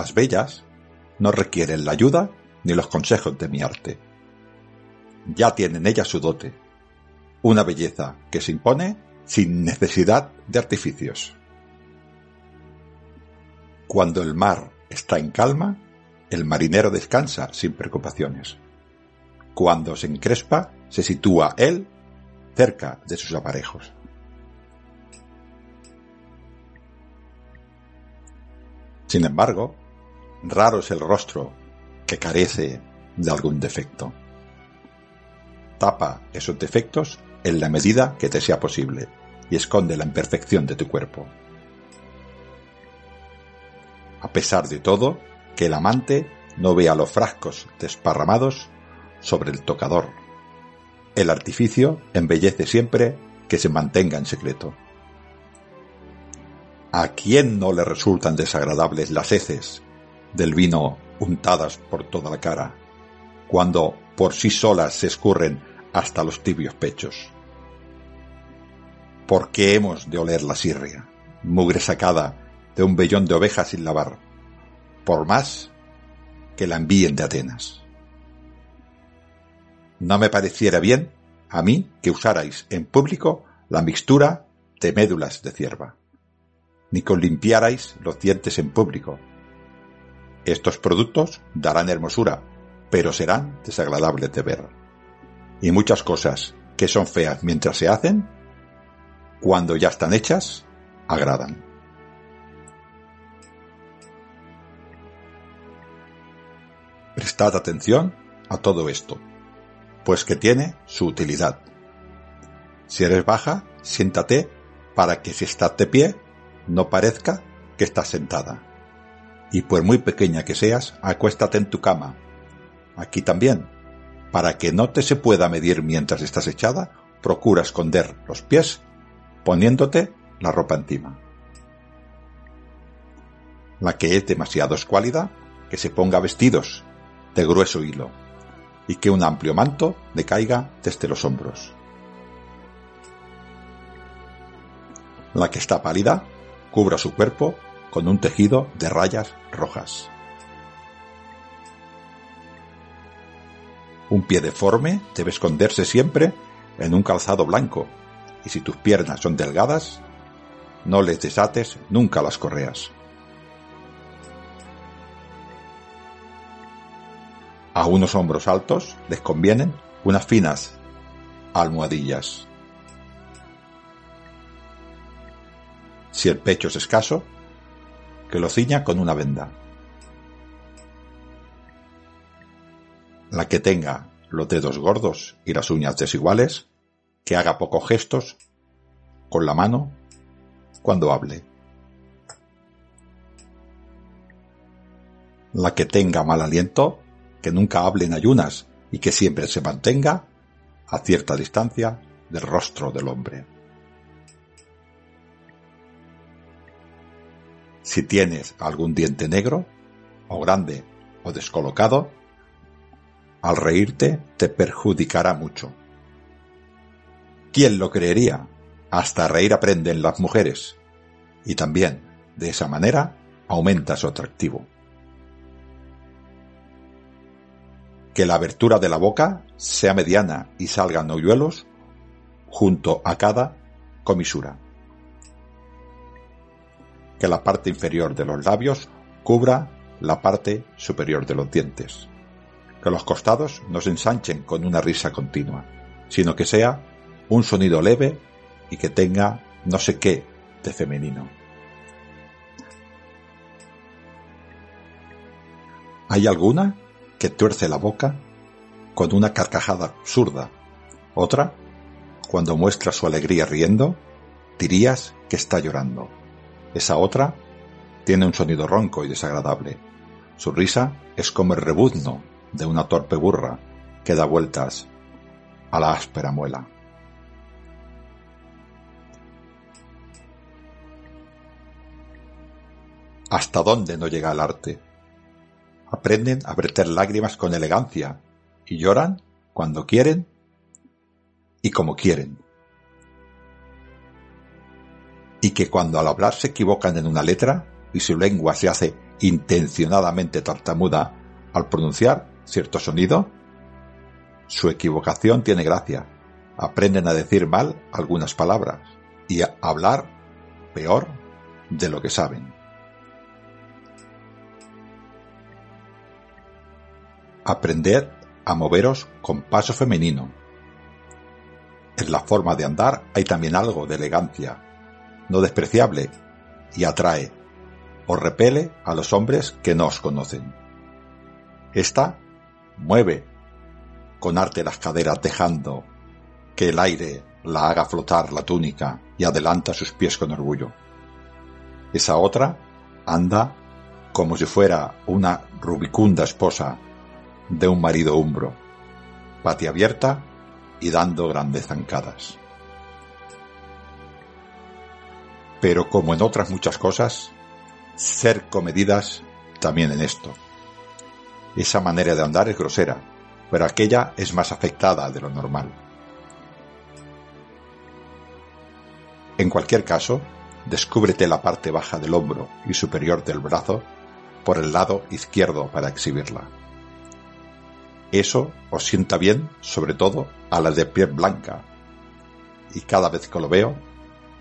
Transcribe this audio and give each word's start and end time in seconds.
Las 0.00 0.14
bellas 0.14 0.64
no 1.18 1.30
requieren 1.30 1.84
la 1.84 1.92
ayuda 1.92 2.30
ni 2.64 2.72
los 2.72 2.86
consejos 2.86 3.36
de 3.36 3.48
mi 3.50 3.60
arte. 3.60 3.98
Ya 5.26 5.54
tienen 5.54 5.86
ellas 5.86 6.08
su 6.08 6.20
dote, 6.20 6.54
una 7.42 7.64
belleza 7.64 8.16
que 8.30 8.40
se 8.40 8.52
impone 8.52 8.96
sin 9.26 9.62
necesidad 9.62 10.30
de 10.48 10.58
artificios. 10.58 11.36
Cuando 13.86 14.22
el 14.22 14.32
mar 14.32 14.70
está 14.88 15.18
en 15.18 15.32
calma, 15.32 15.76
el 16.30 16.46
marinero 16.46 16.90
descansa 16.90 17.50
sin 17.52 17.74
preocupaciones. 17.74 18.56
Cuando 19.52 19.96
se 19.96 20.06
encrespa, 20.06 20.72
se 20.88 21.02
sitúa 21.02 21.54
él 21.58 21.86
cerca 22.56 23.02
de 23.06 23.18
sus 23.18 23.34
aparejos. 23.34 23.92
Sin 29.06 29.26
embargo, 29.26 29.74
raro 30.42 30.80
es 30.80 30.90
el 30.90 31.00
rostro 31.00 31.52
que 32.06 32.18
carece 32.18 32.80
de 33.16 33.30
algún 33.30 33.60
defecto. 33.60 34.12
Tapa 35.78 36.22
esos 36.32 36.58
defectos 36.58 37.18
en 37.44 37.60
la 37.60 37.68
medida 37.68 38.16
que 38.18 38.28
te 38.28 38.40
sea 38.40 38.60
posible 38.60 39.08
y 39.48 39.56
esconde 39.56 39.96
la 39.96 40.04
imperfección 40.04 40.66
de 40.66 40.76
tu 40.76 40.88
cuerpo. 40.88 41.26
A 44.20 44.32
pesar 44.32 44.68
de 44.68 44.78
todo, 44.80 45.18
que 45.56 45.66
el 45.66 45.74
amante 45.74 46.30
no 46.56 46.74
vea 46.74 46.94
los 46.94 47.10
frascos 47.10 47.66
desparramados 47.78 48.68
sobre 49.20 49.50
el 49.50 49.62
tocador. 49.62 50.10
El 51.14 51.30
artificio 51.30 52.00
embellece 52.12 52.66
siempre 52.66 53.16
que 53.48 53.58
se 53.58 53.68
mantenga 53.68 54.18
en 54.18 54.26
secreto. 54.26 54.74
¿A 56.92 57.08
quién 57.08 57.58
no 57.58 57.72
le 57.72 57.84
resultan 57.84 58.36
desagradables 58.36 59.10
las 59.10 59.32
heces 59.32 59.82
del 60.34 60.54
vino 60.54 60.98
untadas 61.18 61.78
por 61.78 62.04
toda 62.04 62.30
la 62.30 62.40
cara, 62.40 62.74
cuando 63.48 63.94
por 64.16 64.32
sí 64.32 64.50
solas 64.50 64.94
se 64.94 65.06
escurren 65.06 65.62
hasta 65.92 66.24
los 66.24 66.42
tibios 66.42 66.74
pechos? 66.74 67.30
¿Por 69.26 69.50
qué 69.50 69.74
hemos 69.74 70.10
de 70.10 70.18
oler 70.18 70.42
la 70.42 70.54
sirria, 70.54 71.08
mugre 71.42 71.80
sacada 71.80 72.36
de 72.74 72.82
un 72.82 72.96
vellón 72.96 73.26
de 73.26 73.34
oveja 73.34 73.64
sin 73.64 73.84
lavar, 73.84 74.18
por 75.04 75.26
más 75.26 75.70
que 76.56 76.66
la 76.66 76.76
envíen 76.76 77.16
de 77.16 77.22
Atenas? 77.22 77.82
No 79.98 80.18
me 80.18 80.30
pareciera 80.30 80.80
bien 80.80 81.10
a 81.48 81.62
mí 81.62 81.90
que 82.02 82.10
usarais 82.10 82.66
en 82.70 82.86
público 82.86 83.44
la 83.68 83.82
mixtura 83.82 84.46
de 84.80 84.92
médulas 84.92 85.42
de 85.42 85.50
cierva 85.52 85.96
ni 86.90 87.02
que 87.02 87.16
limpiarais 87.16 87.96
los 88.02 88.18
dientes 88.18 88.58
en 88.58 88.70
público. 88.70 89.18
Estos 90.50 90.78
productos 90.78 91.40
darán 91.54 91.88
hermosura, 91.88 92.42
pero 92.90 93.12
serán 93.12 93.60
desagradables 93.64 94.32
de 94.32 94.42
ver. 94.42 94.68
Y 95.60 95.70
muchas 95.70 96.02
cosas 96.02 96.54
que 96.76 96.88
son 96.88 97.06
feas 97.06 97.44
mientras 97.44 97.76
se 97.76 97.88
hacen, 97.88 98.28
cuando 99.40 99.76
ya 99.76 99.90
están 99.90 100.12
hechas, 100.12 100.64
agradan. 101.06 101.64
Prestad 107.14 107.54
atención 107.54 108.14
a 108.48 108.56
todo 108.56 108.88
esto, 108.88 109.18
pues 110.04 110.24
que 110.24 110.36
tiene 110.36 110.74
su 110.86 111.06
utilidad. 111.06 111.60
Si 112.86 113.04
eres 113.04 113.24
baja, 113.24 113.64
siéntate 113.82 114.50
para 114.96 115.22
que 115.22 115.32
si 115.32 115.44
estás 115.44 115.76
de 115.76 115.86
pie 115.86 116.16
no 116.66 116.90
parezca 116.90 117.42
que 117.76 117.84
estás 117.84 118.08
sentada. 118.08 118.69
Y 119.52 119.62
por 119.62 119.82
muy 119.82 119.98
pequeña 119.98 120.44
que 120.44 120.54
seas, 120.54 120.94
acuéstate 121.02 121.58
en 121.58 121.70
tu 121.70 121.80
cama. 121.80 122.16
Aquí 122.96 123.22
también. 123.22 123.68
Para 124.30 124.58
que 124.58 124.72
no 124.72 124.90
te 124.90 125.02
se 125.02 125.16
pueda 125.16 125.48
medir 125.48 125.82
mientras 125.82 126.22
estás 126.22 126.46
echada, 126.46 126.92
procura 127.20 127.62
esconder 127.62 128.14
los 128.28 128.42
pies 128.42 128.80
poniéndote 129.44 130.12
la 130.38 130.52
ropa 130.52 130.74
encima. 130.74 131.18
La 133.80 133.96
que 133.96 134.16
es 134.16 134.26
demasiado 134.26 134.74
escuálida, 134.74 135.30
que 135.70 135.76
se 135.76 135.90
ponga 135.90 136.20
vestidos 136.20 136.84
de 137.34 137.46
grueso 137.46 137.82
hilo 137.82 138.10
y 138.86 138.96
que 138.96 139.10
un 139.10 139.22
amplio 139.22 139.54
manto 139.54 139.96
le 140.14 140.24
caiga 140.24 140.70
desde 140.82 141.08
los 141.08 141.24
hombros. 141.24 141.72
La 145.32 145.48
que 145.48 145.58
está 145.58 145.80
pálida, 145.80 146.24
cubra 146.70 146.98
su 146.98 147.14
cuerpo 147.14 147.54
con 147.90 148.08
un 148.08 148.18
tejido 148.18 148.68
de 148.78 148.88
rayas 148.88 149.34
rojas. 149.52 150.08
Un 154.08 154.22
pie 154.22 154.40
deforme 154.40 155.00
debe 155.14 155.30
esconderse 155.30 155.84
siempre 155.84 156.32
en 156.78 156.94
un 156.94 157.02
calzado 157.02 157.46
blanco, 157.46 157.86
y 158.44 158.48
si 158.48 158.60
tus 158.60 158.76
piernas 158.76 159.20
son 159.20 159.36
delgadas, 159.36 160.00
no 160.84 161.02
les 161.02 161.20
desates 161.20 161.78
nunca 161.90 162.22
las 162.22 162.38
correas. 162.38 162.90
A 167.74 167.86
unos 167.86 168.14
hombros 168.14 168.48
altos 168.48 168.96
les 169.08 169.20
convienen 169.20 169.72
unas 170.02 170.26
finas 170.26 170.72
almohadillas. 171.54 172.46
Si 176.10 176.28
el 176.28 176.38
pecho 176.38 176.68
es 176.68 176.76
escaso, 176.76 177.22
que 178.30 178.38
lo 178.38 178.48
ciña 178.48 178.84
con 178.84 178.98
una 178.98 179.14
venda. 179.14 179.50
La 183.30 183.48
que 183.48 183.60
tenga 183.60 184.08
los 184.28 184.48
dedos 184.48 184.78
gordos 184.78 185.36
y 185.44 185.52
las 185.52 185.70
uñas 185.70 185.96
desiguales, 185.96 186.68
que 187.24 187.36
haga 187.36 187.58
pocos 187.58 187.86
gestos 187.88 188.36
con 189.28 189.46
la 189.46 189.54
mano 189.54 189.90
cuando 190.82 191.12
hable. 191.12 191.44
La 195.52 195.74
que 195.74 195.84
tenga 195.84 196.22
mal 196.22 196.40
aliento, 196.40 197.00
que 197.42 197.50
nunca 197.50 197.80
hable 197.80 198.04
en 198.04 198.14
ayunas 198.14 198.66
y 198.92 198.98
que 198.98 199.12
siempre 199.12 199.48
se 199.48 199.60
mantenga 199.60 200.24
a 200.86 200.98
cierta 200.98 201.36
distancia 201.36 202.00
del 202.28 202.42
rostro 202.42 202.92
del 202.92 203.08
hombre. 203.08 203.59
Si 207.90 208.04
tienes 208.04 208.54
algún 208.60 208.94
diente 208.94 209.28
negro, 209.28 209.66
o 210.28 210.38
grande, 210.38 210.84
o 211.24 211.32
descolocado, 211.32 212.08
al 213.42 213.56
reírte 213.56 214.22
te 214.36 214.48
perjudicará 214.48 215.34
mucho. 215.34 215.72
¿Quién 217.52 217.80
lo 217.80 217.90
creería? 217.90 218.46
Hasta 218.92 219.26
reír 219.26 219.52
aprenden 219.52 220.02
las 220.02 220.20
mujeres. 220.20 220.76
Y 221.44 221.56
también, 221.56 222.00
de 222.36 222.50
esa 222.50 222.68
manera, 222.68 223.16
aumenta 223.48 223.96
su 223.96 224.06
atractivo. 224.06 224.64
Que 228.14 228.24
la 228.24 228.36
abertura 228.36 228.78
de 228.78 228.88
la 228.88 228.98
boca 228.98 229.44
sea 229.56 229.94
mediana 229.94 230.48
y 230.58 230.68
salgan 230.68 231.10
hoyuelos 231.10 231.66
junto 232.50 233.02
a 233.04 233.18
cada 233.18 233.56
comisura. 234.04 234.60
Que 237.20 237.28
la 237.28 237.44
parte 237.44 237.70
inferior 237.70 238.14
de 238.16 238.24
los 238.24 238.44
labios 238.44 238.88
cubra 239.22 239.70
la 240.00 240.20
parte 240.20 240.64
superior 240.76 241.26
de 241.26 241.36
los 241.36 241.50
dientes. 241.50 242.08
Que 242.82 242.90
los 242.90 243.04
costados 243.04 243.62
no 243.68 243.80
se 243.80 243.90
ensanchen 243.90 244.42
con 244.42 244.64
una 244.64 244.80
risa 244.80 245.12
continua, 245.12 245.64
sino 246.08 246.34
que 246.34 246.46
sea 246.46 246.80
un 247.28 247.44
sonido 247.44 247.80
leve 247.80 248.18
y 248.70 248.76
que 248.76 248.88
tenga 248.88 249.44
no 249.64 249.78
sé 249.78 249.98
qué 249.98 250.24
de 250.62 250.72
femenino. 250.72 251.28
¿Hay 256.08 256.26
alguna 256.26 256.74
que 257.18 257.28
tuerce 257.28 257.68
la 257.68 257.76
boca 257.76 258.16
con 258.94 259.14
una 259.14 259.32
carcajada 259.32 259.86
absurda? 259.86 260.50
Otra, 261.14 261.52
cuando 262.28 262.56
muestra 262.56 262.90
su 262.90 263.06
alegría 263.06 263.46
riendo, 263.46 263.94
dirías 264.58 265.14
que 265.28 265.36
está 265.36 265.60
llorando. 265.60 266.19
Esa 266.74 266.96
otra 266.96 267.34
tiene 268.04 268.26
un 268.26 268.34
sonido 268.34 268.66
ronco 268.66 269.04
y 269.04 269.08
desagradable. 269.08 269.76
Su 270.36 270.52
risa 270.52 270.92
es 271.16 271.30
como 271.30 271.54
el 271.54 271.60
rebuzno 271.60 272.22
de 272.52 272.66
una 272.66 272.84
torpe 272.84 273.16
burra 273.16 273.58
que 274.04 274.14
da 274.14 274.24
vueltas 274.24 274.86
a 275.70 275.80
la 275.80 275.92
áspera 275.92 276.32
muela. 276.32 276.66
¿Hasta 283.30 283.62
dónde 283.62 283.96
no 283.96 284.08
llega 284.08 284.32
el 284.32 284.40
arte? 284.40 284.80
Aprenden 285.90 286.40
a 286.44 286.54
verter 286.54 286.88
lágrimas 286.88 287.36
con 287.36 287.54
elegancia 287.54 288.20
y 288.66 288.78
lloran 288.78 289.22
cuando 289.52 289.86
quieren 289.86 290.26
y 291.62 291.70
como 291.70 291.94
quieren. 291.94 292.38
Y 295.40 295.50
que 295.50 295.70
cuando 295.70 295.98
al 295.98 296.06
hablar 296.06 296.34
se 296.34 296.48
equivocan 296.48 296.96
en 296.98 297.06
una 297.06 297.22
letra 297.22 297.66
y 297.92 298.00
su 298.00 298.16
lengua 298.18 298.54
se 298.54 298.68
hace 298.68 298.94
intencionadamente 299.20 300.42
tartamuda 300.42 301.14
al 301.52 301.68
pronunciar 301.68 302.28
cierto 302.44 302.78
sonido, 302.78 303.28
su 304.46 304.68
equivocación 304.68 305.42
tiene 305.42 305.62
gracia. 305.62 306.06
Aprenden 306.56 307.08
a 307.08 307.14
decir 307.14 307.46
mal 307.46 307.80
algunas 307.92 308.34
palabras 308.34 308.80
y 309.28 309.42
a 309.42 309.54
hablar 309.62 310.04
peor 310.74 311.06
de 311.70 311.88
lo 311.88 312.02
que 312.02 312.10
saben. 312.10 312.52
Aprended 317.44 318.08
a 318.44 318.54
moveros 318.54 319.08
con 319.22 319.42
paso 319.42 319.72
femenino. 319.72 320.30
En 321.96 322.10
la 322.10 322.20
forma 322.20 322.54
de 322.56 322.64
andar 322.64 323.04
hay 323.14 323.24
también 323.24 323.54
algo 323.54 323.86
de 323.86 323.94
elegancia, 323.94 324.69
no 325.30 325.40
despreciable, 325.40 326.10
y 326.76 326.84
atrae 326.84 327.32
o 328.06 328.16
repele 328.16 328.72
a 328.84 328.94
los 328.94 329.12
hombres 329.12 329.52
que 329.62 329.74
no 329.74 329.86
os 329.86 330.00
conocen. 330.00 330.52
Esta 331.72 332.18
mueve 332.76 333.24
con 334.18 334.36
arte 334.36 334.64
las 334.64 334.78
caderas 334.78 335.22
dejando 335.22 335.84
que 336.56 336.70
el 336.70 336.78
aire 336.78 337.22
la 337.44 337.70
haga 337.70 337.84
flotar 337.84 338.32
la 338.32 338.42
túnica 338.42 339.00
y 339.16 339.24
adelanta 339.24 339.72
sus 339.72 339.92
pies 339.92 340.18
con 340.18 340.32
orgullo. 340.32 340.72
Esa 341.92 342.16
otra 342.16 342.58
anda 343.06 343.54
como 344.12 344.36
si 344.36 344.44
fuera 344.44 344.96
una 345.06 345.40
rubicunda 345.60 346.24
esposa 346.24 346.76
de 347.48 347.68
un 347.68 347.80
marido 347.80 348.16
umbro, 348.16 348.52
pati 349.42 349.66
abierta 349.66 350.22
y 350.80 350.90
dando 350.90 351.28
grandes 351.28 351.66
zancadas. 351.66 352.38
Pero 355.60 355.88
como 355.88 356.14
en 356.14 356.22
otras 356.22 356.50
muchas 356.50 356.78
cosas, 356.78 357.30
ser 357.96 358.48
comedidas 358.48 359.22
también 359.58 359.92
en 359.92 360.00
esto. 360.00 360.32
Esa 361.54 361.80
manera 361.80 362.14
de 362.14 362.22
andar 362.22 362.48
es 362.48 362.56
grosera, 362.56 362.96
pero 363.50 363.64
aquella 363.64 364.14
es 364.16 364.32
más 364.32 364.52
afectada 364.52 365.10
de 365.10 365.20
lo 365.20 365.28
normal. 365.28 365.70
En 369.36 369.50
cualquier 369.50 369.84
caso, 369.84 370.20
descúbrete 370.66 371.26
la 371.26 371.42
parte 371.42 371.70
baja 371.70 371.98
del 371.98 372.14
hombro 372.14 372.48
y 372.66 372.74
superior 372.74 373.24
del 373.24 373.38
brazo 373.38 373.82
por 374.44 374.58
el 374.58 374.72
lado 374.72 375.04
izquierdo 375.10 375.68
para 375.68 375.88
exhibirla. 375.88 376.42
Eso 378.12 378.50
os 378.70 378.84
sienta 378.84 379.18
bien, 379.18 379.48
sobre 379.60 379.94
todo 379.94 380.26
a 380.50 380.60
la 380.60 380.70
de 380.70 380.86
piel 380.86 381.08
blanca. 381.08 381.62
Y 382.74 382.80
cada 382.80 383.08
vez 383.08 383.28
que 383.28 383.40
lo 383.40 383.48
veo, 383.48 383.76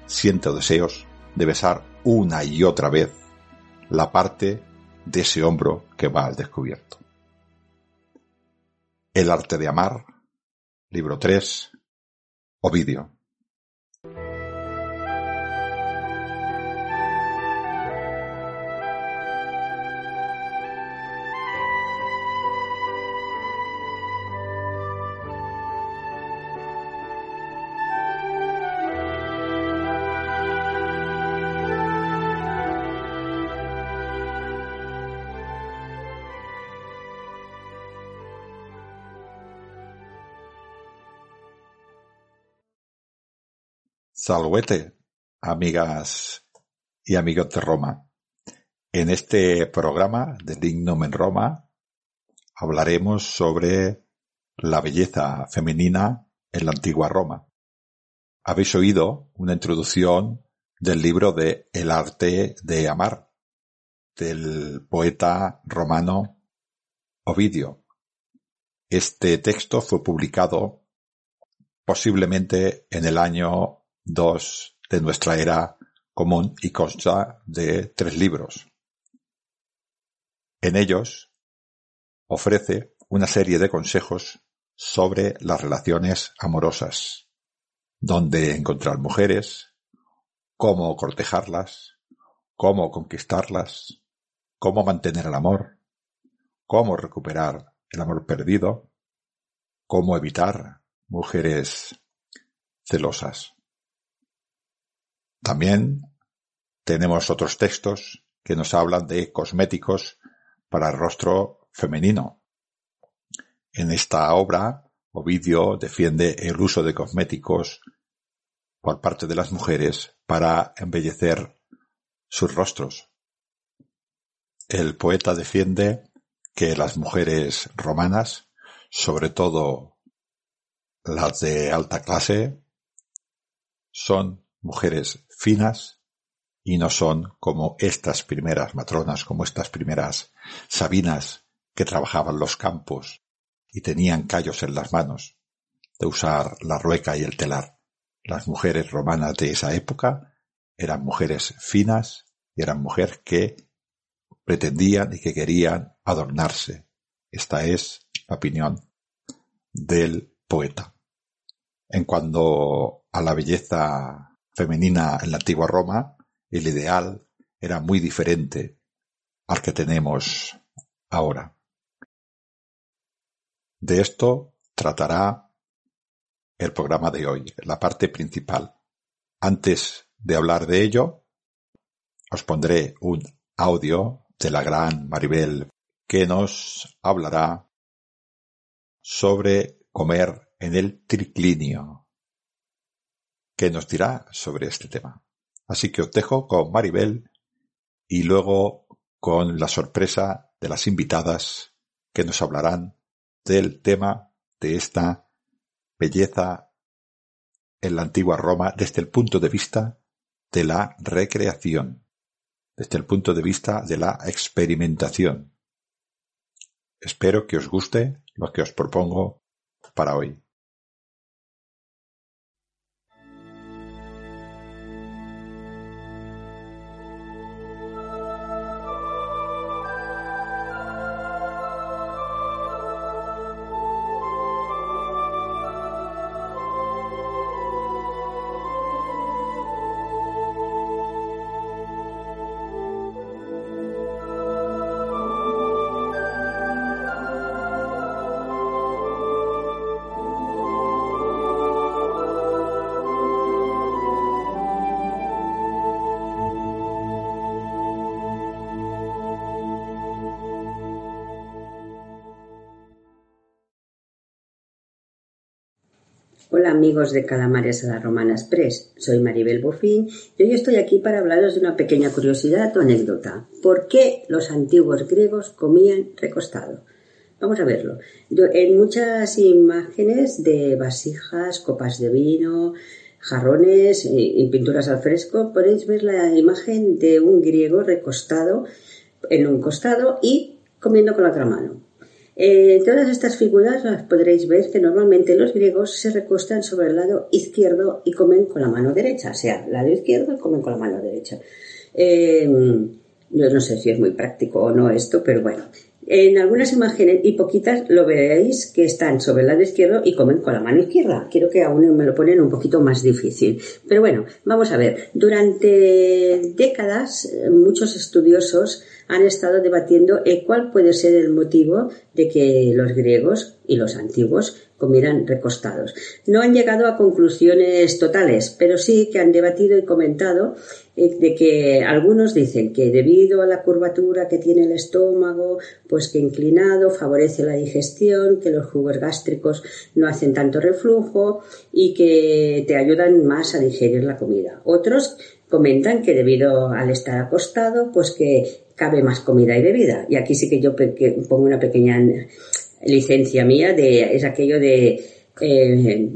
siento 0.06 0.54
deseos 0.54 1.06
de 1.36 1.46
besar 1.46 1.84
una 2.04 2.44
y 2.44 2.64
otra 2.64 2.90
vez 2.90 3.12
la 3.90 4.12
parte 4.12 4.64
de 5.06 5.22
ese 5.22 5.44
hombro 5.44 5.86
que 5.98 6.08
va 6.08 6.26
al 6.26 6.36
descubierto. 6.36 6.98
El 9.14 9.32
arte 9.32 9.58
de 9.58 9.68
amar, 9.68 10.06
libro 10.90 11.18
3, 11.18 11.72
Ovidio. 12.62 13.19
Salvete, 44.30 44.96
amigas 45.42 46.46
y 47.04 47.16
amigos 47.16 47.50
de 47.50 47.62
Roma. 47.62 48.08
En 48.92 49.10
este 49.10 49.66
programa 49.66 50.38
de 50.44 50.54
Dignum 50.54 51.04
en 51.04 51.12
Roma 51.12 51.68
hablaremos 52.54 53.24
sobre 53.24 54.06
la 54.58 54.82
belleza 54.82 55.48
femenina 55.48 56.28
en 56.52 56.66
la 56.68 56.74
antigua 56.74 57.10
Roma. 57.10 57.48
Habéis 58.44 58.76
oído 58.76 59.32
una 59.34 59.54
introducción 59.54 60.46
del 60.80 61.02
libro 61.02 61.32
de 61.32 61.68
El 61.74 61.90
arte 61.90 62.54
de 62.62 62.88
amar, 62.88 63.32
del 64.16 64.86
poeta 64.88 65.60
romano 65.66 66.40
Ovidio. 67.26 67.84
Este 68.92 69.40
texto 69.40 69.82
fue 69.82 70.04
publicado 70.04 70.86
posiblemente 71.84 72.86
en 72.92 73.06
el 73.06 73.18
año 73.18 73.79
dos 74.10 74.78
de 74.90 75.02
nuestra 75.02 75.38
era 75.38 75.78
común 76.14 76.56
y 76.62 76.72
consta 76.72 77.42
de 77.46 77.86
tres 77.88 78.18
libros. 78.18 78.68
En 80.62 80.76
ellos 80.76 81.32
ofrece 82.28 82.96
una 83.08 83.28
serie 83.28 83.60
de 83.60 83.70
consejos 83.70 84.42
sobre 84.76 85.36
las 85.42 85.62
relaciones 85.62 86.34
amorosas, 86.40 87.30
dónde 88.00 88.56
encontrar 88.56 88.98
mujeres, 88.98 89.76
cómo 90.58 90.96
cortejarlas, 90.96 91.94
cómo 92.56 92.92
conquistarlas, 92.92 94.02
cómo 94.58 94.84
mantener 94.84 95.28
el 95.28 95.36
amor, 95.36 95.78
cómo 96.66 96.98
recuperar 96.98 97.74
el 97.90 98.02
amor 98.02 98.26
perdido, 98.26 98.92
cómo 99.88 100.18
evitar 100.18 100.82
mujeres 101.08 102.00
celosas. 102.84 103.59
También 105.42 106.02
tenemos 106.84 107.30
otros 107.30 107.58
textos 107.58 108.26
que 108.44 108.56
nos 108.56 108.74
hablan 108.74 109.08
de 109.08 109.32
cosméticos 109.32 110.20
para 110.70 110.90
el 110.90 110.98
rostro 110.98 111.70
femenino. 111.72 112.42
En 113.72 113.92
esta 113.92 114.34
obra, 114.34 114.90
Ovidio 115.12 115.78
defiende 115.78 116.36
el 116.40 116.60
uso 116.60 116.84
de 116.84 116.94
cosméticos 116.94 117.82
por 118.82 119.02
parte 119.02 119.28
de 119.28 119.36
las 119.36 119.52
mujeres 119.52 120.16
para 120.26 120.74
embellecer 120.78 121.60
sus 122.28 122.54
rostros. 122.54 123.10
El 124.68 124.98
poeta 124.98 125.34
defiende 125.34 126.12
que 126.54 126.76
las 126.76 126.98
mujeres 126.98 127.70
romanas, 127.76 128.50
sobre 128.90 129.30
todo 129.30 129.98
las 131.04 131.40
de 131.40 131.72
alta 131.72 132.02
clase, 132.02 132.62
son 133.92 134.46
mujeres 134.62 135.26
finas 135.40 136.02
y 136.64 136.78
no 136.78 136.90
son 136.90 137.34
como 137.40 137.78
estas 137.80 138.24
primeras 138.24 138.76
matronas, 138.76 139.24
como 139.24 139.46
estas 139.46 139.70
primeras 139.70 140.34
sabinas 140.68 141.46
que 141.74 141.86
trabajaban 141.86 142.38
los 142.38 142.58
campos 142.58 143.24
y 143.72 143.80
tenían 143.82 144.24
callos 144.24 144.64
en 144.64 144.76
las 144.76 144.92
manos 144.92 145.38
de 145.98 146.08
usar 146.08 146.58
la 146.62 146.78
rueca 146.78 147.16
y 147.16 147.24
el 147.24 147.38
telar. 147.38 147.80
Las 148.24 148.50
mujeres 148.50 148.92
romanas 148.92 149.36
de 149.38 149.52
esa 149.52 149.74
época 149.74 150.36
eran 150.78 151.06
mujeres 151.06 151.56
finas 151.60 152.26
y 152.54 152.62
eran 152.62 152.82
mujeres 152.82 153.20
que 153.24 153.56
pretendían 154.44 155.14
y 155.14 155.22
que 155.22 155.34
querían 155.34 155.96
adornarse. 156.04 156.86
Esta 157.32 157.64
es 157.64 158.08
la 158.28 158.36
opinión 158.36 158.78
del 159.72 160.36
poeta. 160.48 160.94
En 161.88 162.04
cuanto 162.04 163.06
a 163.12 163.22
la 163.22 163.34
belleza 163.34 164.29
femenina 164.54 165.18
en 165.22 165.32
la 165.32 165.38
antigua 165.38 165.68
Roma, 165.68 166.18
el 166.50 166.68
ideal 166.68 167.26
era 167.60 167.80
muy 167.80 168.00
diferente 168.00 168.80
al 169.48 169.62
que 169.62 169.72
tenemos 169.72 170.58
ahora. 171.10 171.56
De 173.80 174.02
esto 174.02 174.56
tratará 174.76 175.52
el 176.58 176.74
programa 176.74 177.10
de 177.10 177.26
hoy, 177.26 177.54
la 177.64 177.80
parte 177.80 178.10
principal. 178.10 178.76
Antes 179.40 180.08
de 180.18 180.36
hablar 180.36 180.68
de 180.68 180.82
ello, 180.82 181.26
os 182.30 182.44
pondré 182.44 182.96
un 183.00 183.24
audio 183.58 184.26
de 184.38 184.52
la 184.52 184.64
gran 184.64 185.08
Maribel 185.10 185.70
que 186.08 186.28
nos 186.28 186.98
hablará 187.02 187.70
sobre 189.02 189.80
comer 189.92 190.50
en 190.60 190.76
el 190.76 191.06
triclinio. 191.08 192.09
¿Qué 193.60 193.70
nos 193.70 193.90
dirá 193.90 194.26
sobre 194.32 194.68
este 194.68 194.88
tema? 194.88 195.22
Así 195.68 195.92
que 195.92 196.02
os 196.02 196.14
dejo 196.14 196.48
con 196.48 196.72
Maribel 196.72 197.30
y 198.08 198.24
luego 198.24 198.88
con 199.20 199.60
la 199.60 199.68
sorpresa 199.68 200.54
de 200.62 200.70
las 200.70 200.88
invitadas 200.88 201.76
que 202.14 202.24
nos 202.24 202.42
hablarán 202.42 202.96
del 203.44 203.82
tema 203.82 204.32
de 204.62 204.78
esta 204.78 205.28
belleza 206.00 206.72
en 207.82 207.98
la 207.98 208.04
antigua 208.04 208.38
Roma 208.38 208.74
desde 208.78 209.02
el 209.02 209.10
punto 209.10 209.42
de 209.42 209.50
vista 209.50 210.00
de 210.54 210.64
la 210.64 210.96
recreación, 211.00 212.08
desde 212.78 212.98
el 212.98 213.06
punto 213.06 213.34
de 213.34 213.42
vista 213.42 213.82
de 213.82 213.98
la 213.98 214.20
experimentación. 214.26 215.54
Espero 217.02 217.46
que 217.46 217.58
os 217.58 217.68
guste 217.68 218.24
lo 218.36 218.54
que 218.54 218.62
os 218.62 218.72
propongo 218.72 219.44
para 219.94 220.16
hoy. 220.16 220.42
Amigos 266.90 267.12
de 267.12 267.24
Calamares 267.24 267.84
a 267.84 267.88
la 267.88 268.00
Romana 268.00 268.32
Express, 268.32 268.94
soy 268.98 269.20
Maribel 269.20 269.62
Bofín 269.62 270.10
y 270.36 270.44
hoy 270.44 270.54
estoy 270.56 270.78
aquí 270.78 270.98
para 270.98 271.20
hablaros 271.20 271.54
de 271.54 271.60
una 271.60 271.78
pequeña 271.78 272.10
curiosidad 272.10 272.76
o 272.76 272.82
anécdota. 272.82 273.48
¿Por 273.62 273.88
qué 273.88 274.24
los 274.28 274.50
antiguos 274.50 275.08
griegos 275.08 275.52
comían 275.52 276.14
recostado? 276.18 276.84
Vamos 277.40 277.60
a 277.60 277.64
verlo. 277.64 278.00
En 278.32 278.76
muchas 278.76 279.38
imágenes 279.38 280.44
de 280.44 280.78
vasijas, 280.78 281.60
copas 281.60 282.00
de 282.00 282.10
vino, 282.10 282.74
jarrones 283.20 284.10
y 284.12 284.50
pinturas 284.52 284.88
al 284.88 285.04
fresco 285.04 285.54
podéis 285.54 285.86
ver 285.86 286.02
la 286.02 286.36
imagen 286.36 286.98
de 286.98 287.20
un 287.20 287.44
griego 287.44 287.84
recostado 287.84 288.66
en 289.30 289.46
un 289.46 289.62
costado 289.62 290.18
y 290.24 290.58
comiendo 290.80 291.14
con 291.14 291.22
la 291.22 291.30
otra 291.30 291.46
mano. 291.46 291.79
Eh, 292.42 292.82
todas 292.86 293.10
estas 293.10 293.36
figuras 293.36 293.84
las 293.84 294.04
podréis 294.04 294.48
ver 294.48 294.72
que 294.72 294.80
normalmente 294.80 295.36
los 295.36 295.54
griegos 295.54 296.00
se 296.00 296.10
recostan 296.10 296.64
sobre 296.64 296.88
el 296.88 296.96
lado 296.96 297.28
izquierdo 297.32 298.02
y 298.06 298.14
comen 298.14 298.46
con 298.46 298.62
la 298.62 298.70
mano 298.70 298.94
derecha, 298.94 299.32
o 299.32 299.34
sea, 299.34 299.68
lado 299.68 299.90
izquierdo 299.90 300.36
y 300.36 300.38
comen 300.38 300.62
con 300.62 300.72
la 300.72 300.80
mano 300.80 301.02
derecha. 301.02 301.38
Eh, 301.94 302.48
yo 303.32 303.50
no 303.50 303.60
sé 303.60 303.78
si 303.78 303.90
es 303.90 304.00
muy 304.00 304.12
práctico 304.12 304.62
o 304.62 304.72
no 304.72 304.90
esto, 304.90 305.22
pero 305.22 305.42
bueno. 305.42 305.66
En 306.08 306.38
algunas 306.38 306.72
imágenes 306.72 307.20
y 307.24 307.34
poquitas 307.34 307.84
lo 307.90 308.06
veréis 308.06 308.72
que 308.74 308.86
están 308.86 309.20
sobre 309.20 309.42
el 309.42 309.48
lado 309.48 309.62
izquierdo 309.62 310.02
y 310.06 310.16
comen 310.16 310.38
con 310.38 310.54
la 310.54 310.62
mano 310.62 310.80
izquierda. 310.80 311.28
Quiero 311.30 311.50
que 311.50 311.62
aún 311.64 311.96
me 311.98 312.06
lo 312.06 312.16
ponen 312.16 312.40
un 312.40 312.50
poquito 312.50 312.80
más 312.80 313.04
difícil. 313.04 313.62
Pero 313.86 314.00
bueno, 314.00 314.26
vamos 314.46 314.72
a 314.72 314.78
ver. 314.78 315.10
Durante 315.14 316.54
décadas 316.56 317.30
muchos 317.52 317.98
estudiosos 317.98 318.86
han 319.10 319.24
estado 319.24 319.62
debatiendo 319.62 320.22
cuál 320.46 320.72
puede 320.72 320.94
ser 320.94 321.16
el 321.16 321.30
motivo 321.32 321.90
de 322.14 322.30
que 322.30 322.72
los 322.74 322.94
griegos 322.94 323.58
y 323.68 323.76
los 323.76 323.96
antiguos 323.96 324.56
comieran 324.78 325.28
recostados. 325.28 325.94
No 326.26 326.42
han 326.42 326.54
llegado 326.54 326.88
a 326.88 326.96
conclusiones 326.96 328.00
totales, 328.00 328.56
pero 328.58 328.78
sí 328.78 329.10
que 329.12 329.20
han 329.20 329.32
debatido 329.32 329.78
y 329.78 329.84
comentado 329.84 330.56
eh, 330.96 331.18
de 331.20 331.36
que 331.36 331.84
algunos 331.84 332.34
dicen 332.34 332.72
que 332.72 332.90
debido 332.90 333.42
a 333.42 333.46
la 333.46 333.62
curvatura 333.62 334.28
que 334.28 334.38
tiene 334.38 334.64
el 334.64 334.72
estómago, 334.72 335.60
pues 335.88 336.08
que 336.08 336.20
inclinado 336.20 336.90
favorece 336.90 337.44
la 337.44 337.56
digestión, 337.56 338.40
que 338.40 338.52
los 338.52 338.68
jugos 338.68 338.98
gástricos 338.98 339.64
no 339.96 340.08
hacen 340.08 340.34
tanto 340.34 340.60
reflujo 340.62 341.42
y 341.74 341.94
que 341.94 342.64
te 342.68 342.78
ayudan 342.78 343.26
más 343.26 343.54
a 343.56 343.60
digerir 343.60 344.04
la 344.04 344.18
comida. 344.18 344.62
Otros 344.64 345.18
comentan 345.50 346.04
que 346.04 346.14
debido 346.14 346.70
al 346.70 346.90
estar 346.90 347.20
acostado, 347.20 347.92
pues 347.92 348.12
que 348.12 348.69
cabe 348.80 349.04
más 349.04 349.20
comida 349.20 349.58
y 349.58 349.62
bebida. 349.62 350.06
Y 350.10 350.16
aquí 350.16 350.34
sí 350.34 350.50
que 350.50 350.62
yo 350.62 350.74
pongo 351.28 351.44
una 351.44 351.60
pequeña 351.60 352.00
licencia 352.84 353.44
mía 353.44 353.74
de, 353.74 354.16
es 354.16 354.24
aquello 354.24 354.58
de, 354.58 355.04
eh, 355.42 356.10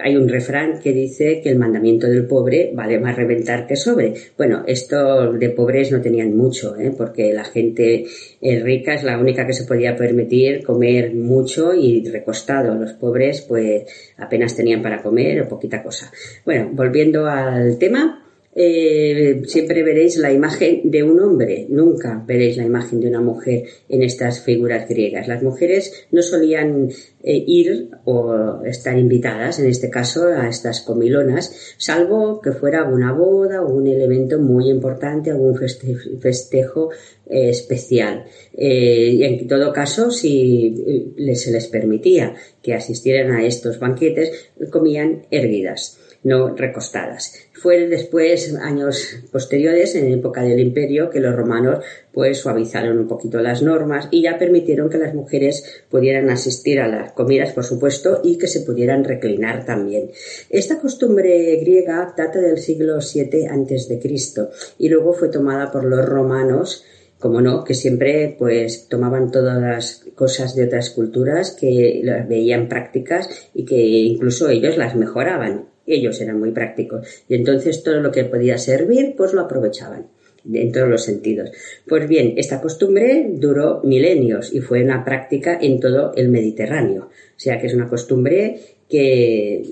hay 0.00 0.16
un 0.16 0.28
refrán 0.28 0.80
que 0.80 0.92
dice 0.92 1.40
que 1.40 1.50
el 1.50 1.58
mandamiento 1.58 2.06
del 2.06 2.26
pobre 2.26 2.70
vale 2.72 3.00
más 3.00 3.16
reventar 3.16 3.66
que 3.66 3.74
sobre. 3.74 4.14
Bueno, 4.36 4.62
esto 4.66 5.32
de 5.32 5.50
pobres 5.50 5.90
no 5.90 6.00
tenían 6.00 6.36
mucho, 6.36 6.76
¿eh? 6.76 6.92
porque 6.96 7.32
la 7.32 7.44
gente 7.44 8.04
eh, 8.40 8.60
rica 8.60 8.94
es 8.94 9.02
la 9.02 9.18
única 9.18 9.44
que 9.46 9.52
se 9.52 9.64
podía 9.64 9.96
permitir 9.96 10.62
comer 10.62 11.14
mucho 11.14 11.74
y 11.74 12.08
recostado. 12.08 12.76
Los 12.76 12.92
pobres 12.92 13.42
pues 13.42 13.82
apenas 14.18 14.54
tenían 14.54 14.82
para 14.82 15.02
comer 15.02 15.42
o 15.42 15.48
poquita 15.48 15.82
cosa. 15.82 16.12
Bueno, 16.44 16.70
volviendo 16.72 17.26
al 17.26 17.76
tema, 17.78 18.23
eh, 18.56 19.42
siempre 19.46 19.82
veréis 19.82 20.16
la 20.16 20.32
imagen 20.32 20.82
de 20.84 21.02
un 21.02 21.18
hombre, 21.18 21.66
nunca 21.68 22.22
veréis 22.24 22.56
la 22.56 22.64
imagen 22.64 23.00
de 23.00 23.08
una 23.08 23.20
mujer 23.20 23.64
en 23.88 24.02
estas 24.02 24.40
figuras 24.40 24.88
griegas. 24.88 25.26
Las 25.26 25.42
mujeres 25.42 26.06
no 26.12 26.22
solían 26.22 26.88
eh, 27.22 27.44
ir 27.46 27.90
o 28.04 28.62
estar 28.64 28.96
invitadas, 28.96 29.58
en 29.58 29.66
este 29.66 29.90
caso, 29.90 30.28
a 30.28 30.48
estas 30.48 30.82
comilonas, 30.82 31.74
salvo 31.78 32.40
que 32.40 32.52
fuera 32.52 32.84
una 32.84 33.12
boda 33.12 33.62
o 33.62 33.74
un 33.74 33.88
evento 33.88 34.38
muy 34.38 34.70
importante, 34.70 35.32
algún 35.32 35.56
festejo 35.56 36.90
eh, 37.26 37.50
especial. 37.50 38.24
y 38.56 39.24
en 39.24 39.48
todo 39.48 39.72
caso, 39.72 40.12
si 40.12 41.14
se 41.34 41.50
les 41.50 41.66
permitía 41.66 42.34
que 42.62 42.74
asistieran 42.74 43.32
a 43.32 43.44
estos 43.44 43.80
banquetes, 43.80 44.50
comían 44.70 45.26
erguidas 45.30 45.98
no 46.24 46.56
recostadas. 46.56 47.34
Fue 47.52 47.86
después, 47.86 48.54
años 48.56 49.20
posteriores, 49.30 49.94
en 49.94 50.12
época 50.12 50.42
del 50.42 50.58
imperio, 50.58 51.10
que 51.10 51.20
los 51.20 51.34
romanos 51.36 51.84
pues 52.12 52.38
suavizaron 52.38 52.98
un 52.98 53.06
poquito 53.06 53.40
las 53.40 53.62
normas 53.62 54.08
y 54.10 54.22
ya 54.22 54.38
permitieron 54.38 54.88
que 54.88 54.98
las 54.98 55.14
mujeres 55.14 55.84
pudieran 55.88 56.30
asistir 56.30 56.80
a 56.80 56.88
las 56.88 57.12
comidas, 57.12 57.52
por 57.52 57.64
supuesto, 57.64 58.20
y 58.24 58.38
que 58.38 58.48
se 58.48 58.60
pudieran 58.60 59.04
reclinar 59.04 59.64
también. 59.64 60.10
Esta 60.50 60.78
costumbre 60.78 61.56
griega 61.56 62.12
data 62.16 62.40
del 62.40 62.58
siglo 62.58 62.98
VII 62.98 63.98
Cristo 64.00 64.50
y 64.78 64.88
luego 64.88 65.12
fue 65.12 65.28
tomada 65.28 65.70
por 65.70 65.84
los 65.84 66.04
romanos 66.04 66.84
como 67.18 67.40
no, 67.40 67.64
que 67.64 67.72
siempre 67.72 68.36
pues 68.38 68.86
tomaban 68.86 69.30
todas 69.30 69.58
las 69.58 70.04
cosas 70.14 70.54
de 70.54 70.64
otras 70.64 70.90
culturas 70.90 71.52
que 71.52 72.02
las 72.04 72.28
veían 72.28 72.68
prácticas 72.68 73.30
y 73.54 73.64
que 73.64 73.80
incluso 73.80 74.50
ellos 74.50 74.76
las 74.76 74.94
mejoraban 74.94 75.73
Ellos 75.86 76.20
eran 76.20 76.38
muy 76.38 76.52
prácticos 76.52 77.06
y 77.28 77.34
entonces 77.34 77.82
todo 77.82 78.00
lo 78.00 78.10
que 78.10 78.24
podía 78.24 78.58
servir 78.58 79.14
pues 79.16 79.32
lo 79.32 79.42
aprovechaban 79.42 80.08
en 80.52 80.72
todos 80.72 80.88
los 80.88 81.04
sentidos. 81.04 81.50
Pues 81.86 82.06
bien, 82.08 82.34
esta 82.36 82.60
costumbre 82.60 83.26
duró 83.32 83.80
milenios 83.82 84.52
y 84.52 84.60
fue 84.60 84.82
una 84.82 85.04
práctica 85.04 85.58
en 85.60 85.80
todo 85.80 86.12
el 86.16 86.28
Mediterráneo. 86.28 87.04
O 87.04 87.40
sea 87.40 87.58
que 87.58 87.66
es 87.66 87.74
una 87.74 87.88
costumbre 87.88 88.60
que 88.88 89.62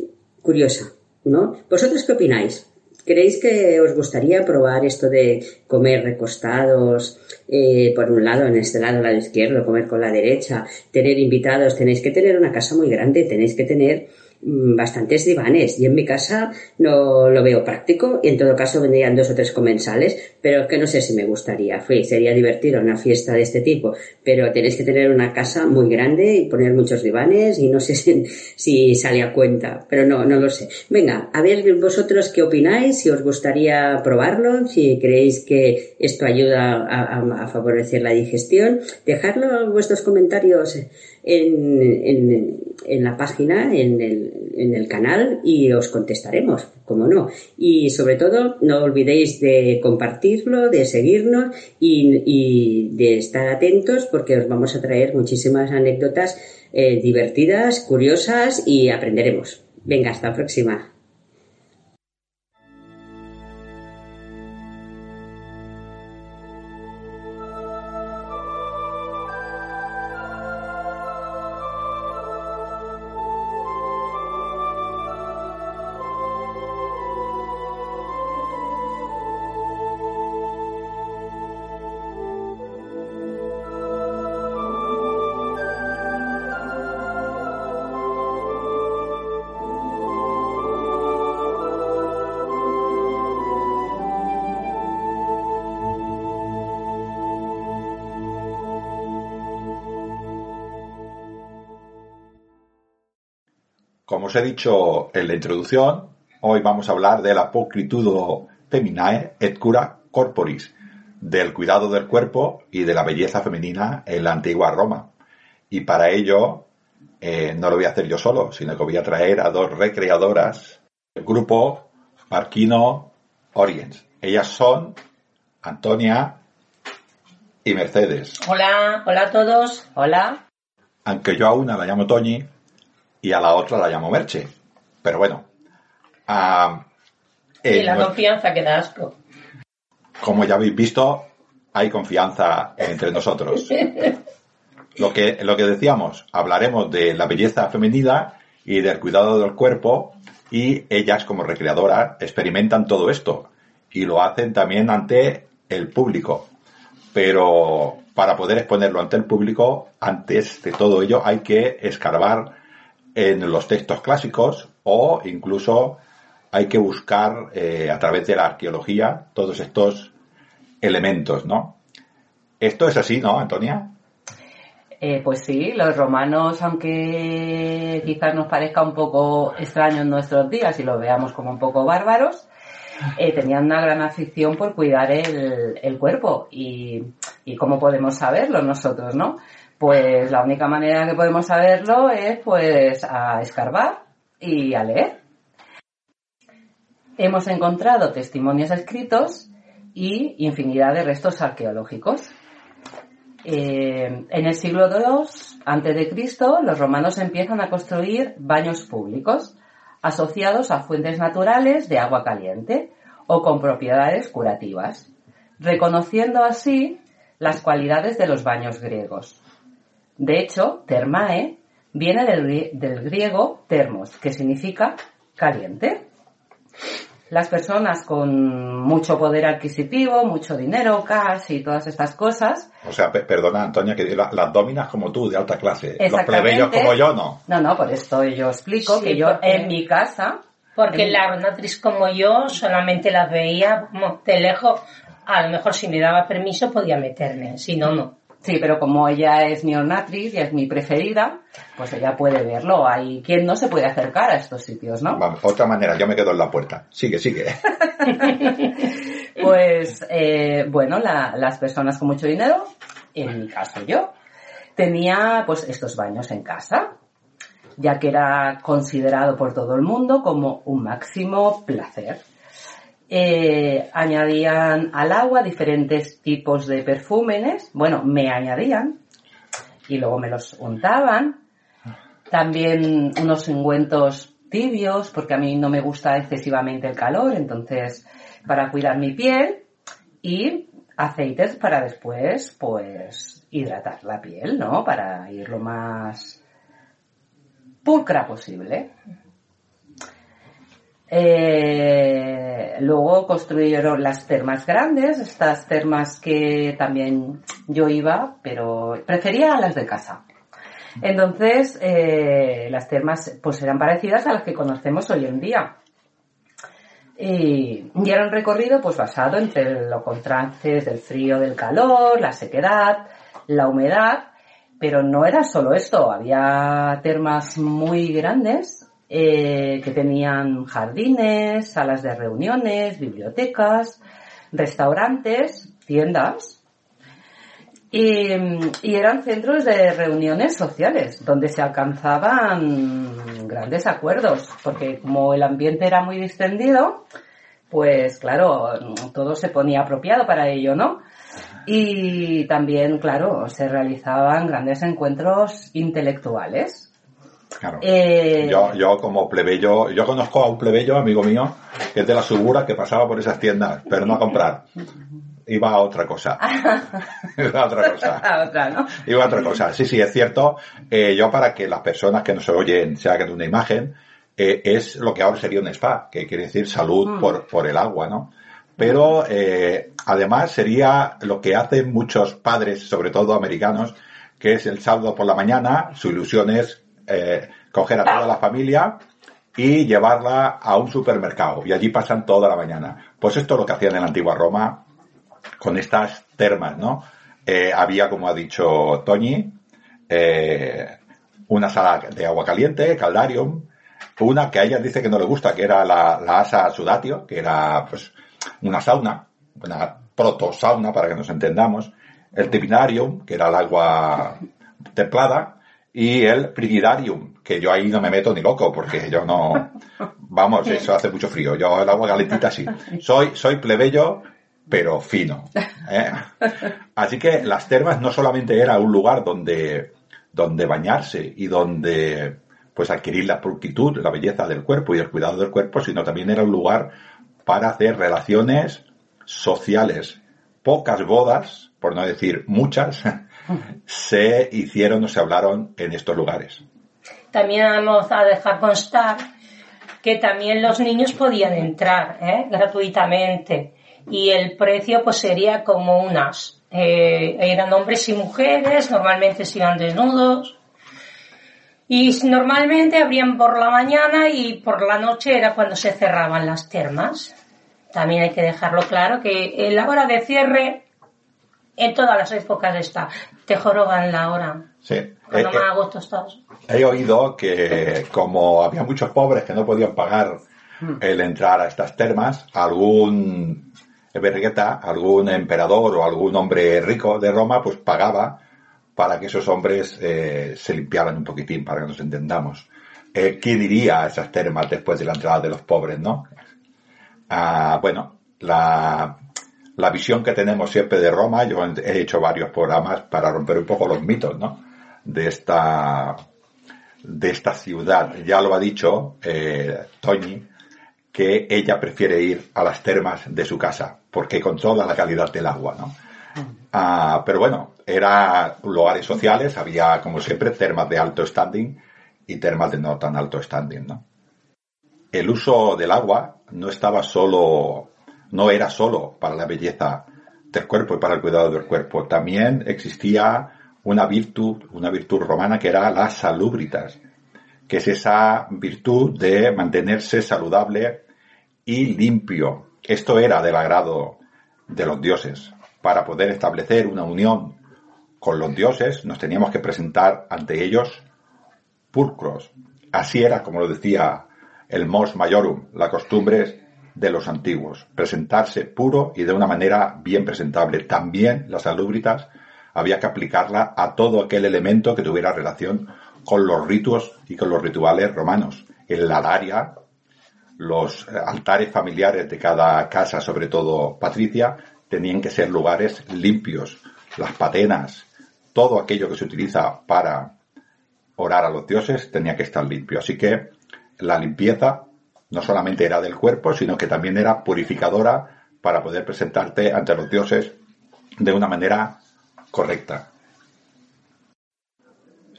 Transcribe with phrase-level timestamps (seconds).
[0.40, 0.92] curiosa,
[1.24, 1.56] ¿no?
[1.68, 2.66] ¿Vosotros qué opináis?
[3.04, 8.78] ¿Creéis que os gustaría probar esto de comer recostados eh, por un lado, en este
[8.78, 11.76] lado, lado izquierdo, comer con la derecha, tener invitados?
[11.76, 14.06] Tenéis que tener una casa muy grande, tenéis que tener
[14.42, 15.78] bastantes divanes.
[15.78, 19.34] Y en mi casa no lo veo práctico y en todo caso vendrían dos o
[19.34, 21.80] tres comensales pero que no sé si me gustaría.
[22.04, 23.94] Sería divertido una fiesta de este tipo
[24.24, 27.94] pero tenéis que tener una casa muy grande y poner muchos divanes y no sé
[28.56, 30.68] si, sale a cuenta pero no, no lo sé.
[30.90, 36.86] Venga, a ver vosotros qué opináis si os gustaría probarlo si creéis que esto ayuda
[36.88, 38.80] a, a favorecer la digestión.
[39.06, 40.78] Dejadlo vuestros comentarios
[41.24, 47.28] en, en, la página, en el, en el canal y os contestaremos, como no.
[47.56, 54.36] Y sobre todo, no olvidéis de compartirlo, de seguirnos y, y de estar atentos porque
[54.38, 56.38] os vamos a traer muchísimas anécdotas
[56.72, 59.64] eh, divertidas, curiosas y aprenderemos.
[59.84, 60.91] Venga, hasta la próxima.
[104.32, 106.08] Os he dicho en la introducción,
[106.40, 110.74] hoy vamos a hablar del apocritudo feminae et cura corporis,
[111.20, 115.10] del cuidado del cuerpo y de la belleza femenina en la antigua Roma.
[115.68, 116.64] Y para ello
[117.20, 119.70] eh, no lo voy a hacer yo solo, sino que voy a traer a dos
[119.70, 120.80] recreadoras
[121.14, 121.90] del grupo
[122.30, 123.12] Marquino
[123.52, 124.02] Oriens.
[124.22, 124.94] Ellas son
[125.60, 126.36] Antonia
[127.64, 128.40] y Mercedes.
[128.48, 129.90] Hola, hola a todos.
[129.94, 130.48] Hola.
[131.04, 132.42] Aunque yo a una la llamo Toñi,
[133.22, 134.46] y a la otra la llamo Merche.
[135.00, 135.44] Pero bueno.
[137.64, 139.14] y la confianza que da asco.
[140.20, 141.26] Como ya habéis visto,
[141.72, 143.68] hay confianza entre nosotros.
[144.96, 150.12] Lo que, lo que decíamos, hablaremos de la belleza femenina y del cuidado del cuerpo
[150.50, 153.48] y ellas como recreadoras experimentan todo esto
[153.90, 156.46] y lo hacen también ante el público.
[157.14, 162.61] Pero para poder exponerlo ante el público, antes de todo ello hay que escarbar
[163.14, 165.98] en los textos clásicos o incluso
[166.50, 170.12] hay que buscar eh, a través de la arqueología todos estos
[170.80, 171.76] elementos, ¿no?
[172.60, 173.90] Esto es así, ¿no, Antonia?
[175.00, 180.78] Eh, pues sí, los romanos, aunque quizás nos parezca un poco extraño en nuestros días
[180.78, 182.46] y lo veamos como un poco bárbaros,
[183.18, 187.02] eh, tenían una gran afición por cuidar el, cuerpo y,
[187.44, 189.38] y cómo podemos saberlo nosotros, ¿no?
[189.82, 194.04] Pues la única manera que podemos saberlo es pues a escarbar
[194.38, 195.22] y a leer.
[197.18, 199.50] Hemos encontrado testimonios escritos
[199.92, 202.30] y infinidad de restos arqueológicos.
[203.44, 209.58] Eh, en el siglo II Cristo, los romanos empiezan a construir baños públicos
[210.00, 212.92] asociados a fuentes naturales de agua caliente
[213.26, 215.12] o con propiedades curativas,
[215.58, 217.00] reconociendo así
[217.40, 219.41] las cualidades de los baños griegos.
[220.16, 221.58] De hecho, termae
[221.92, 222.24] viene
[222.72, 224.96] del, griego termos, que significa
[225.34, 226.08] caliente.
[227.30, 232.70] Las personas con mucho poder adquisitivo, mucho dinero, cash y todas estas cosas.
[232.86, 235.96] O sea, perdona, Antonia, que las dominas como tú, de alta clase.
[235.98, 237.40] Los plebeyos como yo, no.
[237.46, 240.40] No, no, por esto yo explico que yo en mi casa.
[240.74, 243.88] Porque la donatriz como yo solamente las veía
[244.24, 244.80] de lejos.
[245.26, 248.21] A lo mejor si me daba permiso podía meterme, si no, no.
[248.42, 251.40] Sí, pero como ella es mi ornatriz y es mi preferida,
[251.76, 252.88] pues ella puede verlo.
[252.88, 255.16] Hay quien no se puede acercar a estos sitios, ¿no?
[255.16, 256.86] Vamos, otra manera, yo me quedo en la puerta.
[256.90, 257.46] Sigue, sigue.
[259.42, 262.64] pues, eh, bueno, las personas con mucho dinero,
[263.14, 264.12] en mi caso yo,
[264.74, 266.96] tenía pues estos baños en casa,
[267.76, 272.18] ya que era considerado por todo el mundo como un máximo placer.
[273.14, 279.00] Eh, añadían al agua diferentes tipos de perfúmenes, bueno, me añadían
[279.86, 281.40] y luego me los untaban.
[282.30, 288.08] También unos ungüentos tibios, porque a mí no me gusta excesivamente el calor, entonces
[288.46, 289.58] para cuidar mi piel
[290.22, 294.84] y aceites para después, pues, hidratar la piel, ¿no?
[294.84, 296.42] Para ir lo más
[297.84, 298.92] pulcra posible.
[301.14, 309.74] Eh, luego construyeron las termas grandes, estas termas que también yo iba, pero prefería las
[309.74, 310.24] de casa.
[311.02, 315.76] Entonces, eh, las termas pues eran parecidas a las que conocemos hoy en día.
[317.18, 323.06] Y, era un recorrido pues basado entre los contrastes del frío, del calor, la sequedad,
[323.48, 324.30] la humedad,
[324.80, 328.81] pero no era solo esto, había termas muy grandes
[329.14, 334.00] eh, que tenían jardines, salas de reuniones, bibliotecas,
[334.52, 336.64] restaurantes, tiendas,
[337.90, 338.32] y,
[338.82, 346.02] eran centros de reuniones sociales donde se alcanzaban grandes acuerdos, porque como el ambiente era
[346.02, 347.04] muy distendido,
[347.68, 348.70] pues claro,
[349.12, 351.02] todo se ponía apropiado para ello, ¿no?
[351.66, 356.91] Y también, claro, se realizaban grandes encuentros intelectuales.
[357.58, 357.78] Claro.
[357.82, 361.56] Eh, yo, yo como plebeyo, yo conozco a un plebeyo, amigo mío,
[361.94, 364.64] que es de la Subura, que pasaba por esas tiendas, pero no a comprar
[365.46, 366.38] iba a otra cosa.
[367.36, 368.18] iba a otra cosa.
[368.18, 368.86] a otra, ¿no?
[369.06, 369.72] Iba a otra cosa.
[369.72, 370.56] Sí, sí, es cierto.
[370.90, 373.94] Eh, yo para que las personas que nos oyen se hagan una imagen,
[374.36, 377.20] eh, es lo que ahora sería un spa, que quiere decir salud mm.
[377.20, 378.32] por, por el agua, ¿no?
[378.76, 383.94] Pero eh, además sería lo que hacen muchos padres, sobre todo americanos,
[384.38, 388.36] que es el sábado por la mañana, su ilusión es eh, coger a toda la
[388.36, 388.98] familia
[389.56, 393.12] y llevarla a un supermercado y allí pasan toda la mañana.
[393.18, 394.84] Pues esto es lo que hacían en la antigua Roma
[395.58, 397.02] con estas termas, ¿no?
[397.44, 399.52] Eh, había, como ha dicho Toñi,
[400.08, 400.98] eh,
[401.48, 403.64] una sala de agua caliente, caldarium,
[404.20, 407.38] una que a ella dice que no le gusta, que era la, asa sudatio, que
[407.38, 408.12] era pues
[408.62, 409.26] una sauna,
[409.62, 411.92] una proto sauna para que nos entendamos,
[412.32, 414.38] el tepinarium, que era el agua
[414.94, 415.60] templada,
[415.92, 419.72] y el frigidarium, que yo ahí no me meto ni loco, porque yo no,
[420.18, 422.64] vamos, eso hace mucho frío, yo el agua calentita sí.
[423.00, 424.22] Soy, soy plebeyo
[424.68, 425.44] pero fino.
[425.90, 426.10] ¿eh?
[426.94, 429.92] Así que las termas no solamente era un lugar donde,
[430.32, 432.38] donde bañarse y donde
[432.74, 436.30] pues adquirir la pulcritud, la belleza del cuerpo y el cuidado del cuerpo, sino también
[436.30, 436.90] era un lugar
[437.44, 438.84] para hacer relaciones
[439.24, 440.20] sociales.
[440.62, 443.02] Pocas bodas, por no decir muchas,
[443.86, 446.62] se hicieron o se hablaron en estos lugares.
[447.30, 449.16] También vamos a dejar constar
[450.02, 452.46] que también los niños podían entrar ¿eh?
[452.50, 453.74] gratuitamente
[454.10, 456.62] y el precio pues sería como unas.
[456.70, 460.58] Eh, eran hombres y mujeres, normalmente se iban desnudos.
[461.88, 466.68] Y normalmente abrían por la mañana y por la noche era cuando se cerraban las
[466.68, 467.34] termas.
[467.92, 470.84] También hay que dejarlo claro que la hora de cierre
[471.76, 473.08] en todas las épocas está.
[473.44, 474.62] Te joroban la hora.
[474.80, 475.14] Sí.
[475.28, 476.38] Cuando eh, más estás.
[476.68, 480.38] He oído que como había muchos pobres que no podían pagar
[480.80, 480.96] hmm.
[481.00, 483.72] el entrar a estas termas, algún
[484.20, 488.38] Bergueta, algún emperador o algún hombre rico de Roma, pues pagaba
[488.94, 492.68] para que esos hombres eh, se limpiaran un poquitín, para que nos entendamos.
[493.14, 496.24] Eh, ¿Qué diría a esas termas después de la entrada de los pobres, no?
[497.28, 499.18] Ah, bueno, la,
[499.76, 503.66] la visión que tenemos siempre de Roma, yo he hecho varios programas para romper un
[503.66, 504.62] poco los mitos, ¿no?
[505.04, 506.16] De esta,
[507.02, 508.14] de esta ciudad.
[508.24, 510.46] Ya lo ha dicho eh, Toñi,
[511.10, 515.46] que ella prefiere ir a las termas de su casa, porque controla la calidad del
[515.46, 515.94] agua, ¿no?
[516.72, 521.78] Ah, pero bueno, eran lugares sociales, había como siempre termas de alto standing
[522.26, 524.04] y termas de no tan alto standing, ¿no?
[525.10, 527.90] El uso del agua no estaba solo,
[528.32, 530.04] no era solo para la belleza
[530.44, 533.50] del cuerpo y para el cuidado del cuerpo, también existía
[533.84, 536.98] una virtud, una virtud romana que era la salubritas,
[537.68, 541.04] que es esa virtud de mantenerse saludable
[541.64, 542.72] y limpio.
[542.82, 544.18] Esto era del agrado
[544.66, 545.52] de los dioses.
[545.80, 547.56] Para poder establecer una unión
[548.18, 551.02] con los dioses nos teníamos que presentar ante ellos
[551.90, 552.50] pulcros.
[552.92, 554.26] Así era, como lo decía
[554.68, 556.61] el mos majorum, la costumbre
[556.94, 560.84] de los antiguos, presentarse puro y de una manera bien presentable.
[560.84, 562.28] También las salubritas
[562.74, 565.88] había que aplicarla a todo aquel elemento que tuviera relación
[566.24, 568.64] con los ritos y con los rituales romanos.
[568.86, 569.74] El ladaria,
[570.58, 574.56] los altares familiares de cada casa, sobre todo patricia,
[574.88, 576.78] tenían que ser lugares limpios.
[577.16, 578.06] Las patenas,
[578.52, 580.38] todo aquello que se utiliza para
[581.16, 582.98] orar a los dioses tenía que estar limpio.
[582.98, 583.50] Así que
[583.98, 584.84] la limpieza
[585.32, 590.08] no solamente era del cuerpo, sino que también era purificadora para poder presentarte ante los
[590.10, 590.52] dioses
[591.18, 591.98] de una manera
[592.50, 593.08] correcta.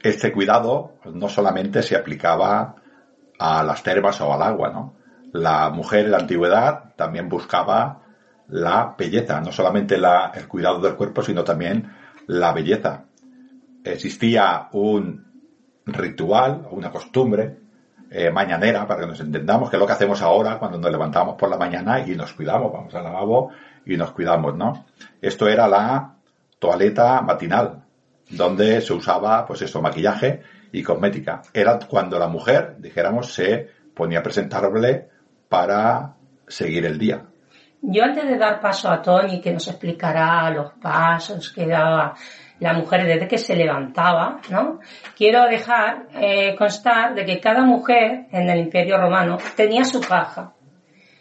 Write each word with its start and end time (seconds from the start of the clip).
Este 0.02 0.32
cuidado 0.32 0.94
no 1.04 1.28
solamente 1.28 1.82
se 1.82 1.96
aplicaba 1.96 2.74
a 3.38 3.62
las 3.62 3.82
termas 3.84 4.20
o 4.20 4.32
al 4.32 4.42
agua, 4.42 4.70
¿no? 4.70 4.94
La 5.32 5.70
mujer 5.70 6.06
en 6.06 6.10
la 6.10 6.18
antigüedad 6.18 6.94
también 6.96 7.28
buscaba 7.28 8.02
la 8.48 8.94
belleza, 8.98 9.40
no 9.40 9.52
solamente 9.52 9.96
la, 9.96 10.32
el 10.34 10.48
cuidado 10.48 10.80
del 10.80 10.96
cuerpo, 10.96 11.22
sino 11.22 11.44
también 11.44 11.90
la 12.26 12.52
belleza. 12.52 13.04
Existía 13.84 14.68
un 14.72 15.24
ritual, 15.86 16.66
una 16.70 16.90
costumbre 16.90 17.63
eh, 18.10 18.30
mañanera, 18.30 18.86
para 18.86 19.00
que 19.00 19.06
nos 19.06 19.20
entendamos, 19.20 19.70
que 19.70 19.76
es 19.76 19.80
lo 19.80 19.86
que 19.86 19.92
hacemos 19.92 20.22
ahora 20.22 20.58
cuando 20.58 20.78
nos 20.78 20.90
levantamos 20.90 21.36
por 21.36 21.48
la 21.48 21.56
mañana 21.56 22.00
y 22.00 22.14
nos 22.14 22.32
cuidamos, 22.32 22.72
vamos 22.72 22.94
al 22.94 23.04
lavabo 23.04 23.50
y 23.84 23.96
nos 23.96 24.12
cuidamos, 24.12 24.54
¿no? 24.54 24.86
Esto 25.20 25.48
era 25.48 25.66
la 25.66 26.14
toaleta 26.58 27.20
matinal, 27.22 27.82
donde 28.30 28.80
se 28.80 28.92
usaba, 28.92 29.44
pues 29.46 29.62
esto, 29.62 29.82
maquillaje 29.82 30.42
y 30.72 30.82
cosmética. 30.82 31.42
Era 31.52 31.78
cuando 31.88 32.18
la 32.18 32.28
mujer, 32.28 32.76
dijéramos, 32.78 33.32
se 33.32 33.68
ponía 33.94 34.22
presentable 34.22 35.08
para 35.48 36.14
seguir 36.48 36.84
el 36.86 36.98
día. 36.98 37.24
Yo 37.80 38.02
antes 38.02 38.26
de 38.26 38.38
dar 38.38 38.60
paso 38.60 38.90
a 38.90 39.02
Tony, 39.02 39.40
que 39.40 39.52
nos 39.52 39.68
explicará 39.68 40.50
los 40.50 40.72
pasos 40.80 41.52
que 41.52 41.66
daba 41.66 42.14
la 42.64 42.72
mujer 42.72 43.04
desde 43.04 43.28
que 43.28 43.36
se 43.36 43.54
levantaba, 43.54 44.40
¿no? 44.48 44.80
Quiero 45.14 45.44
dejar 45.44 46.06
eh, 46.14 46.54
constar 46.56 47.14
de 47.14 47.26
que 47.26 47.38
cada 47.38 47.62
mujer 47.62 48.26
en 48.32 48.48
el 48.48 48.58
Imperio 48.58 48.96
Romano 48.96 49.36
tenía 49.54 49.84
su 49.84 50.00
caja. 50.00 50.54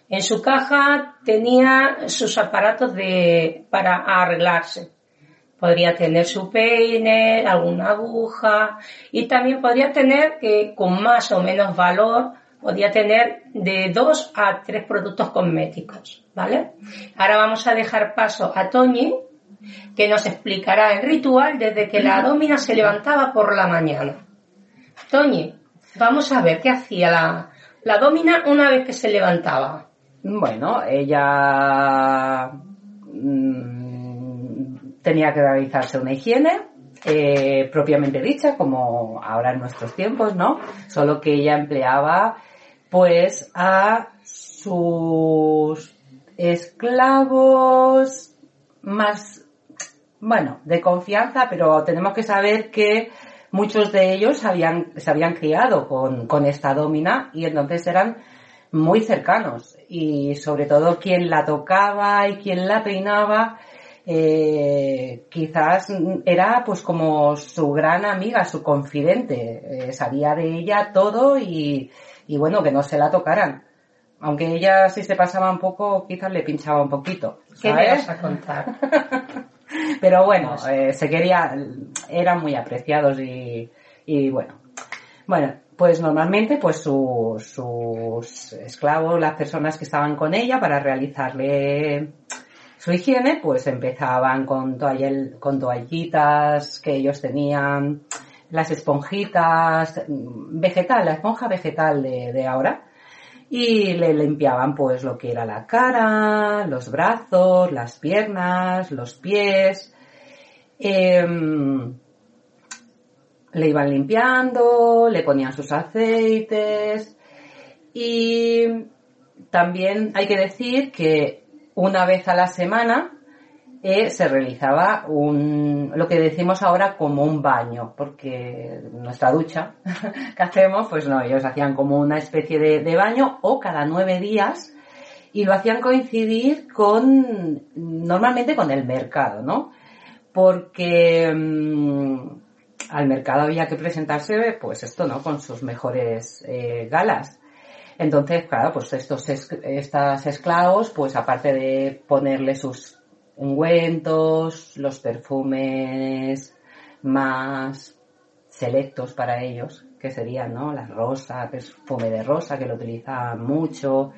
En 0.07 0.21
su 0.21 0.41
caja 0.41 1.15
tenía 1.25 2.07
sus 2.07 2.37
aparatos 2.37 2.95
de, 2.95 3.65
para 3.69 3.97
arreglarse. 3.97 4.91
Podría 5.59 5.93
tener 5.95 6.25
su 6.25 6.49
peine, 6.49 7.45
alguna 7.45 7.89
aguja 7.89 8.77
y 9.11 9.27
también 9.27 9.61
podría 9.61 9.91
tener 9.91 10.39
que 10.39 10.73
con 10.73 11.03
más 11.03 11.29
o 11.33 11.43
menos 11.43 11.75
valor 11.75 12.31
podía 12.61 12.89
tener 12.89 13.43
de 13.53 13.91
dos 13.93 14.31
a 14.33 14.61
tres 14.61 14.85
productos 14.85 15.29
cosméticos, 15.31 16.23
¿vale? 16.33 16.71
Ahora 17.17 17.35
vamos 17.35 17.67
a 17.67 17.75
dejar 17.75 18.15
paso 18.15 18.53
a 18.55 18.69
Toñi, 18.69 19.13
que 19.95 20.07
nos 20.07 20.25
explicará 20.25 20.93
el 20.93 21.01
ritual 21.01 21.57
desde 21.57 21.87
que 21.89 22.01
la 22.01 22.21
domina 22.21 22.57
se 22.57 22.75
levantaba 22.75 23.31
por 23.33 23.55
la 23.55 23.67
mañana. 23.67 24.25
Toñi, 25.09 25.53
vamos 25.95 26.31
a 26.31 26.41
ver 26.41 26.61
qué 26.61 26.69
hacía 26.69 27.11
la, 27.11 27.49
la 27.83 27.97
domina 27.97 28.43
una 28.45 28.69
vez 28.69 28.85
que 28.85 28.93
se 28.93 29.09
levantaba. 29.09 29.89
Bueno, 30.23 30.81
ella 30.87 32.51
mm, 33.11 33.73
tenía 35.01 35.33
que 35.33 35.41
realizarse 35.41 35.99
una 35.99 36.13
higiene, 36.13 36.61
eh, 37.05 37.69
propiamente 37.71 38.21
dicha, 38.21 38.55
como 38.55 39.21
ahora 39.21 39.51
en 39.51 39.59
nuestros 39.59 39.93
tiempos, 39.95 40.35
¿no? 40.35 40.59
Solo 40.87 41.19
que 41.19 41.33
ella 41.33 41.55
empleaba 41.55 42.37
pues 42.89 43.51
a 43.53 44.13
sus 44.23 45.93
esclavos 46.37 48.33
más, 48.81 49.32
bueno, 50.23 50.61
de 50.63 50.79
confianza, 50.79 51.47
pero 51.49 51.83
tenemos 51.83 52.13
que 52.13 52.23
saber 52.23 52.71
que 52.71 53.11
muchos 53.51 53.91
de 53.91 54.13
ellos 54.13 54.45
habían, 54.45 54.93
se 54.95 55.11
habían 55.11 55.33
criado 55.33 55.87
con, 55.87 56.27
con 56.27 56.45
esta 56.45 56.73
domina 56.73 57.29
y 57.33 57.45
entonces 57.45 57.85
eran 57.87 58.17
muy 58.71 59.01
cercanos 59.01 59.77
y 59.89 60.35
sobre 60.35 60.65
todo 60.65 60.97
quien 60.97 61.29
la 61.29 61.43
tocaba 61.43 62.27
y 62.29 62.37
quien 62.37 62.67
la 62.67 62.83
peinaba 62.83 63.59
eh, 64.05 65.25
quizás 65.29 65.91
era 66.25 66.63
pues 66.65 66.81
como 66.81 67.35
su 67.35 67.71
gran 67.73 68.05
amiga, 68.05 68.45
su 68.45 68.63
confidente, 68.63 69.87
eh, 69.87 69.91
sabía 69.91 70.35
de 70.35 70.57
ella 70.57 70.91
todo 70.93 71.37
y, 71.37 71.91
y 72.27 72.37
bueno, 72.37 72.63
que 72.63 72.71
no 72.71 72.81
se 72.81 72.97
la 72.97 73.11
tocaran. 73.11 73.65
Aunque 74.21 74.47
ella 74.55 74.87
si 74.87 75.03
se 75.03 75.17
pasaba 75.17 75.51
un 75.51 75.59
poco, 75.59 76.07
quizás 76.07 76.31
le 76.31 76.43
pinchaba 76.43 76.81
un 76.81 76.89
poquito. 76.89 77.39
¿Qué 77.61 77.73
me 77.73 77.87
vas 77.87 78.07
a 78.07 78.21
contar? 78.21 79.49
Pero 80.01 80.25
bueno, 80.25 80.55
eh, 80.69 80.93
se 80.93 81.09
quería, 81.09 81.55
eran 82.09 82.41
muy 82.41 82.55
apreciados 82.55 83.19
y, 83.19 83.69
y 84.05 84.29
bueno. 84.29 84.55
Bueno, 85.25 85.53
pues 85.77 86.01
normalmente 86.01 86.57
pues 86.57 86.77
sus, 86.77 87.45
sus 87.45 88.53
esclavos, 88.53 89.19
las 89.19 89.33
personas 89.35 89.77
que 89.77 89.85
estaban 89.85 90.15
con 90.15 90.33
ella 90.33 90.59
para 90.59 90.79
realizarle 90.79 92.13
su 92.77 92.91
higiene, 92.91 93.39
pues 93.41 93.65
empezaban 93.67 94.45
con, 94.45 94.77
toall, 94.77 95.37
con 95.39 95.59
toallitas 95.59 96.81
que 96.81 96.95
ellos 96.95 97.21
tenían, 97.21 98.01
las 98.49 98.71
esponjitas, 98.71 100.03
vegetal, 100.07 101.05
la 101.05 101.13
esponja 101.13 101.47
vegetal 101.47 102.03
de, 102.03 102.45
ahora, 102.45 102.83
y 103.55 103.93
le 103.93 104.15
limpiaban 104.15 104.73
pues 104.73 105.03
lo 105.03 105.15
que 105.15 105.29
era 105.29 105.45
la 105.45 105.67
cara, 105.67 106.65
los 106.65 106.89
brazos, 106.89 107.71
las 107.71 107.99
piernas, 107.99 108.91
los 108.91 109.13
pies, 109.13 109.93
em, 110.79 111.93
le 113.51 113.67
iban 113.67 113.91
limpiando, 113.91 115.07
le 115.07 115.21
ponían 115.21 115.53
sus 115.53 115.71
aceites. 115.71 117.15
Y 117.93 118.87
también 119.51 120.13
hay 120.15 120.25
que 120.25 120.37
decir 120.37 120.91
que 120.91 121.43
una 121.75 122.07
vez 122.07 122.27
a 122.27 122.33
la 122.33 122.47
semana 122.47 123.19
eh, 123.85 124.09
se 124.11 124.29
realizaba 124.29 125.03
un, 125.09 125.91
lo 125.93 126.07
que 126.07 126.17
decimos 126.17 126.63
ahora 126.63 126.95
como 126.95 127.23
un 127.23 127.41
baño, 127.41 127.93
porque 127.97 128.79
nuestra 128.93 129.29
ducha 129.29 129.75
que 130.37 130.41
hacemos, 130.41 130.87
pues 130.87 131.05
no, 131.05 131.19
ellos 131.19 131.43
hacían 131.43 131.75
como 131.75 131.99
una 131.99 132.17
especie 132.17 132.57
de, 132.59 132.95
baño 132.95 133.39
o 133.41 133.59
cada 133.59 133.83
nueve 133.83 134.21
días 134.21 134.73
y 135.33 135.43
lo 135.43 135.53
hacían 135.53 135.81
coincidir 135.81 136.71
con, 136.71 137.63
normalmente 137.75 138.55
con 138.55 138.71
el 138.71 138.85
mercado, 138.85 139.41
¿no? 139.41 139.73
Porque 140.31 141.29
mm, 141.35 142.29
al 142.89 143.07
mercado 143.07 143.41
había 143.41 143.67
que 143.67 143.75
presentarse, 143.75 144.57
pues 144.61 144.83
esto, 144.83 145.05
¿no? 145.05 145.21
Con 145.21 145.41
sus 145.41 145.61
mejores 145.61 146.41
eh, 146.47 146.87
galas. 146.89 147.37
Entonces, 147.97 148.45
claro, 148.47 148.71
pues 148.71 148.93
estos 148.93 149.27
esclavos, 149.27 150.89
pues 150.91 151.17
aparte 151.17 151.51
de 151.51 152.01
ponerle 152.07 152.55
sus 152.55 153.02
ungüentos, 153.35 154.77
los 154.77 154.99
perfumes 154.99 156.55
más 157.01 157.97
selectos 158.49 159.13
para 159.13 159.43
ellos, 159.43 159.85
que 159.99 160.11
serían, 160.11 160.53
¿no? 160.53 160.73
La 160.73 160.85
rosa, 160.85 161.49
perfume 161.49 162.09
de 162.09 162.23
rosa, 162.23 162.57
que 162.57 162.65
lo 162.65 162.75
utilizaban 162.75 163.43
mucho 163.45 164.13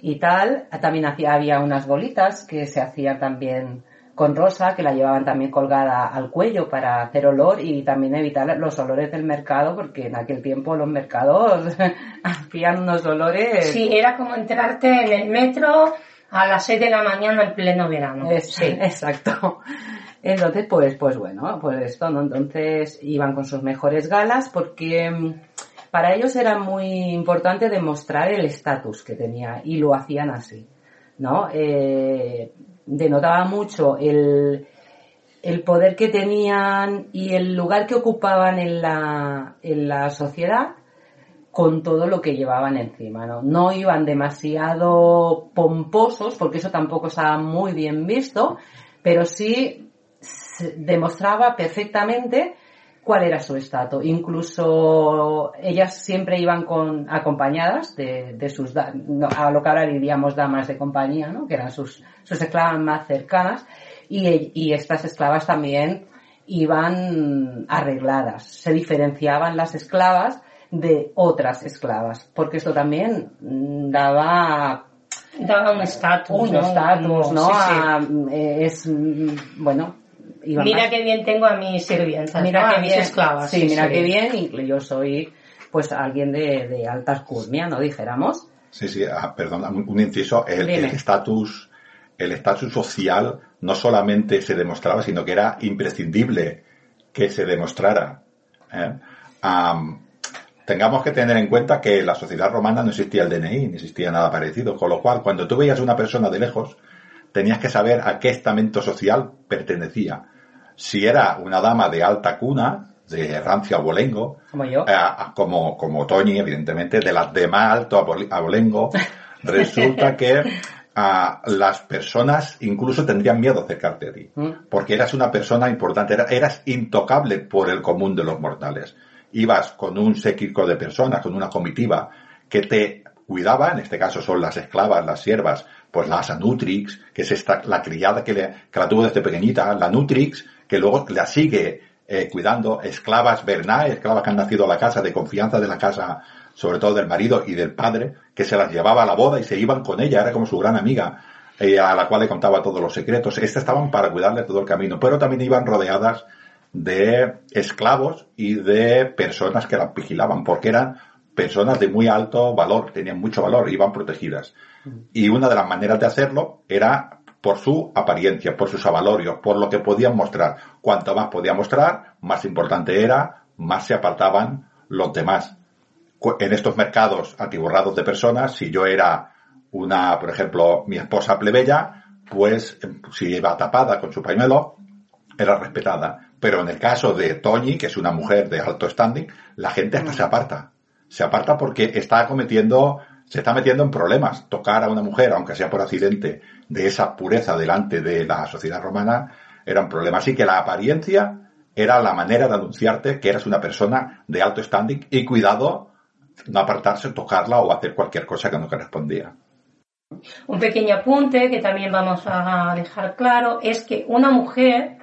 y 0.00 0.18
tal. 0.18 0.68
También 0.80 1.06
hacía, 1.06 1.34
había 1.34 1.60
unas 1.60 1.86
bolitas 1.86 2.46
que 2.46 2.66
se 2.66 2.80
hacían 2.80 3.18
también 3.18 3.82
con 4.14 4.36
rosa, 4.36 4.74
que 4.74 4.82
la 4.82 4.92
llevaban 4.92 5.24
también 5.24 5.50
colgada 5.50 6.06
al 6.06 6.30
cuello 6.30 6.68
para 6.68 7.02
hacer 7.02 7.26
olor 7.26 7.60
y 7.60 7.82
también 7.82 8.14
evitar 8.14 8.56
los 8.58 8.78
olores 8.78 9.10
del 9.10 9.24
mercado, 9.24 9.74
porque 9.74 10.06
en 10.06 10.16
aquel 10.16 10.42
tiempo 10.42 10.76
los 10.76 10.88
mercados 10.88 11.76
hacían 12.22 12.82
unos 12.82 13.04
olores. 13.06 13.72
Sí, 13.72 13.88
era 13.90 14.16
como 14.16 14.34
entrarte 14.34 14.88
en 14.88 15.22
el 15.22 15.30
metro 15.30 15.94
a 16.32 16.46
las 16.46 16.64
6 16.64 16.80
de 16.80 16.90
la 16.90 17.02
mañana 17.02 17.44
en 17.44 17.54
pleno 17.54 17.88
verano. 17.88 18.28
sí, 18.40 18.64
exacto. 18.80 19.60
Entonces, 20.22 20.66
pues, 20.68 20.96
pues 20.96 21.18
bueno, 21.18 21.58
pues 21.60 21.82
esto, 21.82 22.08
¿no? 22.08 22.22
Entonces 22.22 22.98
iban 23.02 23.34
con 23.34 23.44
sus 23.44 23.62
mejores 23.62 24.08
galas 24.08 24.48
porque 24.48 25.10
mm, 25.10 25.34
para 25.90 26.14
ellos 26.14 26.34
era 26.34 26.58
muy 26.58 26.86
importante 27.12 27.68
demostrar 27.68 28.32
el 28.32 28.46
estatus 28.46 29.04
que 29.04 29.14
tenía 29.14 29.60
y 29.62 29.76
lo 29.76 29.94
hacían 29.94 30.30
así, 30.30 30.66
¿no? 31.18 31.48
Eh, 31.52 32.52
denotaba 32.86 33.44
mucho 33.44 33.98
el, 33.98 34.66
el 35.42 35.62
poder 35.62 35.96
que 35.96 36.08
tenían 36.08 37.08
y 37.12 37.34
el 37.34 37.54
lugar 37.54 37.86
que 37.86 37.96
ocupaban 37.96 38.58
en 38.58 38.80
la, 38.80 39.56
en 39.62 39.86
la 39.86 40.08
sociedad 40.08 40.76
con 41.52 41.82
todo 41.82 42.06
lo 42.06 42.22
que 42.22 42.34
llevaban 42.34 42.78
encima, 42.78 43.26
¿no? 43.26 43.42
No 43.42 43.72
iban 43.72 44.06
demasiado 44.06 45.50
pomposos, 45.54 46.34
porque 46.36 46.56
eso 46.56 46.70
tampoco 46.70 47.08
estaba 47.08 47.36
muy 47.38 47.74
bien 47.74 48.06
visto, 48.06 48.56
pero 49.02 49.26
sí 49.26 49.92
demostraba 50.78 51.54
perfectamente 51.54 52.54
cuál 53.04 53.24
era 53.24 53.38
su 53.38 53.54
estatus. 53.56 54.02
Incluso 54.02 55.52
ellas 55.60 56.02
siempre 56.02 56.40
iban 56.40 56.64
acompañadas 57.10 57.96
de, 57.96 58.48
sus, 58.48 58.74
a 58.74 59.50
lo 59.50 59.62
que 59.62 59.68
ahora 59.68 59.86
diríamos 59.86 60.34
damas 60.34 60.68
de 60.68 60.78
compañía, 60.78 61.28
¿no? 61.28 61.46
Que 61.46 61.54
eran 61.54 61.70
sus, 61.70 62.02
esclavas 62.30 62.80
más 62.80 63.06
cercanas, 63.06 63.66
y 64.08 64.72
estas 64.72 65.04
esclavas 65.04 65.46
también 65.46 66.06
iban 66.46 67.66
arregladas. 67.68 68.44
Se 68.44 68.72
diferenciaban 68.72 69.54
las 69.54 69.74
esclavas 69.74 70.42
de 70.72 71.12
otras 71.14 71.62
esclavas, 71.64 72.28
porque 72.34 72.56
esto 72.56 72.72
también 72.72 73.30
mm, 73.40 73.90
daba 73.90 74.86
daba 75.38 75.72
un 75.72 75.82
estatus, 75.82 76.36
un 76.48 76.52
¿no? 76.52 76.60
estatus, 76.60 77.32
¿no? 77.32 77.46
Sí, 77.46 77.52
sí. 77.52 77.72
A- 77.74 78.00
eh, 78.32 78.64
es, 78.64 78.86
mm, 78.86 79.62
bueno, 79.62 79.94
iba 80.44 80.64
Mira 80.64 80.80
más- 80.80 80.88
qué 80.90 81.02
bien 81.02 81.24
tengo 81.24 81.44
a 81.46 81.56
mis 81.56 81.84
sirvientas, 81.86 82.42
mira 82.42 82.62
¿no? 82.62 82.68
qué 82.70 82.74
a 82.76 82.78
mis 82.80 82.88
bien, 82.88 83.00
esclavas. 83.02 83.50
sí, 83.50 83.66
mira 83.68 83.88
qué 83.88 84.02
bien, 84.02 84.34
y 84.34 84.66
yo 84.66 84.80
soy 84.80 85.32
pues 85.70 85.92
alguien 85.92 86.32
de, 86.32 86.66
de 86.68 86.88
alta 86.88 87.12
alcurnia, 87.12 87.66
¿no? 87.68 87.78
Dijéramos. 87.78 88.48
Sí, 88.70 88.88
sí, 88.88 89.04
ah, 89.04 89.34
perdón, 89.36 89.84
un, 89.86 90.00
inciso, 90.00 90.46
el 90.46 90.68
estatus, 90.70 91.70
el 92.16 92.32
estatus 92.32 92.72
social 92.72 93.38
no 93.60 93.74
solamente 93.74 94.40
se 94.40 94.54
demostraba, 94.54 95.02
sino 95.02 95.22
que 95.24 95.32
era 95.32 95.58
imprescindible 95.60 96.64
que 97.12 97.28
se 97.28 97.44
demostrara. 97.44 98.22
¿eh? 98.72 98.94
Tengamos 100.64 101.02
que 101.02 101.10
tener 101.12 101.36
en 101.36 101.48
cuenta 101.48 101.80
que 101.80 102.00
en 102.00 102.06
la 102.06 102.14
sociedad 102.14 102.50
romana 102.50 102.82
no 102.82 102.90
existía 102.90 103.22
el 103.24 103.28
DNI, 103.30 103.68
ni 103.68 103.74
existía 103.74 104.10
nada 104.10 104.30
parecido, 104.30 104.76
con 104.76 104.88
lo 104.90 105.00
cual 105.00 105.22
cuando 105.22 105.46
tú 105.48 105.56
veías 105.56 105.78
a 105.80 105.82
una 105.82 105.96
persona 105.96 106.30
de 106.30 106.38
lejos, 106.38 106.76
tenías 107.32 107.58
que 107.58 107.68
saber 107.68 108.00
a 108.04 108.18
qué 108.18 108.28
estamento 108.30 108.82
social 108.82 109.30
pertenecía. 109.48 110.22
Si 110.76 111.06
era 111.06 111.38
una 111.38 111.60
dama 111.60 111.88
de 111.88 112.02
alta 112.02 112.38
cuna, 112.38 112.88
de 113.08 113.40
rancia 113.40 113.76
abolengo, 113.76 114.38
Como 114.50 114.64
yo. 114.64 114.84
eh, 114.88 114.94
como, 115.34 115.76
como 115.76 116.06
Toñi, 116.06 116.38
evidentemente, 116.38 117.00
de 117.00 117.12
las 117.12 117.32
de 117.32 117.46
más 117.48 117.72
alto 117.78 117.98
abol- 118.04 118.28
abolengo, 118.30 118.90
resulta 119.42 120.16
que 120.16 120.42
ah, 120.94 121.42
las 121.46 121.80
personas 121.80 122.56
incluso 122.60 123.04
tendrían 123.04 123.40
miedo 123.40 123.60
a 123.60 123.64
acercarte 123.64 124.08
a 124.08 124.12
ti, 124.12 124.30
Mm. 124.34 124.50
porque 124.70 124.94
eras 124.94 125.12
una 125.14 125.30
persona 125.30 125.68
importante, 125.68 126.14
era- 126.14 126.24
eras 126.24 126.62
intocable 126.66 127.38
por 127.40 127.68
el 127.70 127.80
común 127.82 128.14
de 128.14 128.24
los 128.24 128.38
mortales. 128.40 128.94
Ibas 129.32 129.72
con 129.72 129.98
un 129.98 130.14
séquito 130.14 130.66
de 130.66 130.76
personas, 130.76 131.20
con 131.20 131.34
una 131.34 131.48
comitiva 131.48 132.10
que 132.48 132.62
te 132.62 133.04
cuidaba, 133.26 133.70
en 133.70 133.78
este 133.78 133.98
caso 133.98 134.20
son 134.20 134.40
las 134.40 134.56
esclavas, 134.56 135.04
las 135.06 135.22
siervas, 135.22 135.64
pues 135.90 136.08
la 136.08 136.18
asa 136.18 136.38
Nutrix, 136.38 137.00
que 137.12 137.22
es 137.22 137.32
esta, 137.32 137.62
la 137.64 137.80
criada 137.82 138.22
que, 138.22 138.32
le, 138.32 138.54
que 138.70 138.80
la 138.80 138.88
tuvo 138.88 139.04
desde 139.04 139.20
pequeñita, 139.20 139.74
la 139.74 139.88
Nutrix, 139.88 140.44
que 140.66 140.78
luego 140.78 141.06
la 141.08 141.26
sigue 141.26 141.80
eh, 142.06 142.28
cuidando, 142.30 142.80
esclavas 142.82 143.44
Bernae, 143.44 143.92
esclavas 143.92 144.22
que 144.22 144.30
han 144.30 144.36
nacido 144.36 144.64
a 144.64 144.68
la 144.68 144.78
casa, 144.78 145.00
de 145.00 145.12
confianza 145.12 145.60
de 145.60 145.68
la 145.68 145.78
casa, 145.78 146.22
sobre 146.54 146.78
todo 146.78 146.94
del 146.94 147.06
marido 147.06 147.44
y 147.46 147.54
del 147.54 147.74
padre, 147.74 148.14
que 148.34 148.44
se 148.44 148.56
las 148.56 148.70
llevaba 148.70 149.02
a 149.02 149.06
la 149.06 149.14
boda 149.14 149.40
y 149.40 149.44
se 149.44 149.58
iban 149.58 149.82
con 149.82 150.00
ella, 150.00 150.20
era 150.20 150.32
como 150.32 150.44
su 150.44 150.58
gran 150.58 150.76
amiga, 150.76 151.22
eh, 151.58 151.78
a 151.78 151.94
la 151.94 152.08
cual 152.08 152.22
le 152.22 152.28
contaba 152.28 152.62
todos 152.62 152.80
los 152.80 152.92
secretos. 152.92 153.38
Estas 153.38 153.62
estaban 153.62 153.90
para 153.90 154.10
cuidarle 154.10 154.42
todo 154.42 154.60
el 154.60 154.66
camino, 154.66 154.98
pero 155.00 155.18
también 155.18 155.40
iban 155.40 155.64
rodeadas 155.64 156.26
de 156.72 157.40
esclavos 157.50 158.26
y 158.36 158.54
de 158.54 159.06
personas 159.06 159.66
que 159.66 159.76
las 159.76 159.94
vigilaban, 159.94 160.44
porque 160.44 160.70
eran 160.70 160.98
personas 161.34 161.78
de 161.78 161.88
muy 161.88 162.08
alto 162.08 162.54
valor, 162.54 162.92
tenían 162.92 163.20
mucho 163.20 163.42
valor, 163.42 163.70
iban 163.70 163.92
protegidas. 163.92 164.54
Y 165.12 165.28
una 165.28 165.48
de 165.48 165.54
las 165.54 165.68
maneras 165.68 166.00
de 166.00 166.06
hacerlo 166.06 166.62
era 166.68 167.20
por 167.40 167.58
su 167.58 167.92
apariencia, 167.94 168.56
por 168.56 168.68
sus 168.68 168.84
avalorios, 168.86 169.38
por 169.42 169.56
lo 169.56 169.68
que 169.68 169.80
podían 169.80 170.16
mostrar. 170.16 170.56
Cuanto 170.80 171.14
más 171.14 171.28
podía 171.28 171.54
mostrar, 171.54 172.14
más 172.20 172.44
importante 172.44 173.02
era, 173.02 173.44
más 173.56 173.86
se 173.86 173.94
apartaban 173.94 174.68
los 174.88 175.12
demás. 175.12 175.56
En 176.38 176.52
estos 176.52 176.76
mercados 176.76 177.34
atiborrados 177.38 177.96
de 177.96 178.04
personas, 178.04 178.54
si 178.54 178.70
yo 178.70 178.86
era 178.86 179.32
una, 179.72 180.18
por 180.20 180.30
ejemplo, 180.30 180.84
mi 180.86 180.96
esposa 180.98 181.38
plebeya, 181.38 182.04
pues 182.30 182.78
eh, 182.82 183.00
si 183.10 183.34
iba 183.34 183.56
tapada 183.56 184.00
con 184.00 184.12
su 184.12 184.22
pañuelo, 184.22 184.76
era 185.36 185.58
respetada. 185.58 186.31
Pero 186.42 186.60
en 186.60 186.68
el 186.70 186.80
caso 186.80 187.14
de 187.14 187.34
Toñi, 187.34 187.78
que 187.78 187.86
es 187.86 187.96
una 187.96 188.10
mujer 188.10 188.48
de 188.48 188.58
alto 188.58 188.90
standing, 188.90 189.28
la 189.54 189.70
gente 189.70 189.98
hasta 189.98 190.12
se 190.12 190.22
aparta. 190.24 190.72
Se 191.06 191.22
aparta 191.22 191.56
porque 191.56 191.92
está 191.94 192.26
cometiendo, 192.26 192.98
se 193.26 193.38
está 193.38 193.54
metiendo 193.54 193.84
en 193.84 193.92
problemas. 193.92 194.48
Tocar 194.48 194.82
a 194.82 194.90
una 194.90 195.02
mujer, 195.02 195.32
aunque 195.32 195.54
sea 195.54 195.70
por 195.70 195.80
accidente, 195.80 196.42
de 196.68 196.86
esa 196.88 197.14
pureza 197.14 197.56
delante 197.56 198.00
de 198.00 198.24
la 198.24 198.44
sociedad 198.46 198.82
romana, 198.82 199.30
era 199.64 199.82
un 199.82 199.88
problema. 199.88 200.18
Así 200.18 200.34
que 200.34 200.44
la 200.44 200.58
apariencia 200.58 201.48
era 201.76 202.02
la 202.02 202.12
manera 202.12 202.48
de 202.48 202.54
anunciarte 202.54 203.20
que 203.20 203.28
eras 203.28 203.46
una 203.46 203.60
persona 203.60 204.24
de 204.26 204.42
alto 204.42 204.64
standing 204.64 205.06
y 205.10 205.24
cuidado 205.24 205.92
no 206.48 206.58
apartarse, 206.58 207.12
tocarla 207.12 207.60
o 207.60 207.70
hacer 207.70 207.94
cualquier 207.94 208.26
cosa 208.26 208.50
que 208.50 208.58
no 208.58 208.66
correspondía. 208.66 209.32
Un 210.48 210.58
pequeño 210.58 210.96
apunte 210.96 211.48
que 211.48 211.60
también 211.60 211.92
vamos 211.92 212.24
a 212.26 212.74
dejar 212.74 213.14
claro 213.14 213.60
es 213.62 213.84
que 213.84 214.04
una 214.08 214.32
mujer 214.32 215.01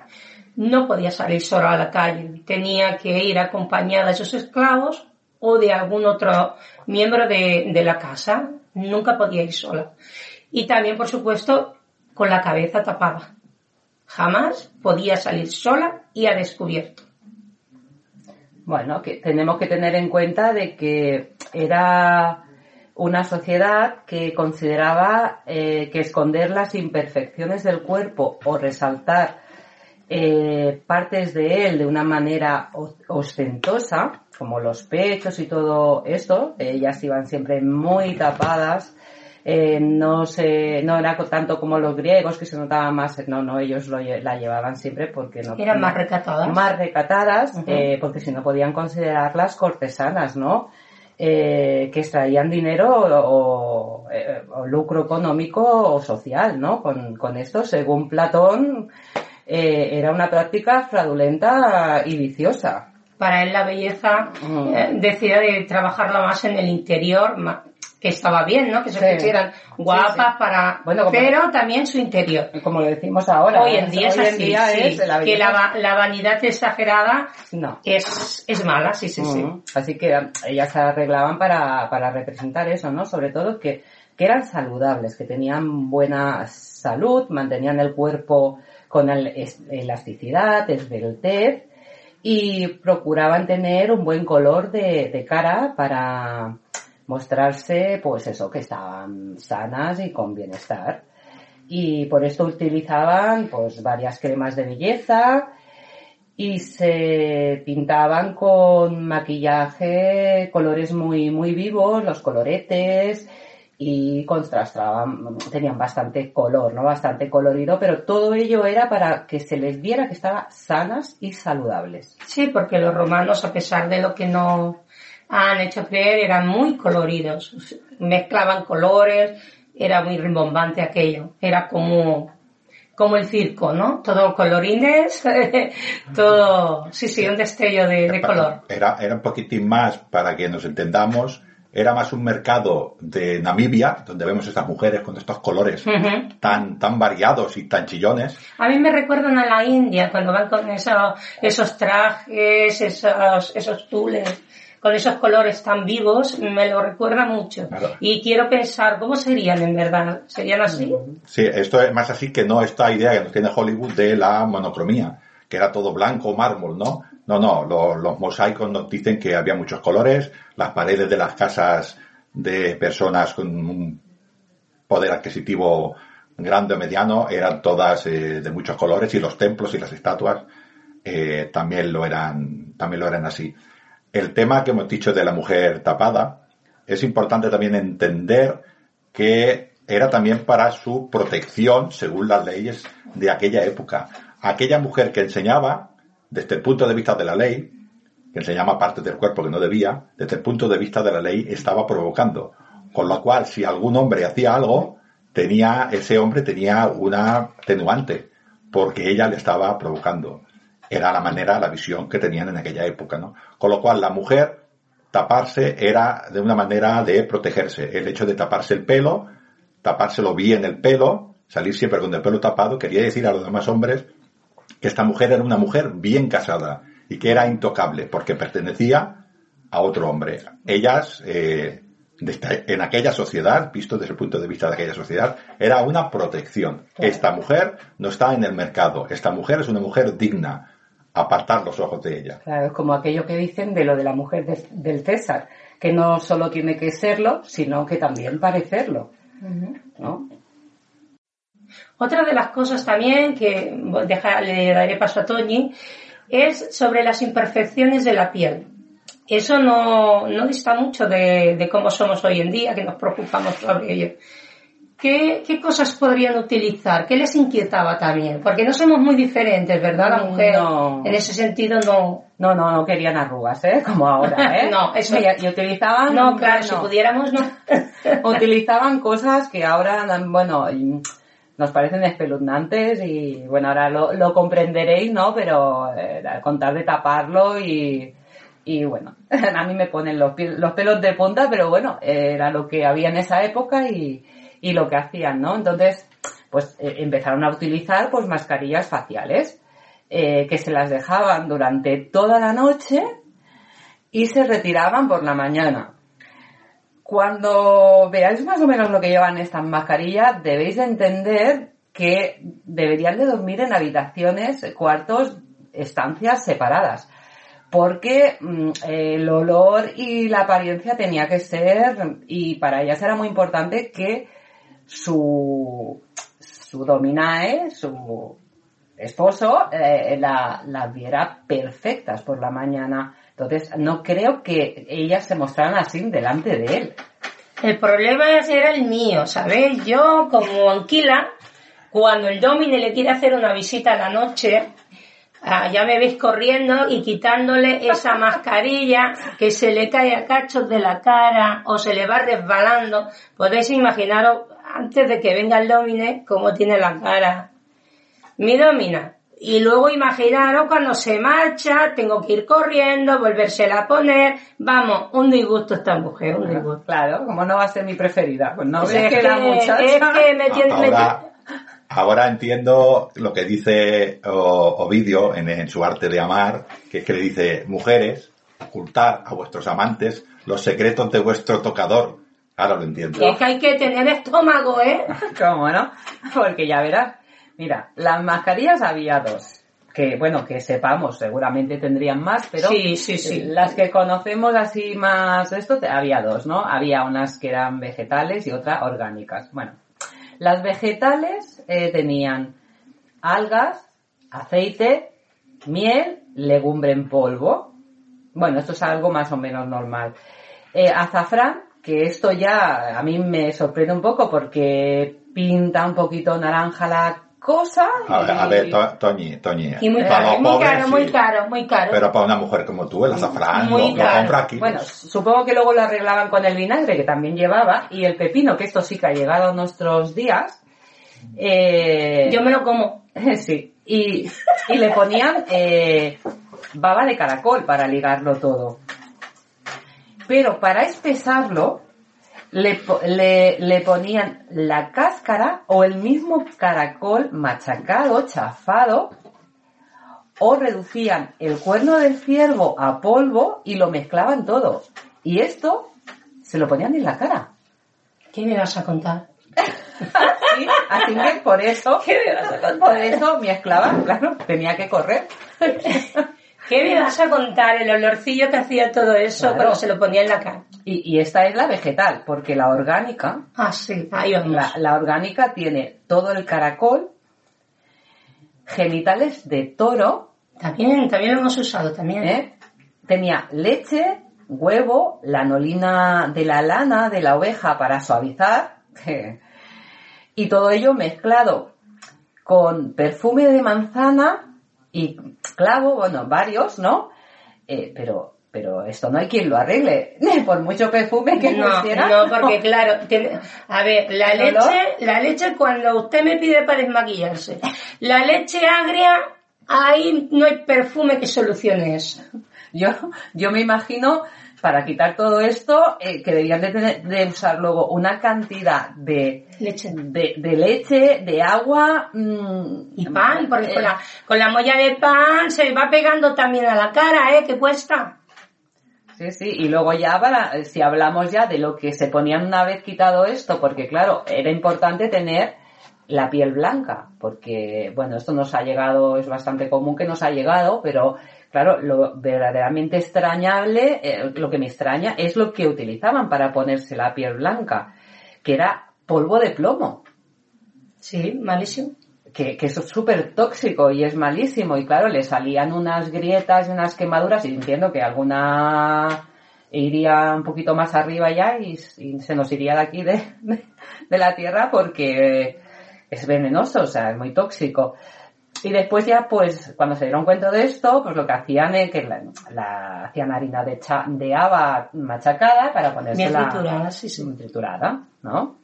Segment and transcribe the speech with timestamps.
[0.60, 5.08] no podía salir sola a la calle, tenía que ir acompañada de sus esclavos
[5.40, 9.94] o de algún otro miembro de, la casa, nunca podía ir sola.
[10.52, 11.78] Y también, por supuesto,
[12.14, 13.36] con la cabeza tapada.
[14.06, 17.04] Jamás podía salir sola y a descubierto.
[18.66, 22.44] Bueno, que tenemos que tener en cuenta de que era
[22.96, 29.48] una sociedad que consideraba eh, que esconder las imperfecciones del cuerpo o resaltar
[30.10, 32.72] eh, partes de él de una manera
[33.08, 38.96] ostentosa, como los pechos y todo esto, ellas iban siempre muy tapadas,
[39.46, 43.60] eh, no se, no era tanto como los griegos que se notaba más, no, no,
[43.60, 46.50] ellos lo la llevaban siempre porque no Eran más recatadas.
[46.50, 50.70] más recatadas, eh, porque si no podían considerarlas cortesanas, ¿no?
[51.22, 54.08] Eh, que extraían dinero o, o,
[54.56, 56.82] o lucro económico o social, ¿no?
[56.82, 58.90] Con, con esto, según Platón,
[59.50, 62.94] eh, era una práctica fraudulenta y viciosa.
[63.18, 64.74] Para él la belleza Mm.
[64.76, 67.36] eh, decía de trabajarla más en el interior,
[68.00, 68.82] que estaba bien, ¿no?
[68.82, 69.16] Que se Sí.
[69.16, 70.36] pusieran guapas Sí, sí.
[70.40, 70.82] para...
[70.86, 72.50] Bueno, como- pero también su interior.
[72.64, 73.64] Como lo decimos ahora.
[73.64, 73.80] Hoy ¿eh?
[73.80, 77.28] en día es Hoy en así, día sí, es la que la, la vanidad exagerada
[77.52, 77.80] No.
[77.84, 79.44] es, es mala, sí, sí, sí.
[79.44, 79.64] Ujú.
[79.76, 83.04] Así que um, ellas se arreglaban para, para representar eso, ¿no?
[83.06, 83.84] Sobre todo que,
[84.16, 88.60] que eran saludables, que tenían buena salud, mantenían el cuerpo
[88.90, 91.64] con elasticidad, esbeltez
[92.22, 96.58] y procuraban tener un buen color de, de cara para
[97.08, 101.04] mostrarse, pues eso, que estaban sanas y con bienestar.
[101.70, 105.54] Y por esto utilizaban, pues, varias cremas de belleza,
[106.36, 113.28] y se pintaban con maquillaje, colores muy, muy vivos, los coloretes,
[113.82, 116.84] y contrastaban, tenían bastante color, ¿no?
[116.84, 121.32] Bastante colorido, pero todo ello era para que se les viera que estaban sanas y
[121.32, 122.18] saludables.
[122.28, 124.82] Sí, porque los romanos, a pesar de lo que no
[125.30, 127.56] han hecho creer, eran muy coloridos.
[128.00, 129.42] Mezclaban colores,
[129.74, 131.36] era muy rimbombante aquello.
[131.40, 132.34] Era como,
[132.96, 134.02] como el circo, ¿no?
[134.04, 135.24] Todo colorines,
[136.14, 138.64] todo, sí, sí, un destello de, de color.
[138.68, 141.42] Era, era un poquitín más, para que nos entendamos,
[141.72, 146.30] era más un mercado de Namibia, donde vemos estas mujeres con estos colores Ujú.
[146.40, 148.38] tan, tan variados y tan chillones.
[148.58, 153.88] A mí me recuerdan a la India cuando van con eso- esos trajes, esos, esos
[153.88, 154.42] tules,
[154.80, 157.68] con esos colores tan vivos, me lo recuerda mucho.
[157.68, 157.92] Claro.
[158.00, 160.22] Y quiero pensar, ¿cómo serían en verdad?
[160.28, 160.92] ¿Serían así?
[161.26, 164.46] Sí, esto es más así que no esta idea que nos tiene Hollywood de la
[164.46, 167.04] monocromía, que era todo blanco, mármol, ¿no?
[167.30, 171.36] No, no, lo- los mosaicos nos dicen que había muchos colores, las paredes de las
[171.36, 171.96] casas
[172.34, 174.02] de personas con un
[174.88, 175.96] poder adquisitivo
[176.36, 180.44] grande o mediano eran todas eh, de muchos colores y los templos y las estatuas
[181.04, 183.54] eh, también lo eran, también lo eran así.
[184.12, 186.48] El tema que hemos dicho de la mujer tapada
[186.88, 188.60] es importante también entender
[189.12, 194.10] que era también para su protección según las leyes de aquella época.
[194.42, 195.89] Aquella mujer que enseñaba,
[196.30, 197.72] desde el punto de vista de la ley,
[198.32, 201.22] que enseñaba partes del cuerpo que no debía, desde el punto de vista de la
[201.22, 202.52] ley estaba provocando.
[202.94, 204.98] Con lo cual, si algún hombre hacía algo,
[205.34, 208.30] tenía, ese hombre tenía una atenuante,
[208.72, 210.42] porque ella le estaba provocando.
[210.90, 213.34] Era la manera, la visión que tenían en aquella época, ¿no?
[213.58, 214.68] Con lo cual, la mujer
[215.12, 217.98] taparse era de una manera de protegerse.
[217.98, 219.28] El hecho de taparse el pelo,
[219.82, 223.68] tapárselo bien el pelo, salir siempre con el pelo tapado, quería decir a los demás
[223.68, 224.06] hombres
[224.80, 229.26] que esta mujer era una mujer bien casada y que era intocable porque pertenecía
[229.72, 230.40] a otro hombre.
[230.66, 231.82] Ellas, eh,
[232.22, 236.84] en aquella sociedad, visto desde el punto de vista de aquella sociedad, era una protección.
[236.98, 239.08] Esta mujer no está en el mercado.
[239.10, 240.72] Esta mujer es una mujer digna.
[241.14, 242.40] Apartar los ojos de ella.
[242.44, 245.48] Claro, es como aquello que dicen de lo de la mujer de- del César,
[245.80, 249.12] que no solo tiene que serlo, sino que también parecerlo.
[249.98, 250.30] ¿no?
[252.00, 255.72] Otra de las cosas también que le daré paso a Toñi
[256.30, 258.66] es sobre las imperfecciones de la piel.
[259.28, 263.54] Eso no, no dista mucho de, de cómo somos hoy en día, que nos preocupamos
[263.56, 264.14] sobre ello.
[264.98, 267.06] ¿Qué, ¿Qué cosas podrían utilizar?
[267.08, 268.42] ¿Qué les inquietaba también?
[268.44, 270.10] Porque no somos muy diferentes, ¿verdad?
[270.10, 271.04] La mujer No.
[271.06, 272.24] en ese sentido no.
[272.38, 273.82] No, no, no querían arrugas, ¿eh?
[273.86, 274.70] Como ahora, ¿eh?
[274.72, 276.16] No, eso- y, y utilizaban...
[276.16, 277.42] No, claro, si pudiéramos, no.
[278.30, 280.68] utilizaban cosas que ahora, bueno,
[281.60, 285.36] nos parecen espeluznantes y bueno, ahora lo, lo comprenderéis, ¿no?
[285.36, 288.16] Pero eh, contar de taparlo y,
[288.64, 292.86] y bueno, a mí me ponen los, pelos de punta, pero bueno, era lo que
[292.86, 294.24] había en esa época y,
[294.62, 295.54] y lo que hacían, ¿no?
[295.54, 296.10] Entonces,
[296.50, 299.62] pues eh, empezaron a utilizar pues mascarillas faciales
[300.10, 303.04] eh, que se las dejaban durante toda la noche
[304.12, 305.99] y se retiraban por la mañana.
[307.10, 313.18] Cuando veáis más o menos lo que llevan estas mascarillas, debéis de entender que deberían
[313.18, 315.40] de dormir en habitaciones, cuartos,
[315.74, 317.10] estancias separadas.
[317.72, 323.28] Porque mm, el olor y la apariencia tenía que ser, y para ellas era muy
[323.28, 324.28] importante que
[324.86, 326.04] su,
[326.40, 328.38] su dominae, su
[328.96, 333.16] esposo, eh, la, las viera perfectas por la mañana.
[333.40, 336.94] Entonces, no creo que ellas se mostraran así delante de él.
[337.64, 339.86] El problema era el mío, ¿sabéis?
[339.86, 341.30] Yo, como anquila,
[341.90, 344.74] cuando el domine le quiere hacer una visita a la noche,
[345.42, 350.68] ah, ya me veis corriendo y quitándole esa mascarilla que se le cae a cachos
[350.68, 353.08] de la cara o se le va resbalando.
[353.38, 357.52] Podéis imaginaros, antes de que venga el domine, cómo tiene la cara.
[358.36, 359.16] Mi domina.
[359.42, 364.36] Y luego imaginaros cuando se marcha, tengo que ir corriendo, volvérsela a poner.
[364.58, 366.84] Vamos, un disgusto esta mujer, un disgusto.
[366.86, 368.54] Claro, como no va a ser mi preferida.
[368.56, 369.78] Pues no O ves es que que, la muchacha...
[369.80, 371.24] es que me tiene- me Ahora,
[371.88, 377.06] ahora entiendo lo que dice o- Ovidio en, en su arte de amar, que es
[377.06, 382.18] que le dice, mujeres, ocultar a vuestros amantes los secretos de vuestro tocador.
[382.58, 383.26] Ahora lo entiendo.
[383.26, 385.06] Es que hay que tener estómago, ¿eh?
[385.40, 385.92] ¿Cómo no?
[386.34, 387.16] Porque ya verás.
[387.60, 389.62] Mira, las mascarillas había dos.
[389.94, 393.44] Que, bueno, que sepamos, seguramente tendrían más, pero Sí, sí, sí.
[393.44, 396.62] las que conocemos así más de esto, había dos, ¿no?
[396.64, 399.52] Había unas que eran vegetales y otras orgánicas.
[399.52, 399.74] Bueno,
[400.38, 402.56] las vegetales eh, tenían
[403.22, 403.86] algas,
[404.32, 405.12] aceite,
[405.66, 407.74] miel, legumbre en polvo.
[408.34, 410.14] Bueno, esto es algo más o menos normal.
[410.74, 416.38] Eh, azafrán, que esto ya a mí me sorprende un poco porque pinta un poquito
[416.38, 417.88] naranja la cosa.
[418.08, 419.74] A ver, a y- ver, To- Toñi, Toñi.
[419.82, 420.92] Y muy caro, muy pobres, caro, sí.
[420.92, 421.92] muy caro, muy caro.
[421.92, 424.18] Pero para una mujer como tú, el azafrán Muy lo, lo caro.
[424.20, 424.58] compra aquí.
[424.60, 428.56] Bueno, supongo que luego lo arreglaban con el vinagre que también llevaba y el pepino,
[428.58, 430.62] que esto sí que ha llegado a nuestros días.
[431.38, 433.06] Eh, Yo me lo como.
[433.38, 433.74] sí.
[433.86, 434.30] Y,
[434.68, 436.20] y le ponían eh,
[436.76, 438.80] baba de caracol para ligarlo todo.
[440.28, 441.82] Pero para espesarlo,
[442.52, 449.12] le, le, le ponían la cáscara o el mismo caracol machacado, chafado,
[450.40, 454.84] o reducían el cuerno del ciervo a polvo y lo mezclaban todo.
[455.24, 455.92] Y esto
[456.42, 457.50] se lo ponían en la cara.
[458.32, 459.28] ¿Qué me vas a contar?
[460.58, 462.80] Sí, así que por eso, ¿Qué me vas a contar?
[462.80, 465.28] por eso mi esclava, claro, tenía que correr.
[466.70, 467.82] ¿Qué me vas a contar?
[467.82, 469.56] El olorcillo que hacía todo eso Claro.
[469.58, 470.64] cuando se lo ponía en la cara.
[470.86, 474.52] Y, y esta es la vegetal, porque la orgánica, Ah, sí, ahí vamos.
[474.52, 477.10] la, la orgánica tiene todo el caracol,
[478.66, 482.24] genitales de toro, También, también lo hemos usado, también.
[482.28, 482.56] ¿eh?
[483.08, 488.78] tenía leche, huevo, lanolina de la lana de la oveja para suavizar,
[490.36, 491.74] y todo ello mezclado
[492.44, 494.49] con perfume de manzana
[494.92, 495.18] y
[495.56, 497.10] clavo, bueno, varios, ¿no?
[497.68, 502.08] Eh, pero, pero esto no hay quien lo arregle, por mucho perfume que No, pusiera.
[502.10, 506.80] no, porque claro, tiene- a ver, la leche, la leche cuando usted me pide para
[506.80, 507.60] desmaquillarse,
[508.00, 509.20] la leche agria,
[509.68, 512.22] ahí no hay perfume que solucione eso.
[512.74, 512.90] Yo,
[513.34, 514.24] yo me imagino,
[514.62, 519.48] para quitar todo esto, eh, que debían de, tener- de usar luego una cantidad de,
[519.60, 519.92] Leche.
[519.94, 524.76] de, de leche, de agua mm, Y pan, porque eh, con la, con la molla
[524.78, 527.44] de pan se va pegando también a la cara, ¿eh?
[527.46, 528.18] Que cuesta.
[529.18, 532.64] Sí, sí, y luego ya para, si hablamos ya de lo que se ponían una
[532.64, 535.56] vez quitado esto, porque claro, era importante tener
[536.08, 540.32] la piel blanca, porque bueno, esto nos ha llegado, es bastante común que nos ha
[540.32, 541.18] llegado, pero
[541.52, 546.96] claro, lo verdaderamente extrañable, eh, lo que me extraña es lo que utilizaban para ponerse
[546.96, 547.94] la piel blanca,
[548.44, 550.04] que era polvo de plomo.
[551.00, 551.92] Sí, malísimo.
[552.34, 554.78] que, que eso es súper tóxico y es malísimo.
[554.78, 559.28] Y claro, le salían unas grietas y unas quemaduras y entiendo que alguna
[559.72, 563.66] iría un poquito más arriba ya y, y se nos iría de aquí de, de,
[564.10, 565.60] de la tierra porque
[566.10, 567.96] es venenoso, o sea, es muy tóxico.
[568.64, 571.92] Y después ya, pues, cuando se dieron cuenta de esto, pues lo que hacían es
[571.92, 576.92] que la, la- hacían harina de, cha- de haba machacada para ponerse Bien la triturada,
[576.92, 577.34] sí, sí.
[577.38, 578.56] triturada, ¿no?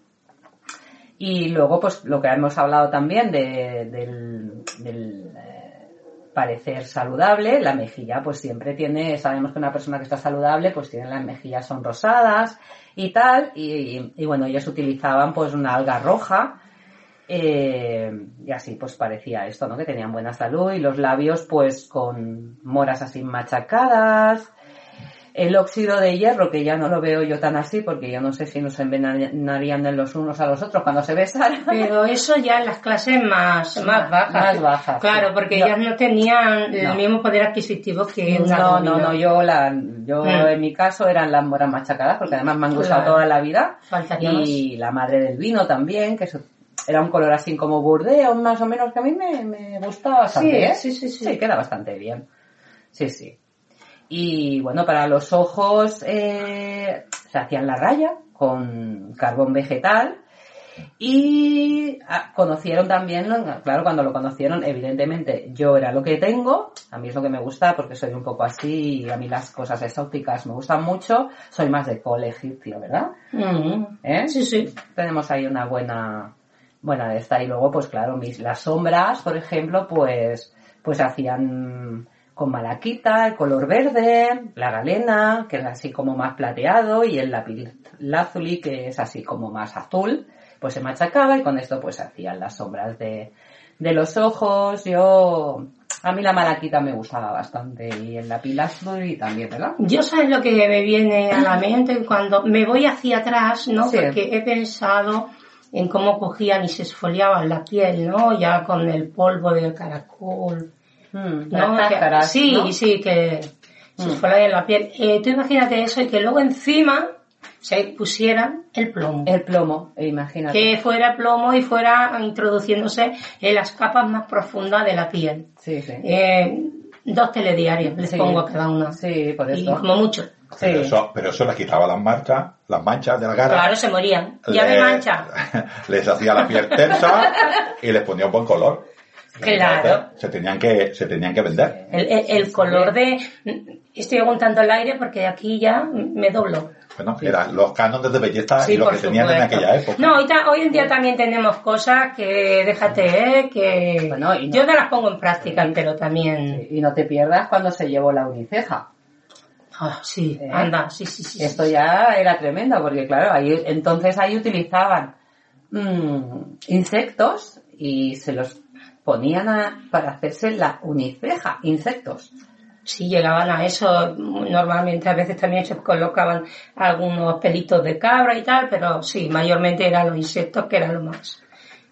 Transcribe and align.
Y 1.18 1.50
luego, 1.50 1.80
pues, 1.80 2.04
lo 2.04 2.22
que 2.22 2.28
hemos 2.28 2.58
hablado 2.58 2.89
también 2.89 3.32
de- 3.32 3.88
del, 3.89 4.64
del, 4.80 5.32
eh, 5.38 5.88
parecer 6.34 6.84
saludable, 6.86 7.62
la 7.62 7.74
mejilla, 7.74 8.22
pues 8.22 8.39
siempre 8.41 8.74
tiene, 8.74 9.18
sabemos 9.18 9.54
que 9.54 9.60
una 9.60 9.72
persona 9.72 9.98
que 9.98 10.04
está 10.04 10.18
saludable, 10.18 10.72
pues 10.72 10.89
tiene 10.89 11.10
las 11.10 11.24
mejillas 11.24 11.66
son 11.66 11.82
rosadas 11.82 12.60
y 12.98 13.14
tal, 13.14 13.52
y, 13.56 13.72
y- 13.98 14.14
y 14.18 14.26
bueno, 14.26 14.46
ellos 14.46 14.68
utilizaban 14.68 15.34
pues 15.34 15.54
una 15.54 15.74
alga 15.76 16.00
roja, 16.00 16.60
eh, 17.28 18.11
y 18.45 18.51
así 18.51 18.76
pues 18.76 18.95
parecía 18.95 19.45
esto, 19.47 19.67
¿no? 19.67 19.78
Que 19.78 19.86
tenían 19.86 20.11
buena 20.11 20.34
salud 20.34 20.71
y 20.71 20.80
los 20.80 20.97
labios 20.97 21.45
pues 21.49 21.88
con 21.88 22.59
moras 22.63 23.01
así 23.01 23.23
machacadas. 23.23 24.51
El 25.34 25.57
óxido 25.57 25.99
de 25.99 26.17
hierro, 26.17 26.49
que 26.49 26.63
ya 26.63 26.78
no 26.78 26.88
lo 26.88 27.01
veo 27.01 27.21
yo 27.21 27.41
tan 27.41 27.57
así, 27.57 27.82
porque 27.82 28.09
yo 28.09 28.21
no 28.21 28.32
sé 28.32 28.45
si 28.45 28.61
nos 28.61 28.80
envenenarían 28.80 29.84
de 29.84 29.91
los 29.91 30.15
unos 30.15 30.39
a 30.39 30.45
los 30.47 30.63
otros 30.63 30.82
cuando 30.84 31.01
se 31.03 31.13
besaran. 31.13 31.65
Pero 31.69 32.05
eso 32.05 32.38
ya 32.38 32.59
en 32.59 32.67
las 32.67 32.78
clases 32.78 33.21
más, 33.21 33.76
más 33.86 34.09
bajas. 34.09 34.32
Más 34.34 34.61
bajas, 34.61 35.01
Claro, 35.01 35.28
sí. 35.28 35.34
porque 35.34 35.55
ellas 35.57 35.78
no 35.78 35.93
tenían 35.97 36.73
el 36.73 36.84
No. 36.88 36.95
mismo 36.95 37.21
poder 37.21 37.47
adquisitivo 37.47 38.07
que 38.07 38.38
una 38.41 38.57
No, 38.57 38.80
no, 38.80 38.97
no, 38.97 39.13
yo, 39.13 39.41
la, 39.43 39.76
yo 40.05 40.23
Mm. 40.23 40.47
en 40.51 40.61
mi 40.61 40.71
caso 40.73 41.05
eran 41.05 41.30
las 41.34 41.43
moras 41.43 41.67
machacadas, 41.69 42.17
porque 42.17 42.36
además 42.36 42.55
me 42.55 42.67
han 42.67 42.76
gustado 42.76 43.01
Claro. 43.01 43.15
toda 43.15 43.26
la 43.26 43.41
vida. 43.41 43.80
Y 44.21 44.78
la 44.78 44.91
madre 44.91 45.19
del 45.19 45.38
vino 45.38 45.67
también, 45.67 46.17
que 46.17 46.23
eso 46.23 46.39
era 46.88 47.02
un 47.02 47.10
color 47.10 47.32
así 47.34 47.56
como 47.56 47.82
burdeo, 47.82 48.36
más 48.36 48.62
o 48.62 48.66
menos, 48.66 48.94
que 48.94 49.00
a 49.00 49.04
mí 49.04 49.14
me, 49.14 49.44
me 49.44 49.80
gusta 49.80 50.10
bastante. 50.10 50.50
Sí, 50.50 50.58
¿eh? 50.58 50.76
sí, 50.76 50.92
sí, 50.92 51.10
sí. 51.10 51.26
Sí, 51.26 51.38
queda 51.38 51.56
bastante 51.56 51.98
bien. 51.98 52.28
Sí, 52.92 53.10
sí. 53.10 53.38
Y 54.08 54.62
bueno, 54.62 54.86
para 54.86 55.08
los 55.08 55.34
ojos 55.34 56.04
eh, 56.06 57.06
se 57.32 57.38
hacían 57.38 57.66
la 57.66 57.76
raya 57.76 58.18
con 58.34 59.14
carbón 59.14 59.54
vegetal 59.54 60.22
y 61.00 62.00
ah, 62.08 62.32
conocieron 62.36 62.88
también, 62.88 63.28
claro, 63.64 63.84
cuando 63.84 64.04
lo 64.04 64.12
conocieron, 64.12 64.64
evidentemente 64.64 65.50
yo 65.54 65.78
era 65.78 65.92
lo 65.92 66.04
que 66.04 66.18
tengo, 66.18 66.74
a 66.92 66.98
mí 66.98 67.10
es 67.10 67.16
lo 67.16 67.22
que 67.22 67.30
me 67.30 67.40
gusta 67.40 67.76
porque 67.76 67.96
soy 67.96 68.14
un 68.14 68.24
poco 68.24 68.44
así 68.44 69.04
y 69.04 69.10
a 69.10 69.18
mí 69.18 69.28
las 69.28 69.52
cosas 69.52 69.82
exóticas 69.82 70.46
me 70.46 70.54
gustan 70.54 70.84
mucho, 70.84 71.30
soy 71.50 71.70
más 71.70 71.88
de 71.88 72.02
cole 72.02 72.30
egipcio, 72.30 72.80
¿verdad? 72.80 73.12
Mm. 73.32 74.00
¿Eh? 74.04 74.28
Sí, 74.28 74.46
sí. 74.46 74.74
tenemos 74.94 75.32
ahí 75.32 75.46
una 75.46 75.66
buena 75.66 76.35
buena 76.86 77.10
de 77.10 77.18
esta 77.18 77.42
y 77.42 77.48
luego 77.48 77.72
pues 77.72 77.88
claro 77.88 78.16
mis 78.16 78.40
las 78.40 78.60
sombras 78.60 79.22
por 79.22 79.36
ejemplo 79.36 79.88
pues 79.88 80.54
pues 80.84 81.02
hacían 81.02 82.08
con 82.34 82.52
malaquita 82.52 83.28
el 83.28 83.36
color 83.36 83.68
verde 83.68 84.52
la 84.56 84.72
galena 84.72 85.48
que 85.50 85.58
es 85.58 85.66
así 85.66 85.92
como 85.92 86.16
más 86.16 86.36
plateado 86.36 87.04
y 87.04 87.18
el 87.18 87.34
lazuli 88.00 88.62
que 88.62 88.88
es 88.88 89.00
así 89.00 89.24
como 89.24 89.50
más 89.50 89.76
azul 89.76 90.28
pues 90.60 90.76
se 90.76 90.82
machacaba 90.82 91.38
y 91.38 91.44
con 91.44 91.58
esto 91.58 91.80
pues 91.80 92.00
hacían 92.00 92.40
las 92.40 92.56
sombras 92.56 93.00
de 93.00 93.34
de 93.80 93.94
los 93.94 94.16
ojos 94.18 94.84
yo 94.86 95.66
a 96.04 96.12
mí 96.12 96.22
la 96.22 96.34
malaquita 96.34 96.82
me 96.82 96.94
gustaba 96.94 97.32
bastante 97.32 97.90
y 97.98 98.18
el 98.18 98.30
lapilazuli 98.30 99.18
también 99.18 99.50
verdad 99.50 99.74
Yo 99.80 100.04
sabes 100.04 100.30
lo 100.30 100.40
que 100.40 100.52
me 100.52 100.84
viene 100.84 101.32
a 101.32 101.42
la 101.42 101.58
mente 101.58 102.06
cuando 102.06 102.44
me 102.44 102.64
voy 102.64 102.86
hacia 102.86 103.18
atrás, 103.18 103.68
¿no? 103.68 103.88
Sí. 103.88 103.98
Porque 104.00 104.30
he 104.32 104.42
pensado 104.44 105.30
en 105.78 105.88
cómo 105.89 106.17
cogían 106.17 106.63
y 106.63 106.69
se 106.69 106.84
esfoliaban 106.84 107.49
la 107.49 107.63
piel, 107.65 108.07
¿no? 108.07 108.39
Ya 108.39 108.63
con 108.63 108.88
el 108.89 109.09
polvo 109.09 109.51
del 109.53 109.73
caracol. 109.73 110.71
Mm, 111.11 111.49
¿no? 111.51 111.76
cáscaras, 111.78 112.32
sí, 112.32 112.53
¿no? 112.53 112.71
sí, 112.71 112.99
que 113.01 113.41
se 113.97 114.05
Mm. 114.07 114.09
esfoliaban 114.11 114.51
la 114.51 114.65
piel. 114.65 114.91
Eh, 114.97 115.21
tú 115.23 115.30
imagínate 115.30 115.82
eso 115.84 116.01
y 116.01 116.07
que 116.07 116.19
luego 116.21 116.39
encima 116.39 117.07
se 117.59 117.84
pusieran 117.97 118.63
el 118.73 118.91
plomo. 118.91 119.23
el 119.28 119.41
plomo 119.43 119.91
imagínate 119.97 120.57
Que 120.57 120.78
fuera 120.78 121.15
plomo 121.15 121.53
y 121.53 121.61
fuera 121.61 122.17
introduciéndose 122.21 123.13
en 123.41 123.55
las 123.55 123.71
capas 123.71 124.09
más 124.09 124.28
profundas 124.28 124.86
de 124.86 124.93
la 124.95 125.09
piel. 125.09 125.47
sí 125.59 125.82
sí 125.82 125.93
Eh, 126.03 126.57
dos 127.05 127.32
telediarios 127.32 127.95
les 127.97 128.09
Sí. 128.09 128.17
pongo 128.17 128.39
a 128.39 128.45
cada 128.45 128.69
una. 128.69 128.91
Sí, 128.91 129.34
por 129.38 129.49
Y 129.49 129.61
eso. 129.63 129.78
como 129.80 129.95
mucho. 129.97 130.23
Pero, 130.60 130.82
eso, 130.82 131.12
pero 131.14 131.30
eso 131.30 131.45
les 131.45 131.56
quitaba 131.56 131.88
las 131.88 131.99
manchas, 131.99 132.45
las 132.68 132.84
manchas 132.84 133.20
de 133.20 133.28
la 133.28 133.36
cara. 133.36 133.53
Claro, 133.56 133.76
se 133.76 133.89
morían. 133.89 134.39
Ya 134.47 134.64
me 134.64 134.70
les- 134.72 134.80
mancha. 134.82 135.26
Les 135.88 136.08
hacía 136.08 136.34
la 136.34 136.47
piel 136.47 136.70
tensa 136.70 137.34
y 137.82 137.91
les 137.91 138.03
ponía 138.03 138.26
un 138.28 138.32
buen 138.32 138.45
color. 138.45 138.86
Claro. 139.39 140.12
Se 140.16 140.30
tenían 140.30 140.58
que, 140.58 140.93
se 140.93 141.06
tenían 141.08 141.34
que 141.34 141.41
vender. 141.41 141.88
El, 141.91 142.08
el- 142.10 142.26
el 142.30 142.51
color 142.51 142.93
de... 142.93 143.18
Estoy 143.93 144.18
aguantando 144.20 144.62
el 144.62 144.72
aire 144.72 144.95
porque 144.97 145.26
aquí 145.28 145.60
ya 145.60 145.84
me 145.84 146.30
doblo. 146.30 146.72
Bueno, 146.97 147.18
eran 147.22 147.53
los 147.53 147.74
cánones 147.74 148.12
de 148.14 148.20
belleza 148.20 148.62
Sí, 148.62 148.74
y 148.74 148.78
lo 148.78 148.89
que 148.89 148.97
tenían 148.97 149.30
en 149.30 149.41
aquella 149.41 149.76
época. 149.76 149.97
No, 149.99 150.16
hoy, 150.49 150.62
en 150.62 150.72
día 150.72 150.88
también 150.88 151.18
tenemos 151.18 151.58
cosas 151.58 152.16
que, 152.16 152.64
déjate, 152.66 153.06
¿eh? 153.39 153.49
que 153.49 154.06
Bueno, 154.08 154.34
y 154.36 154.47
no- 154.47 154.56
yo 154.56 154.66
te 154.66 154.74
las 154.74 154.88
pongo 154.88 155.12
en 155.12 155.20
práctica, 155.20 155.66
pero 155.74 155.95
también... 155.97 156.68
Y 156.72 156.80
no 156.80 156.93
te 156.93 157.03
pierdas 157.03 157.49
cuando 157.49 157.72
se 157.72 157.89
llevó 157.89 158.14
la 158.14 158.28
uniceja. 158.28 158.88
Ah, 159.80 159.99
sí, 160.03 160.39
¿Eh? 160.41 160.49
anda, 160.51 160.89
sí, 160.89 161.05
sí, 161.05 161.23
sí. 161.23 161.43
Esto 161.43 161.65
ya 161.65 162.15
era 162.17 162.38
tremendo, 162.38 162.82
porque 162.82 163.05
claro, 163.07 163.34
ahí, 163.34 163.61
entonces 163.65 164.17
ahí 164.17 164.38
utilizaban 164.38 165.15
mm, 165.71 166.41
insectos 166.67 167.59
y 167.78 168.15
se 168.15 168.34
los 168.34 168.61
ponían 169.03 169.49
a- 169.49 169.82
para 169.91 170.11
hacerse 170.11 170.51
la 170.51 170.80
uniceja, 170.82 171.59
insectos. 171.63 172.32
Si 172.84 173.09
llegaban 173.09 173.49
a 173.49 173.65
eso, 173.65 174.15
normalmente 174.15 175.09
a 175.09 175.15
veces 175.15 175.38
también 175.38 175.65
se 175.65 175.76
colocaban 175.78 176.45
algunos 176.76 177.39
pelitos 177.41 177.84
de 177.84 177.97
cabra 177.97 178.38
y 178.38 178.43
tal, 178.43 178.69
pero 178.69 179.01
sí, 179.01 179.28
mayormente 179.28 179.88
eran 179.88 180.07
los 180.07 180.17
insectos 180.17 180.65
que 180.65 180.78
eran 180.78 180.93
lo 180.93 181.01
más 181.01 181.41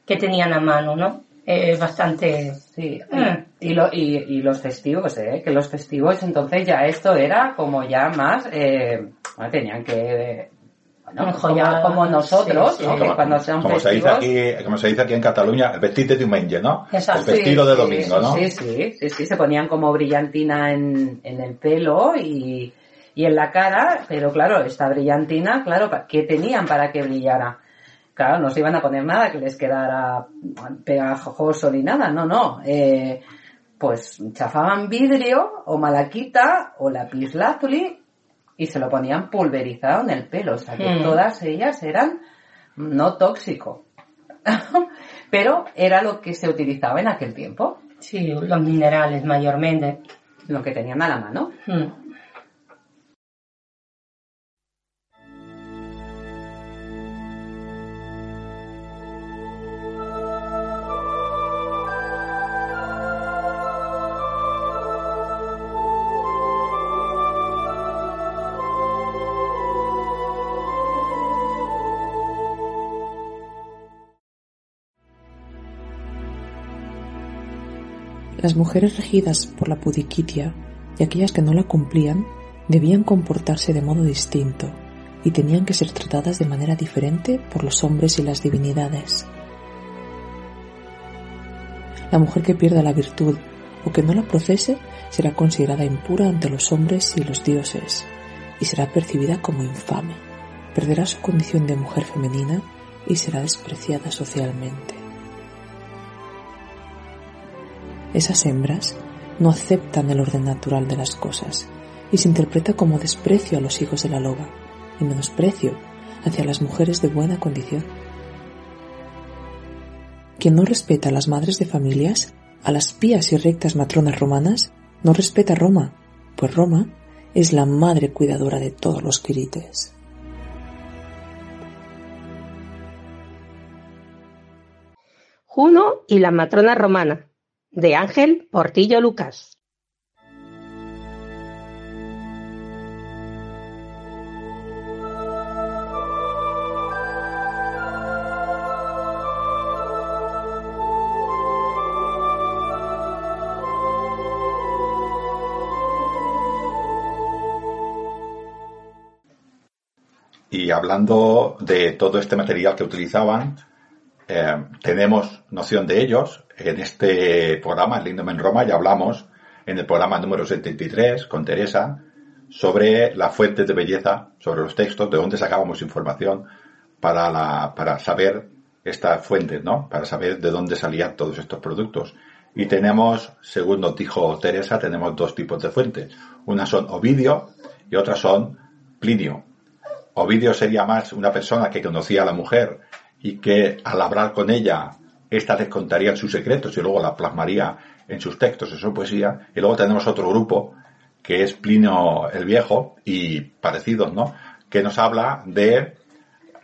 que 0.06 0.18
tenían 0.18 0.54
a 0.54 0.60
mano, 0.60 0.96
¿no? 0.96 1.24
Es 1.46 1.80
bastante... 1.80 2.54
Sí, 2.54 3.02
y, 3.12 3.16
Mm. 3.16 3.46
y 3.60 3.74
lo- 3.74 3.90
y- 3.92 4.18
y 4.18 4.42
los 4.42 4.62
festivos, 4.62 5.18
¿eh? 5.18 5.42
Que 5.44 5.52
los 5.52 5.68
festivos, 5.68 6.22
entonces 6.24 6.66
ya 6.66 6.86
esto 6.86 7.14
era 7.16 7.54
como 7.56 7.84
ya 7.84 8.10
más, 8.10 8.48
eh, 8.52 9.10
bueno, 9.38 9.52
tenían 9.52 9.84
que, 9.84 10.50
bueno, 11.06 11.34
como, 11.40 11.82
como 11.82 12.06
nosotros, 12.06 12.78
sí, 12.78 12.86
¿no? 12.86 12.94
sí. 12.98 13.04
Que 13.04 13.16
cuando 13.16 13.40
sean 13.40 13.62
como 13.62 13.80
se 13.80 13.92
dice 13.92 14.10
aquí, 14.10 14.64
como 14.64 14.78
se 14.78 14.88
dice 14.88 15.02
aquí 15.02 15.14
en 15.14 15.22
Cataluña, 15.22 15.72
el 15.74 15.80
vestido 15.80 16.16
de 16.18 16.26
un 16.26 16.32
¿no? 16.62 16.88
Exacto. 16.92 17.22
El 17.32 17.38
vestido 17.38 17.66
de 17.66 17.76
Sí, 17.76 17.82
domingo, 17.82 18.20
¿no? 18.20 18.34
Sí, 18.36 18.50
sí, 18.52 18.92
sí, 19.00 19.10
sí, 19.10 19.26
se 19.26 19.36
ponían 19.38 19.68
como 19.68 19.92
brillantina 19.92 20.72
en, 20.72 21.20
en 21.24 21.42
el 21.42 21.56
pelo 21.56 22.14
y, 22.16 22.74
y 23.16 23.26
en 23.26 23.36
la 23.36 23.52
cara, 23.52 24.06
pero 24.08 24.32
claro, 24.32 24.64
esta 24.64 24.88
brillantina, 24.90 25.62
claro, 25.64 25.92
¿qué 26.08 26.24
tenían 26.24 26.66
para 26.66 26.92
que 26.92 27.02
brillara? 27.04 27.60
Claro, 28.14 28.40
no 28.40 28.50
se 28.52 28.60
iban 28.60 28.76
a 28.76 28.82
poner 28.82 29.04
nada 29.04 29.32
que 29.32 29.40
les 29.40 29.58
quedara 29.58 30.28
pegajoso 30.86 31.72
ni 31.72 31.82
nada, 31.82 32.10
no, 32.12 32.26
no. 32.26 32.62
Eh, 32.66 33.22
pues 33.78 34.22
chafaban 34.34 34.88
vidrio 34.88 35.64
o 35.66 35.78
malaquita 35.78 36.74
o 36.78 36.90
lapislázuli 36.90 38.00
y 38.56 38.66
se 38.68 38.80
lo 38.80 38.88
ponían 38.88 39.30
pulverizado 39.30 40.04
en 40.04 40.12
el 40.12 40.28
pelo, 40.28 40.54
o 40.56 40.58
sea 40.58 40.78
que 40.78 40.86
Hmm. 40.88 41.04
todas 41.04 41.42
ellas 41.42 41.82
eran 41.84 42.20
no 42.76 43.18
tóxico. 43.18 43.86
Pero 45.30 45.66
era 45.76 46.02
lo 46.04 46.22
que 46.22 46.34
se 46.34 46.48
utilizaba 46.50 47.00
en 47.02 47.08
aquel 47.08 47.34
tiempo, 47.34 47.80
Sí, 48.00 48.28
los 48.28 48.60
minerales 48.62 49.24
mayormente. 49.24 50.02
lo 50.50 50.62
que 50.62 50.72
tenían 50.72 51.02
a 51.02 51.08
la 51.08 51.18
mano. 51.20 51.52
Mm. 51.68 52.03
Las 78.44 78.58
mujeres 78.58 78.98
regidas 78.98 79.46
por 79.46 79.70
la 79.70 79.78
pudiquitia 79.78 80.54
y 81.00 81.04
aquellas 81.04 81.32
que 81.32 81.42
no 81.42 81.54
la 81.54 81.64
cumplían 81.64 82.28
debían 82.68 83.06
comportarse 83.06 83.72
de 83.72 83.82
modo 83.82 84.04
distinto 84.04 84.70
y 85.24 85.32
tenían 85.32 85.64
que 85.64 85.74
ser 85.74 85.92
tratadas 85.92 86.40
de 86.40 86.46
manera 86.46 86.76
diferente 86.76 87.40
por 87.40 87.64
los 87.64 87.86
hombres 87.86 88.20
y 88.20 88.22
las 88.22 88.44
divinidades. 88.44 89.26
La 92.12 92.20
mujer 92.20 92.44
que 92.44 92.54
pierda 92.54 92.84
la 92.84 92.92
virtud 92.92 93.38
o 93.86 93.94
que 93.94 94.04
no 94.04 94.14
la 94.14 94.24
procese 94.24 94.78
será 95.10 95.34
considerada 95.34 95.86
impura 95.86 96.28
ante 96.28 96.50
los 96.50 96.70
hombres 96.74 97.14
y 97.16 97.24
los 97.24 97.46
dioses 97.46 98.04
y 98.60 98.66
será 98.66 98.92
percibida 98.92 99.42
como 99.42 99.64
infame. 99.64 100.16
Perderá 100.76 101.06
su 101.06 101.22
condición 101.22 101.66
de 101.66 101.78
mujer 101.78 102.04
femenina 102.04 102.62
y 103.08 103.16
será 103.16 103.40
despreciada 103.40 104.12
socialmente. 104.12 105.03
Esas 108.14 108.46
hembras 108.46 108.96
no 109.40 109.50
aceptan 109.50 110.10
el 110.10 110.20
orden 110.20 110.46
natural 110.46 110.88
de 110.88 110.98
las 110.98 111.16
cosas 111.16 111.68
y 112.12 112.18
se 112.18 112.28
interpreta 112.28 112.74
como 112.74 113.00
desprecio 113.00 113.58
a 113.58 113.62
los 113.62 113.82
hijos 113.82 114.04
de 114.04 114.10
la 114.10 114.20
loba 114.20 114.48
y 115.00 115.04
menosprecio 115.04 115.76
hacia 116.24 116.46
las 116.46 116.62
mujeres 116.62 117.02
de 117.02 117.08
buena 117.08 117.40
condición. 117.40 117.84
Quien 120.38 120.56
no 120.56 120.64
respeta 120.64 121.10
a 121.10 121.12
las 121.12 121.28
madres 121.28 121.58
de 121.58 121.66
familias, 121.66 122.34
a 122.64 122.72
las 122.72 122.94
pías 122.94 123.32
y 123.34 123.38
rectas 123.38 123.76
matronas 123.76 124.20
romanas, 124.20 124.72
no 125.02 125.14
respeta 125.14 125.54
a 125.54 125.56
Roma, 125.56 125.94
pues 126.36 126.54
Roma 126.54 126.88
es 127.34 127.52
la 127.52 127.66
madre 127.66 128.12
cuidadora 128.12 128.60
de 128.60 128.72
todos 128.72 129.02
los 129.02 129.20
quirites. 129.20 129.94
Juno 135.46 136.02
y 136.08 136.20
la 136.20 136.32
matrona 136.32 136.74
romana, 136.76 137.28
de 137.74 137.96
Ángel 137.96 138.48
Portillo 138.52 139.02
Lucas. 139.02 139.58
Y 160.52 160.70
hablando 160.70 161.58
de 161.60 161.94
todo 161.94 162.20
este 162.20 162.36
material 162.36 162.76
que 162.76 162.84
utilizaban, 162.84 163.58
eh, 164.28 164.64
tenemos 164.84 165.44
noción 165.50 165.88
de 165.88 166.00
ellos. 166.00 166.43
En 166.58 166.80
este 166.80 167.58
programa, 167.58 167.98
el 167.98 168.04
Lindom 168.04 168.30
en 168.30 168.40
Roma, 168.40 168.64
ya 168.64 168.76
hablamos 168.76 169.26
en 169.66 169.78
el 169.78 169.86
programa 169.86 170.20
número 170.20 170.46
73 170.46 171.26
con 171.26 171.46
Teresa 171.46 172.04
sobre 172.50 173.16
las 173.16 173.34
fuentes 173.36 173.66
de 173.66 173.74
belleza, 173.74 174.30
sobre 174.40 174.62
los 174.62 174.76
textos, 174.76 175.10
de 175.10 175.18
dónde 175.18 175.38
sacábamos 175.38 175.82
información 175.82 176.46
para, 177.00 177.32
la, 177.32 177.74
para 177.76 177.98
saber 177.98 178.48
estas 178.84 179.26
fuentes, 179.26 179.64
¿no? 179.64 179.90
Para 179.90 180.06
saber 180.06 180.40
de 180.40 180.52
dónde 180.52 180.76
salían 180.76 181.16
todos 181.16 181.40
estos 181.40 181.60
productos. 181.60 182.14
Y 182.56 182.68
tenemos, 182.68 183.34
según 183.42 183.82
nos 183.82 183.96
dijo 183.96 184.38
Teresa, 184.38 184.78
tenemos 184.78 185.16
dos 185.16 185.34
tipos 185.34 185.62
de 185.64 185.70
fuentes. 185.70 186.16
Unas 186.46 186.70
son 186.70 186.86
Ovidio 186.90 187.50
y 187.90 187.96
otras 187.96 188.20
son 188.20 188.60
Plinio. 189.00 189.44
Ovidio 190.14 190.54
sería 190.54 190.86
más 190.86 191.14
una 191.14 191.32
persona 191.32 191.70
que 191.70 191.82
conocía 191.82 192.22
a 192.22 192.26
la 192.26 192.34
mujer 192.34 192.82
y 193.20 193.38
que 193.38 193.78
al 193.84 194.02
hablar 194.02 194.34
con 194.34 194.52
ella, 194.52 194.92
ésta 195.38 195.56
les 195.58 195.68
contaría 195.68 196.16
sus 196.16 196.32
secretos 196.32 196.76
y 196.78 196.82
luego 196.82 197.02
la 197.02 197.16
plasmaría 197.16 197.78
en 198.08 198.20
sus 198.22 198.38
textos, 198.38 198.72
en 198.72 198.78
su 198.78 198.94
poesía. 198.94 199.48
Y 199.56 199.60
luego 199.60 199.76
tenemos 199.76 200.06
otro 200.08 200.30
grupo 200.30 200.76
que 201.22 201.44
es 201.44 201.54
Plinio 201.54 202.30
el 202.32 202.46
Viejo 202.46 202.96
y 203.06 203.40
parecidos, 203.42 204.14
¿no? 204.14 204.34
Que 204.70 204.84
nos 204.84 204.98
habla 204.98 205.44
de 205.46 205.96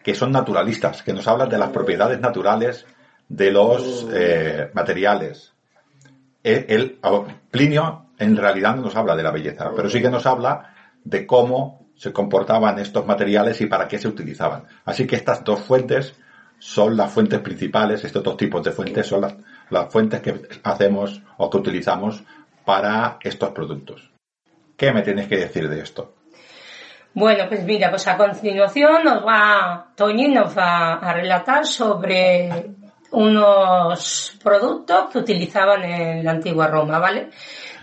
que 0.03 0.15
son 0.15 0.31
naturalistas, 0.31 1.03
que 1.03 1.13
nos 1.13 1.27
hablan 1.27 1.49
de 1.49 1.57
las 1.57 1.69
propiedades 1.69 2.19
naturales 2.19 2.85
de 3.27 3.51
los 3.51 4.07
eh, 4.11 4.69
materiales. 4.73 5.53
Él, 6.43 6.65
él- 6.69 6.99
Plinio 7.51 8.05
en 8.17 8.35
realidad 8.35 8.75
no 8.75 8.81
nos 8.83 8.95
habla 8.95 9.15
de 9.15 9.23
la 9.23 9.31
belleza, 9.31 9.71
pero 9.75 9.89
sí 9.89 10.01
que 10.01 10.09
nos 10.09 10.25
habla 10.25 10.73
de 11.03 11.25
cómo 11.25 11.87
se 11.95 12.11
comportaban 12.13 12.79
estos 12.79 13.05
materiales 13.05 13.59
y 13.61 13.65
para 13.67 13.87
qué 13.87 13.97
se 13.99 14.07
utilizaban. 14.07 14.63
Así 14.85 15.05
que 15.05 15.15
estas 15.15 15.43
dos 15.43 15.59
fuentes 15.61 16.15
son 16.59 16.95
las 16.95 17.11
fuentes 17.11 17.39
principales, 17.39 18.03
estos 18.03 18.23
dos 18.23 18.37
tipos 18.37 18.63
de 18.63 18.71
fuentes 18.71 19.07
son 19.07 19.21
las, 19.21 19.35
las 19.69 19.91
fuentes 19.91 20.21
que 20.21 20.41
hacemos 20.63 21.21
o 21.37 21.49
que 21.49 21.57
utilizamos 21.57 22.23
para 22.65 23.17
estos 23.21 23.49
productos. 23.49 24.11
¿Qué 24.77 24.91
me 24.91 25.01
tienes 25.01 25.27
que 25.27 25.37
decir 25.37 25.67
de 25.67 25.81
esto? 25.81 26.15
Bueno, 27.13 27.45
pues 27.47 27.63
mira, 27.63 27.89
pues 27.89 28.07
a 28.07 28.15
continuación 28.15 29.03
nos 29.03 29.25
va, 29.25 29.87
Toñi 29.95 30.27
nos 30.27 30.55
va 30.55 30.93
a 30.93 31.13
relatar 31.13 31.65
sobre 31.65 32.75
unos 33.11 34.37
productos 34.43 35.09
que 35.11 35.17
utilizaban 35.17 35.83
en 35.83 36.23
la 36.23 36.31
antigua 36.31 36.67
Roma, 36.67 36.99
¿vale? 36.99 37.29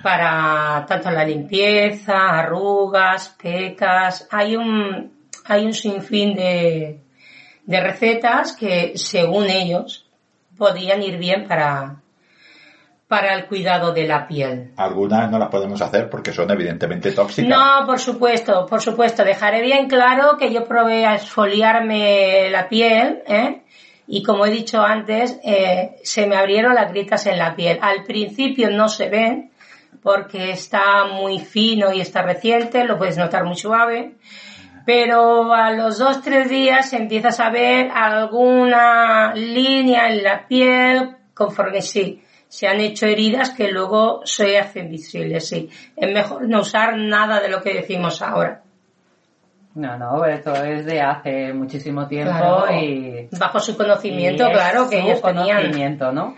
Para 0.02 0.84
tanto 0.86 1.10
la 1.10 1.24
limpieza, 1.24 2.38
arrugas, 2.38 3.36
pecas, 3.40 4.28
hay 4.30 4.56
un, 4.56 5.28
hay 5.44 5.66
un 5.66 5.74
sinfín 5.74 6.34
de, 6.34 7.05
de 7.66 7.80
recetas 7.80 8.52
que 8.52 8.92
según 8.96 9.50
ellos 9.50 10.06
podían 10.56 11.02
ir 11.02 11.18
bien 11.18 11.46
para, 11.46 11.96
para 13.08 13.34
el 13.34 13.46
cuidado 13.46 13.92
de 13.92 14.06
la 14.06 14.26
piel. 14.26 14.72
Algunas 14.76 15.30
no 15.30 15.38
las 15.38 15.48
podemos 15.48 15.82
hacer 15.82 16.08
porque 16.08 16.32
son 16.32 16.50
evidentemente 16.50 17.12
tóxicas. 17.12 17.50
No, 17.50 17.86
por 17.86 17.98
supuesto, 17.98 18.66
por 18.66 18.80
supuesto. 18.80 19.24
Dejaré 19.24 19.60
bien 19.62 19.88
claro 19.88 20.36
que 20.38 20.52
yo 20.52 20.64
probé 20.64 21.04
a 21.04 21.16
exfoliarme 21.16 22.48
la 22.50 22.68
piel, 22.68 23.22
¿eh? 23.26 23.62
Y 24.08 24.22
como 24.22 24.46
he 24.46 24.50
dicho 24.50 24.80
antes, 24.80 25.38
eh, 25.42 25.96
se 26.04 26.26
me 26.28 26.36
abrieron 26.36 26.76
las 26.76 26.90
grietas 26.90 27.26
en 27.26 27.38
la 27.38 27.56
piel. 27.56 27.78
Al 27.82 28.04
principio 28.04 28.70
no 28.70 28.88
se 28.88 29.08
ven, 29.08 29.50
porque 30.00 30.52
está 30.52 31.06
muy 31.06 31.40
fino 31.40 31.92
y 31.92 32.00
está 32.00 32.22
reciente, 32.22 32.84
lo 32.84 32.96
puedes 32.96 33.18
notar 33.18 33.44
muy 33.44 33.56
suave. 33.56 34.14
Pero 34.86 35.52
a 35.52 35.72
los 35.72 35.98
dos, 35.98 36.22
tres 36.22 36.48
días 36.48 36.90
empiezas 36.94 37.40
a 37.40 37.50
ver 37.50 37.90
alguna 37.92 39.34
línea 39.34 40.08
en 40.08 40.22
la 40.22 40.46
piel 40.46 41.16
conforme 41.34 41.82
sí 41.82 42.22
se 42.48 42.68
han 42.68 42.80
hecho 42.80 43.06
heridas 43.06 43.50
que 43.50 43.70
luego 43.70 44.20
se 44.24 44.58
hacen 44.58 44.90
visibles, 44.90 45.48
sí. 45.48 45.68
Es 45.96 46.12
mejor 46.12 46.48
no 46.48 46.60
usar 46.60 46.96
nada 46.96 47.40
de 47.40 47.48
lo 47.48 47.62
que 47.62 47.74
decimos 47.74 48.22
ahora. 48.22 48.62
No, 49.74 49.98
no, 49.98 50.24
esto 50.24 50.54
es 50.54 50.86
de 50.86 51.02
hace 51.02 51.52
muchísimo 51.52 52.08
tiempo 52.08 52.66
y... 52.72 53.28
Bajo 53.38 53.60
su 53.60 53.76
conocimiento, 53.76 54.48
claro, 54.50 54.88
que 54.88 55.00
ellos 55.00 55.20
tenían. 55.20 55.58
conocimiento, 55.58 56.12
¿no? 56.12 56.34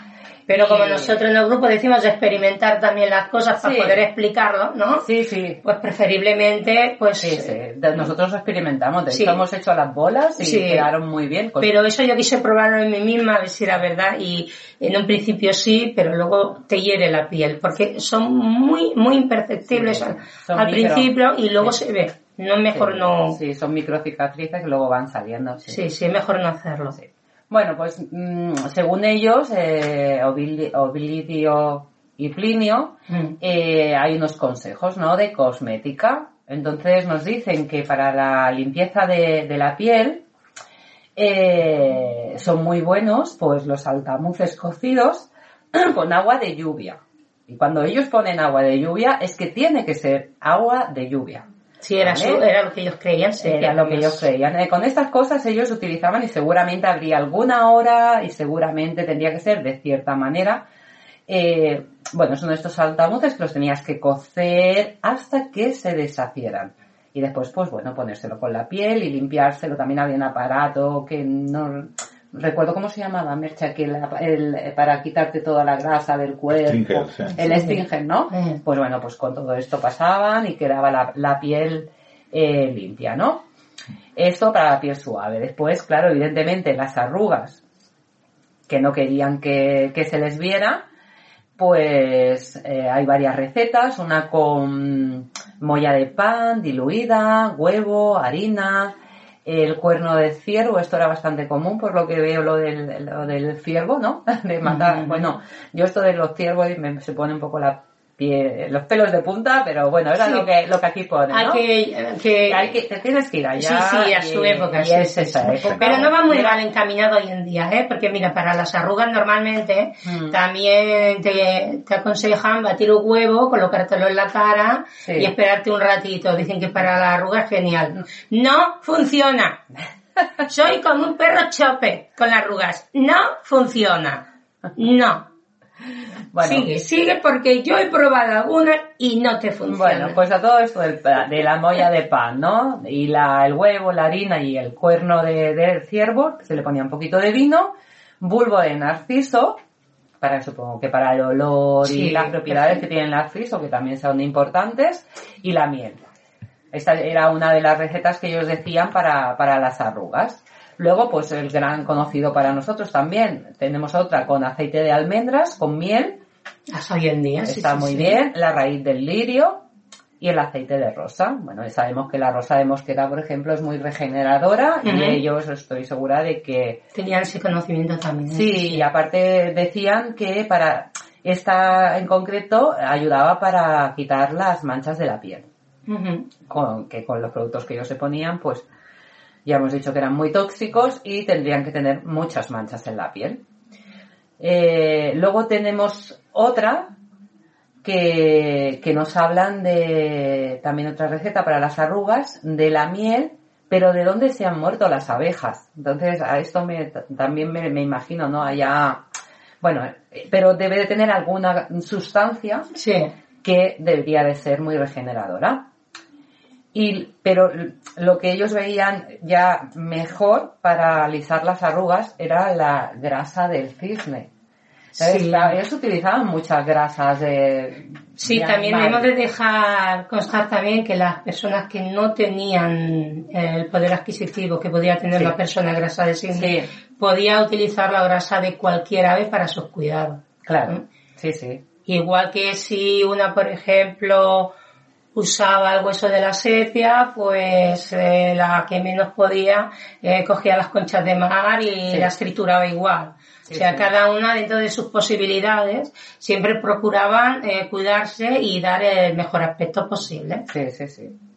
Pero 0.49 0.67
como 0.67 0.87
nosotros 0.87 1.31
en 1.31 1.37
el 1.37 1.47
grupo 1.47 1.67
decimos 1.67 2.03
de 2.03 2.09
experimentar 2.09 2.81
también 2.81 3.11
las 3.11 3.29
cosas 3.29 3.61
para 3.61 3.77
poder 3.77 3.99
explicarlo, 3.99 4.75
¿no? 4.75 5.03
Sí, 5.03 5.23
sí. 5.23 5.59
Pues 5.63 5.77
preferiblemente, 5.77 6.97
pues... 6.99 7.19
Sí, 7.19 7.37
sí. 7.39 7.53
Nosotros 7.95 8.33
experimentamos, 8.33 9.05
de 9.05 9.11
hecho 9.13 9.31
hemos 9.31 9.53
hecho 9.53 9.75
las 9.75 9.95
bolas 9.95 10.41
y 10.41 10.59
quedaron 10.59 11.07
muy 11.07 11.29
bien. 11.29 11.53
Pero 11.61 11.85
eso 11.85 12.03
yo 12.03 12.17
quise 12.17 12.39
probarlo 12.39 12.83
en 12.83 12.91
mí 12.91 13.01
misma, 13.01 13.35
a 13.35 13.41
ver 13.41 13.51
si 13.51 13.65
era 13.65 13.77
verdad, 13.77 14.19
y 14.19 14.51
en 14.81 14.97
un 14.97 15.05
principio 15.05 15.53
sí, 15.53 15.93
pero 15.95 16.17
luego 16.17 16.65
te 16.67 16.81
hiere 16.81 17.11
la 17.11 17.29
piel, 17.29 17.59
porque 17.61 18.01
son 18.01 18.35
muy, 18.35 18.95
muy 18.97 19.17
imperceptibles 19.17 20.03
al, 20.49 20.71
principio 20.71 21.35
y 21.37 21.51
luego 21.51 21.73
se 21.73 21.93
ve. 21.93 22.11
No 22.39 22.55
es 22.55 22.63
mejor 22.63 22.97
no... 22.97 23.33
Sí, 23.33 23.53
son 23.53 23.75
microcicatrices 23.75 24.63
que 24.63 24.67
luego 24.67 24.89
van 24.89 25.09
saliendo. 25.09 25.59
Sí, 25.59 25.91
sí, 25.91 26.07
es 26.07 26.11
mejor 26.11 26.41
no 26.41 26.49
hacerlo. 26.49 26.91
Bueno, 27.49 27.77
pues 27.77 28.05
mm, 28.11 28.55
según 28.75 29.05
ellos, 29.05 29.51
eh, 29.57 30.21
Ovidio 30.23 31.87
y 32.19 32.29
Plinio, 32.29 32.97
mm. 33.09 33.37
eh, 33.41 33.97
hay 33.97 34.17
unos 34.17 34.37
consejos, 34.37 34.99
¿no? 34.99 35.17
De 35.17 35.33
cosmética. 35.33 36.31
Entonces 36.47 37.07
nos 37.07 37.25
dicen 37.25 37.67
que 37.67 37.85
para 37.85 38.15
la 38.15 38.51
limpieza 38.51 39.07
de, 39.07 39.47
la 39.57 39.77
piel 39.77 40.25
eh, 41.17 42.35
son 42.37 42.65
muy 42.65 42.81
buenos, 42.83 43.37
pues 43.39 43.67
los 43.67 43.87
altamuces 43.87 44.57
cocidos 44.57 45.31
con 45.95 46.13
agua 46.13 46.39
de 46.39 46.55
lluvia. 46.55 46.99
Y 47.47 47.57
cuando 47.57 47.83
ellos 47.83 48.09
ponen 48.09 48.41
agua 48.41 48.63
de 48.63 48.79
lluvia 48.79 49.19
es 49.23 49.37
que 49.37 49.47
tiene 49.47 49.87
que 49.87 49.95
ser 49.95 50.33
agua 50.41 50.91
de 50.93 51.09
lluvia. 51.09 51.47
Sí, 51.81 51.97
era, 51.97 52.13
era 52.13 52.65
lo 52.65 52.73
que 52.73 52.83
ellos 52.83 52.97
creían. 52.99 53.33
era 53.45 53.73
lo 53.73 53.89
que 53.89 53.95
ellos 53.95 54.19
creían. 54.19 54.59
Eh, 54.59 54.69
con 54.69 54.83
estas 54.85 55.09
cosas 55.11 55.45
ellos 55.47 55.71
utilizaban 55.71 56.23
y 56.23 56.29
seguramente 56.29 56.87
habría 56.87 57.19
alguna 57.19 57.71
hora 57.71 58.25
y 58.25 58.31
seguramente 58.31 59.05
tendría 59.05 59.31
que 59.31 59.41
ser 59.41 59.63
de 59.63 59.79
cierta 59.81 60.17
manera. 60.17 60.67
Eh, 61.27 61.87
bueno, 62.15 62.37
son 62.37 62.53
estos 62.53 62.79
altamuces 62.79 63.35
que 63.35 63.43
los 63.43 63.53
tenías 63.53 63.83
que 63.83 64.01
cocer 64.01 64.99
hasta 65.03 65.51
que 65.51 65.73
se 65.73 65.95
deshacieran. 65.95 66.73
Y 67.13 67.21
después, 67.21 67.51
pues 67.51 67.71
bueno, 67.71 67.95
ponérselo 67.95 68.39
con 68.39 68.53
la 68.53 68.69
piel 68.69 69.03
y 69.03 69.11
limpiárselo. 69.11 69.77
También 69.77 70.01
había 70.01 70.17
un 70.17 70.23
aparato 70.23 71.05
que 71.05 71.23
no 71.25 71.89
recuerdo 72.33 72.75
cómo 72.75 72.89
se 72.89 73.01
llamaba, 73.01 73.35
Mercha, 73.37 73.73
que 73.75 73.85
el, 73.85 74.73
para 74.75 75.03
quitarte 75.03 75.41
toda 75.41 75.65
la 75.65 75.77
grasa 75.77 76.17
del 76.17 76.35
cuerpo, 76.35 77.07
el 77.37 77.61
Stinger, 77.61 78.05
¿no? 78.05 78.29
Pues 78.65 78.79
bueno, 78.79 79.01
pues 79.01 79.17
con 79.17 79.35
todo 79.35 79.55
esto 79.55 79.81
pasaban 79.81 80.47
y 80.47 80.57
quedaba 80.57 81.13
la, 81.15 81.41
piel 81.41 81.91
eh, 82.31 82.71
limpia, 82.73 83.17
¿no? 83.17 83.45
Esto 84.15 84.53
para 84.53 84.71
la 84.71 84.81
piel 84.81 84.97
suave. 84.97 85.41
Después, 85.41 85.83
claro, 85.83 86.11
evidentemente 86.11 86.75
las 86.75 86.97
arrugas 86.99 87.65
que 88.67 88.81
no 88.81 88.93
querían 88.93 89.41
que, 89.41 89.93
se 90.09 90.19
les 90.19 90.39
viera, 90.39 90.85
pues 91.57 92.61
eh, 92.65 92.89
hay 92.91 93.07
varias 93.07 93.35
recetas, 93.35 93.99
una 93.99 94.29
con 94.29 95.31
molla 95.61 95.93
de 95.93 96.07
pan 96.07 96.61
diluida, 96.61 97.55
huevo, 97.57 98.19
harina, 98.19 98.95
el 99.49 99.77
cuerno 99.77 100.15
de 100.15 100.33
ciervo, 100.33 100.79
esto 100.79 100.97
era 100.97 101.09
bastante 101.09 101.49
común 101.49 101.79
por 101.79 101.95
lo 101.95 102.07
que 102.07 102.21
veo 102.21 102.43
lo 102.43 102.57
del, 102.57 103.07
lo 103.07 103.27
del 103.27 103.57
ciervo, 103.57 103.99
¿no? 103.99 104.23
De 104.45 104.61
matar, 104.61 105.07
bueno, 105.07 105.41
yo 105.73 105.87
esto 105.87 106.03
de 106.03 106.13
los 106.13 106.37
ciervos 106.37 106.67
me, 106.77 107.01
se 107.01 107.15
pone 107.15 107.33
un 107.33 107.41
poco 107.41 107.59
la 107.59 107.83
los 108.21 108.83
pelos 108.87 109.13
de 109.13 109.23
punta, 109.23 109.63
pero 109.65 109.91
bueno, 109.91 110.13
era 110.13 110.29
lo 110.29 110.45
que 110.45 110.67
lo 110.67 110.81
que 110.81 110.87
aquí 110.87 111.05
pone, 111.05 111.29
¿no? 111.29 111.53
Hay 111.53 112.19
que, 112.21 112.53
hay 112.53 112.71
que 112.71 112.83
te 112.83 112.99
tienes 112.99 113.31
que 113.31 113.37
ir 113.37 113.47
allá. 113.47 113.81
Sí, 113.83 113.97
sí, 114.05 114.13
a 114.13 114.23
su 114.23 114.45
época. 114.45 114.83
Y 114.85 114.91
es 114.91 115.17
esa 115.19 115.55
época. 115.55 115.77
Pero 115.79 115.99
no 115.99 116.11
va 116.11 116.25
muy 116.25 116.43
mal 116.43 116.59
encaminado 116.59 117.19
hoy 117.19 117.31
en 117.31 117.45
día, 117.45 117.71
¿eh? 117.71 117.87
Porque 117.89 118.11
mira, 118.11 118.35
para 118.35 118.55
las 118.55 118.75
arrugas 118.75 119.13
normalmente 119.13 119.93
mm. 120.05 120.31
también 120.31 121.23
te, 121.23 121.85
te, 121.87 121.95
aconsejan 121.95 122.63
batir 122.63 122.91
un 122.91 123.03
huevo, 123.05 123.49
colocártelo 123.49 124.09
en 124.09 124.17
la 124.17 124.27
cara 124.27 124.85
y 125.07 125.25
esperarte 125.25 125.71
un 125.71 125.81
ratito. 125.81 126.35
Dicen 126.35 126.59
que 126.59 126.69
para 126.69 126.99
la 126.99 127.15
arruga 127.15 127.43
es 127.43 127.51
genial. 127.51 128.05
No 128.31 128.79
funciona. 128.83 129.65
Soy 130.49 130.81
como 130.81 131.07
un 131.07 131.17
perro 131.17 131.49
chope 131.51 132.11
con 132.17 132.29
las 132.31 132.43
arrugas. 132.43 132.89
No 132.95 133.17
funciona. 133.45 134.43
No. 134.77 135.28
Bueno, 136.33 136.49
sigue, 136.49 136.79
sigue 136.79 137.21
porque 137.23 137.63
yo 137.63 137.77
he 137.77 137.87
probado 137.87 138.43
alguna 138.43 138.73
y 138.99 139.21
no 139.21 139.39
te 139.39 139.53
funciona. 139.53 139.99
Bueno, 139.99 140.15
pues 140.15 140.31
a 140.33 140.41
todo 140.41 140.59
esto 140.59 140.81
de 140.81 141.43
la 141.43 141.57
molla 141.57 141.91
de 141.91 142.03
pan, 142.03 142.41
¿no? 142.41 142.83
Y 142.85 143.07
la, 143.07 143.47
el 143.47 143.55
huevo, 143.55 143.93
la 143.93 144.05
harina 144.05 144.43
y 144.43 144.59
el 144.59 144.75
cuerno 144.75 145.23
de, 145.23 145.83
ciervo, 145.89 146.39
se 146.43 146.57
le 146.57 146.63
ponía 146.63 146.83
un 146.83 146.91
poquito 146.91 147.19
de 147.19 147.33
vino, 147.33 147.75
bulbo 148.19 148.61
de 148.61 148.75
narciso, 148.75 149.57
para 150.19 150.43
supongo 150.43 150.81
que 150.81 150.89
para 150.89 151.15
el 151.15 151.21
olor 151.21 151.89
y 151.91 152.11
las 152.11 152.31
propiedades 152.31 152.81
que 152.81 152.89
tiene 152.89 153.05
el 153.05 153.11
narciso, 153.11 153.61
que 153.61 153.69
también 153.69 153.99
son 153.99 154.21
importantes, 154.21 155.07
y 155.43 155.53
la 155.53 155.69
miel. 155.69 155.95
Esta 156.73 156.95
era 156.95 157.31
una 157.31 157.53
de 157.53 157.61
las 157.61 157.79
recetas 157.79 158.19
que 158.19 158.29
ellos 158.29 158.47
decían 158.47 158.91
para, 158.91 159.37
para 159.37 159.59
las 159.59 159.81
arrugas. 159.81 160.45
Luego, 160.79 161.11
pues 161.11 161.31
el 161.33 161.51
gran 161.51 161.85
conocido 161.85 162.33
para 162.33 162.53
nosotros 162.53 162.91
también. 162.91 163.49
Tenemos 163.59 163.95
otra 163.95 164.27
con 164.27 164.45
aceite 164.45 164.79
de 164.83 164.93
almendras, 164.93 165.57
con 165.57 165.77
miel. 165.77 166.21
Hasta 166.73 166.95
hoy 166.95 167.09
en 167.09 167.23
día. 167.23 167.43
Está 167.43 167.75
muy 167.75 167.97
bien. 167.97 168.33
La 168.37 168.53
raíz 168.53 168.83
del 168.85 169.05
lirio 169.05 169.63
y 170.21 170.29
el 170.29 170.39
aceite 170.39 170.79
de 170.79 170.93
rosa. 170.93 171.37
Bueno, 171.39 171.69
sabemos 171.69 172.11
que 172.11 172.19
la 172.19 172.33
rosa 172.33 172.57
de 172.59 172.65
mosqueta, 172.65 173.09
por 173.09 173.19
ejemplo, 173.19 173.53
es 173.53 173.63
muy 173.63 173.79
regeneradora 173.79 174.81
y 174.85 175.03
ellos 175.03 175.49
estoy 175.49 175.85
segura 175.85 176.23
de 176.23 176.43
que... 176.43 176.83
Tenían 176.95 177.23
ese 177.23 177.41
conocimiento 177.41 177.99
también. 177.99 178.31
¿eh? 178.31 178.35
Sí, 178.35 178.77
y 178.77 178.83
aparte 178.83 179.53
decían 179.55 180.15
que 180.15 180.45
para 180.49 180.91
esta 181.23 181.99
en 181.99 182.07
concreto 182.07 182.73
ayudaba 182.79 183.39
para 183.39 183.93
quitar 183.95 184.33
las 184.33 184.65
manchas 184.65 184.99
de 184.99 185.07
la 185.07 185.21
piel. 185.21 185.45
con, 186.47 186.89
que 186.89 187.05
con 187.05 187.23
los 187.23 187.33
productos 187.33 187.65
que 187.65 187.75
ellos 187.75 187.89
se 187.89 187.97
ponían, 187.97 188.39
pues 188.39 188.65
ya 189.49 189.57
hemos 189.57 189.73
dicho 189.73 189.95
que 189.95 189.99
eran 189.99 190.15
muy 190.15 190.31
tóxicos 190.31 191.01
y 191.05 191.25
tendrían 191.25 191.65
que 191.65 191.73
tener 191.73 192.05
muchas 192.05 192.51
manchas 192.51 192.87
en 192.87 192.99
la 192.99 193.15
piel. 193.15 193.47
Eh, 194.39 195.13
luego 195.15 195.47
tenemos 195.47 196.23
otra 196.33 196.91
que, 197.83 198.79
que, 198.85 198.93
nos 198.93 199.17
hablan 199.17 199.63
de 199.63 200.61
también 200.63 200.89
otra 200.89 201.09
receta 201.09 201.47
para 201.47 201.59
las 201.61 201.79
arrugas, 201.79 202.41
de 202.43 202.69
la 202.69 202.91
miel, 202.91 203.33
pero 203.71 203.95
de 203.95 204.05
dónde 204.05 204.29
se 204.29 204.45
han 204.45 204.61
muerto 204.61 204.87
las 204.87 205.09
abejas. 205.09 205.71
Entonces, 205.79 206.21
a 206.21 206.39
esto 206.39 206.67
me, 206.67 206.93
también 207.17 207.51
me, 207.51 207.71
me 207.71 207.81
imagino, 207.81 208.29
¿no? 208.29 208.43
Allá, 208.43 209.07
bueno, 209.63 209.91
pero 210.31 210.55
debe 210.57 210.77
de 210.77 210.87
tener 210.87 211.11
alguna 211.11 211.69
sustancia 211.81 212.65
que 213.43 213.77
debería 213.79 214.25
de 214.25 214.35
ser 214.35 214.61
muy 214.61 214.77
regeneradora. 214.77 215.69
Y, 216.81 217.13
pero 217.25 217.51
lo 217.97 218.19
que 218.19 218.31
ellos 218.31 218.55
veían 218.55 219.09
ya 219.23 219.69
mejor 219.75 220.59
para 220.61 221.05
alisar 221.05 221.43
las 221.43 221.61
arrugas 221.65 222.15
era 222.19 222.55
la 222.55 222.93
grasa 222.95 223.49
del 223.49 223.71
cisne. 223.71 224.31
Sí. 224.93 225.29
ellos 225.29 225.73
utilizaban 225.73 226.29
muchas 226.29 226.65
grasas 226.65 227.19
de... 227.19 227.91
Sí, 228.15 228.39
también 228.39 228.79
hemos 228.79 229.03
de 229.03 229.17
dejar 229.17 230.07
constar 230.07 230.49
también 230.49 230.85
que 230.85 230.95
las 230.95 231.21
personas 231.23 231.69
que 231.69 231.83
no 231.83 232.15
tenían 232.15 233.27
el 233.29 233.67
poder 233.67 233.95
adquisitivo 233.95 234.61
que 234.61 234.71
podía 234.71 234.97
tener 234.99 235.21
la 235.21 235.37
persona 235.37 235.75
grasa 235.75 236.07
de 236.07 236.15
cisne, 236.15 236.69
podía 236.97 237.43
utilizar 237.43 237.91
la 237.91 238.05
grasa 238.05 238.41
de 238.41 238.57
cualquier 238.57 239.07
ave 239.07 239.27
para 239.27 239.49
sus 239.49 239.65
cuidados. 239.71 240.21
Claro, 240.45 240.85
sí, 241.17 241.33
sí. 241.33 241.61
Igual 241.87 242.31
que 242.31 242.55
si 242.55 243.03
una, 243.03 243.35
por 243.35 243.49
ejemplo, 243.49 244.55
usaba 245.19 245.75
el 245.75 245.85
hueso 245.85 246.09
de 246.09 246.21
la 246.21 246.33
sepia, 246.33 247.13
pues 247.15 247.93
eh, 247.93 248.35
la 248.37 248.65
que 248.69 248.81
menos 248.81 249.13
podía 249.15 249.71
eh, 250.01 250.25
cogía 250.25 250.57
las 250.57 250.69
conchas 250.69 251.05
de 251.05 251.17
mar 251.17 251.61
y 251.61 251.97
las 251.97 252.17
trituraba 252.17 252.67
igual. 252.67 253.15
o 253.51 253.55
sea, 253.55 253.75
cada 253.75 254.13
una 254.13 254.35
dentro 254.35 254.59
de 254.59 254.71
sus 254.71 254.87
posibilidades 254.87 255.93
siempre 256.19 256.61
procuraban 256.61 257.45
eh, 257.45 257.69
cuidarse 257.69 258.39
y 258.41 258.61
dar 258.61 258.83
el 258.83 259.17
mejor 259.17 259.43
aspecto 259.43 259.89
posible. 259.89 260.45
Sí, 260.53 260.71
sí, 260.71 260.89
sí. 260.89 261.28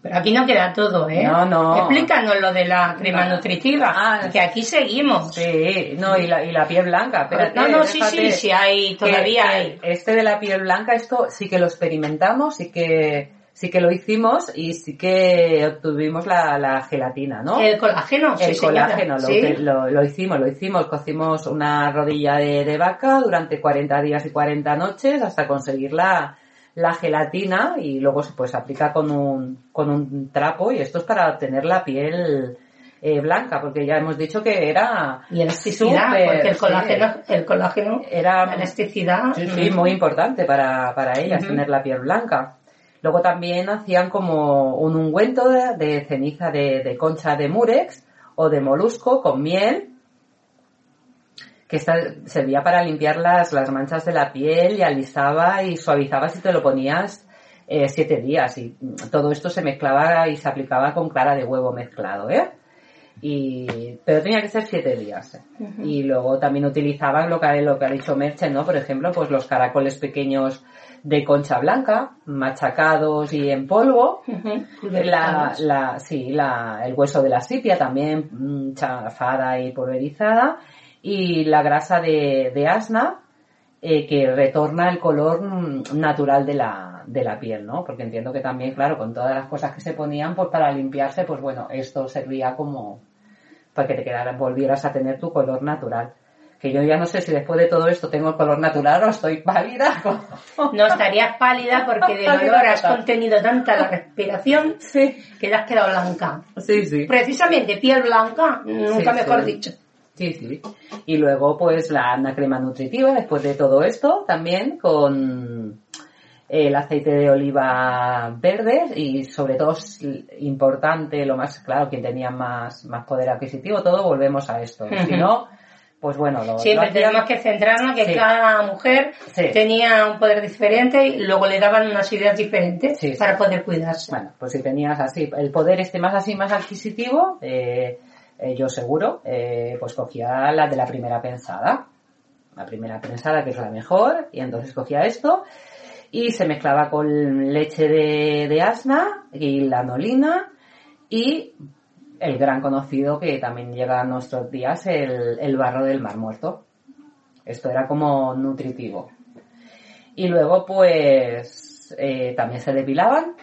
Pero 0.00 0.16
aquí 0.16 0.32
no 0.32 0.46
queda 0.46 0.72
todo, 0.72 1.08
¿eh? 1.08 1.24
No, 1.24 1.44
no. 1.44 1.76
Explícanos 1.78 2.40
lo 2.40 2.52
de 2.52 2.64
la 2.66 2.94
crema 2.98 3.24
No. 3.26 3.34
nutritiva, 3.36 3.92
Ah, 3.96 4.28
que 4.30 4.40
aquí 4.40 4.62
seguimos. 4.62 5.34
Sí, 5.34 5.96
no, 5.98 6.16
y 6.16 6.26
la, 6.26 6.44
y 6.44 6.52
la 6.52 6.66
piel 6.68 6.84
blanca. 6.84 7.22
espérate, 7.22 7.58
no, 7.58 7.68
no, 7.68 7.84
sí, 7.84 8.00
sí, 8.02 8.30
sí, 8.30 8.50
hay, 8.50 8.96
todavía 8.96 9.42
que 9.42 9.48
hay. 9.48 9.78
Este 9.82 10.14
de 10.14 10.22
la 10.22 10.38
piel 10.38 10.60
blanca, 10.62 10.92
esto 10.94 11.26
sí 11.30 11.48
que 11.48 11.58
lo 11.58 11.66
experimentamos, 11.66 12.56
sí 12.56 12.70
que, 12.70 13.32
sí 13.52 13.70
que 13.70 13.80
lo 13.80 13.90
hicimos 13.90 14.52
y 14.54 14.74
sí 14.74 14.96
que 14.96 15.66
obtuvimos 15.66 16.26
la, 16.28 16.58
la 16.60 16.82
gelatina, 16.82 17.42
¿no? 17.42 17.60
El 17.60 17.76
colágeno, 17.76 18.36
sí, 18.38 18.44
el 18.44 18.56
colágeno, 18.56 19.14
lo, 19.14 19.20
Sí. 19.26 19.40
lo, 19.58 19.90
lo 19.90 20.04
hicimos, 20.04 20.38
lo 20.38 20.46
hicimos, 20.46 20.86
cocimos 20.86 21.46
una 21.48 21.90
rodilla 21.90 22.36
de, 22.36 22.64
de 22.64 22.78
vaca 22.78 23.18
durante 23.20 23.60
40 23.60 24.00
días 24.02 24.24
y 24.26 24.30
40 24.30 24.76
noches 24.76 25.20
hasta 25.22 25.48
conseguir 25.48 25.92
la, 25.92 26.38
la 26.78 26.94
gelatina 26.94 27.74
y 27.78 27.98
luego 27.98 28.22
se 28.22 28.32
pues 28.34 28.54
aplica 28.54 28.92
con 28.92 29.10
un, 29.10 29.64
con 29.72 29.90
un 29.90 30.30
trapo 30.30 30.70
y 30.70 30.78
esto 30.78 30.98
es 30.98 31.04
para 31.04 31.28
obtener 31.32 31.64
la 31.64 31.82
piel 31.84 32.56
eh, 33.02 33.20
blanca, 33.20 33.60
porque 33.60 33.84
ya 33.84 33.96
hemos 33.96 34.16
dicho 34.16 34.42
que 34.42 34.70
era 34.70 35.22
Y 35.30 35.42
elasticidad, 35.42 36.06
súper, 36.08 36.26
porque 36.26 36.48
el 36.48 36.54
sí. 36.54 36.60
colágeno, 36.60 37.14
el 37.28 37.44
colágeno, 37.44 38.00
Era- 38.08 38.46
la 38.46 38.54
elasticidad. 38.54 39.32
Sí, 39.34 39.46
sí, 39.48 39.70
muy 39.70 39.90
importante 39.90 40.44
para, 40.44 40.94
para 40.94 41.18
ellas 41.20 41.44
tener 41.46 41.68
la 41.68 41.82
piel 41.82 42.00
blanca. 42.00 42.56
Luego 43.02 43.20
también 43.20 43.68
hacían 43.68 44.08
como 44.08 44.76
un 44.76 44.94
ungüento 44.96 45.48
de, 45.48 45.76
de 45.76 46.04
ceniza 46.06 46.50
de, 46.50 46.82
de 46.84 46.96
concha 46.96 47.34
de 47.36 47.48
murex 47.48 48.04
o 48.36 48.48
de 48.48 48.60
molusco 48.60 49.20
con 49.20 49.42
miel 49.42 49.90
que 51.68 51.76
esta 51.76 51.92
servía 52.24 52.62
para 52.62 52.82
limpiar 52.82 53.18
las, 53.18 53.52
las 53.52 53.70
manchas 53.70 54.04
de 54.06 54.12
la 54.12 54.32
piel 54.32 54.78
y 54.78 54.82
alisaba 54.82 55.62
y 55.62 55.76
suavizaba 55.76 56.28
si 56.28 56.40
te 56.40 56.52
lo 56.52 56.62
ponías 56.62 57.28
eh, 57.66 57.88
siete 57.88 58.22
días 58.22 58.56
y 58.56 58.76
todo 59.12 59.30
esto 59.30 59.50
se 59.50 59.62
mezclaba 59.62 60.26
y 60.28 60.36
se 60.36 60.48
aplicaba 60.48 60.94
con 60.94 61.10
clara 61.10 61.36
de 61.36 61.44
huevo 61.44 61.72
mezclado, 61.72 62.30
¿eh? 62.30 62.50
Y, 63.20 63.98
pero 64.04 64.22
tenía 64.22 64.40
que 64.40 64.48
ser 64.48 64.62
siete 64.62 64.96
días. 64.96 65.34
¿eh? 65.34 65.42
Y 65.82 66.04
luego 66.04 66.38
también 66.38 66.64
utilizaban 66.64 67.28
lo 67.28 67.40
que, 67.40 67.60
lo 67.62 67.78
que 67.78 67.84
ha 67.84 67.90
dicho 67.90 68.16
Merche, 68.16 68.48
¿no? 68.48 68.64
Por 68.64 68.76
ejemplo, 68.76 69.10
pues 69.12 69.28
los 69.30 69.46
caracoles 69.46 69.98
pequeños 69.98 70.64
de 71.02 71.24
concha 71.24 71.58
blanca, 71.58 72.12
machacados 72.26 73.32
y 73.32 73.50
en 73.50 73.66
polvo. 73.66 74.22
La, 74.82 75.54
la, 75.58 75.98
sí, 75.98 76.30
la, 76.30 76.80
el 76.84 76.94
hueso 76.94 77.22
de 77.22 77.28
la 77.28 77.40
sipia 77.40 77.76
también 77.76 78.28
mm, 78.30 78.74
chafada 78.74 79.58
y 79.58 79.72
pulverizada. 79.72 80.58
Y 81.02 81.44
la 81.44 81.62
grasa 81.62 82.00
de, 82.00 82.50
de 82.54 82.66
asna, 82.66 83.20
eh, 83.80 84.06
que 84.06 84.30
retorna 84.34 84.88
el 84.90 84.98
color 84.98 85.42
mm, 85.42 85.82
natural 85.94 86.44
de 86.44 86.54
la, 86.54 87.02
de 87.06 87.22
la 87.24 87.38
piel, 87.38 87.64
¿no? 87.64 87.84
Porque 87.84 88.02
entiendo 88.02 88.32
que 88.32 88.40
también, 88.40 88.74
claro, 88.74 88.98
con 88.98 89.14
todas 89.14 89.34
las 89.34 89.46
cosas 89.48 89.72
que 89.74 89.80
se 89.80 89.92
ponían, 89.94 90.34
pues 90.34 90.48
para 90.48 90.72
limpiarse, 90.72 91.24
pues 91.24 91.40
bueno, 91.40 91.68
esto 91.70 92.08
servía 92.08 92.56
como 92.56 93.00
para 93.72 93.86
que 93.86 93.94
te 93.94 94.02
quedaras, 94.04 94.36
volvieras 94.36 94.84
a 94.84 94.92
tener 94.92 95.20
tu 95.20 95.32
color 95.32 95.62
natural. 95.62 96.12
Que 96.58 96.72
yo 96.72 96.82
ya 96.82 96.96
no 96.96 97.06
sé 97.06 97.20
si 97.20 97.30
después 97.30 97.56
de 97.60 97.66
todo 97.68 97.86
esto 97.86 98.10
tengo 98.10 98.30
el 98.30 98.34
color 98.36 98.58
natural 98.58 99.04
o 99.04 99.10
estoy 99.10 99.42
pálida. 99.42 100.02
No 100.72 100.86
estarías 100.86 101.36
pálida 101.38 101.86
porque 101.86 102.16
de 102.16 102.24
dolor 102.26 102.66
has 102.66 102.82
contenido 102.82 103.40
tanta 103.40 103.76
la 103.76 103.86
respiración 103.86 104.74
Sí, 104.80 105.16
que 105.38 105.46
te 105.48 105.54
has 105.54 105.68
quedado 105.68 105.90
blanca. 105.90 106.42
sí, 106.56 106.84
sí. 106.84 107.04
Precisamente 107.06 107.76
piel 107.76 108.02
blanca, 108.02 108.62
nunca 108.64 109.12
Sí, 109.12 109.20
mejor 109.20 109.44
sí. 109.44 109.52
dicho. 109.52 109.70
Sí, 110.18 110.32
sí. 110.34 110.60
Y 111.06 111.16
luego, 111.16 111.56
pues, 111.56 111.90
la, 111.90 112.16
una 112.18 112.34
crema 112.34 112.58
nutritiva 112.58 113.12
después 113.14 113.42
de 113.42 113.54
todo 113.54 113.82
esto, 113.82 114.24
también 114.26 114.76
con 114.78 115.80
el 116.48 116.74
aceite 116.74 117.10
de 117.10 117.30
oliva 117.30 118.34
verde 118.38 118.84
y 118.96 119.24
sobre 119.24 119.56
todo 119.56 119.72
es 119.72 120.00
importante, 120.38 121.24
lo 121.26 121.36
más 121.36 121.60
claro, 121.60 121.88
quien 121.90 122.02
tenía 122.02 122.30
más, 122.30 122.84
más 122.86 123.06
poder 123.06 123.28
adquisitivo, 123.30 123.82
todo 123.82 124.02
volvemos 124.02 124.48
a 124.48 124.60
esto. 124.62 124.86
Si 125.06 125.12
no, 125.16 125.46
pues 126.00 126.16
bueno, 126.16 126.42
lo, 126.44 126.58
Siempre 126.58 126.86
lo 126.86 126.92
tenemos 126.92 127.24
que 127.26 127.38
centrarnos 127.38 127.94
que 127.94 128.06
Sí. 128.06 128.14
cada 128.14 128.62
mujer 128.62 129.12
Sí. 129.32 129.50
tenía 129.52 130.10
un 130.10 130.18
poder 130.18 130.40
diferente 130.40 131.06
y 131.06 131.18
luego 131.18 131.46
le 131.46 131.60
daban 131.60 131.86
unas 131.90 132.10
ideas 132.12 132.38
diferentes 132.38 132.98
sí. 132.98 133.14
para 133.18 133.36
poder 133.36 133.64
cuidarse. 133.64 134.10
Bueno, 134.12 134.32
pues 134.38 134.52
si 134.52 134.62
tenías 134.62 134.98
así, 135.00 135.30
el 135.36 135.50
poder 135.50 135.80
este 135.80 135.98
más 135.98 136.14
así, 136.14 136.34
más 136.34 136.52
adquisitivo, 136.52 137.38
eh, 137.42 137.98
eh, 138.38 138.54
yo 138.54 138.68
seguro, 138.68 139.20
eh, 139.24 139.76
pues 139.78 139.94
cogía 139.94 140.50
la 140.52 140.68
de 140.68 140.76
la 140.76 140.86
primera 140.86 141.20
pensada. 141.20 141.86
La 142.56 142.66
primera 142.66 143.00
pensada, 143.00 143.44
que 143.44 143.50
es 143.50 143.56
la 143.56 143.70
mejor, 143.70 144.28
y 144.32 144.40
entonces 144.40 144.72
cogía 144.72 145.02
esto 145.02 145.44
y 146.10 146.30
se 146.30 146.46
mezclaba 146.46 146.90
con 146.90 147.52
leche 147.52 147.86
de, 147.86 148.48
de 148.48 148.62
asna 148.62 149.26
y 149.32 149.60
lanolina 149.60 150.50
y 151.08 151.54
el 152.18 152.38
gran 152.38 152.60
conocido 152.60 153.20
que 153.20 153.38
también 153.38 153.72
llega 153.72 154.00
a 154.00 154.04
nuestros 154.04 154.50
días, 154.50 154.86
el, 154.86 155.38
el 155.38 155.56
barro 155.56 155.84
del 155.84 156.00
mar 156.00 156.16
muerto. 156.16 156.64
Esto 157.44 157.70
era 157.70 157.86
como 157.86 158.34
nutritivo. 158.34 159.10
Y 160.16 160.28
luego, 160.28 160.66
pues, 160.66 161.94
eh, 161.96 162.34
también 162.36 162.60
se 162.60 162.72
depilaban. 162.72 163.36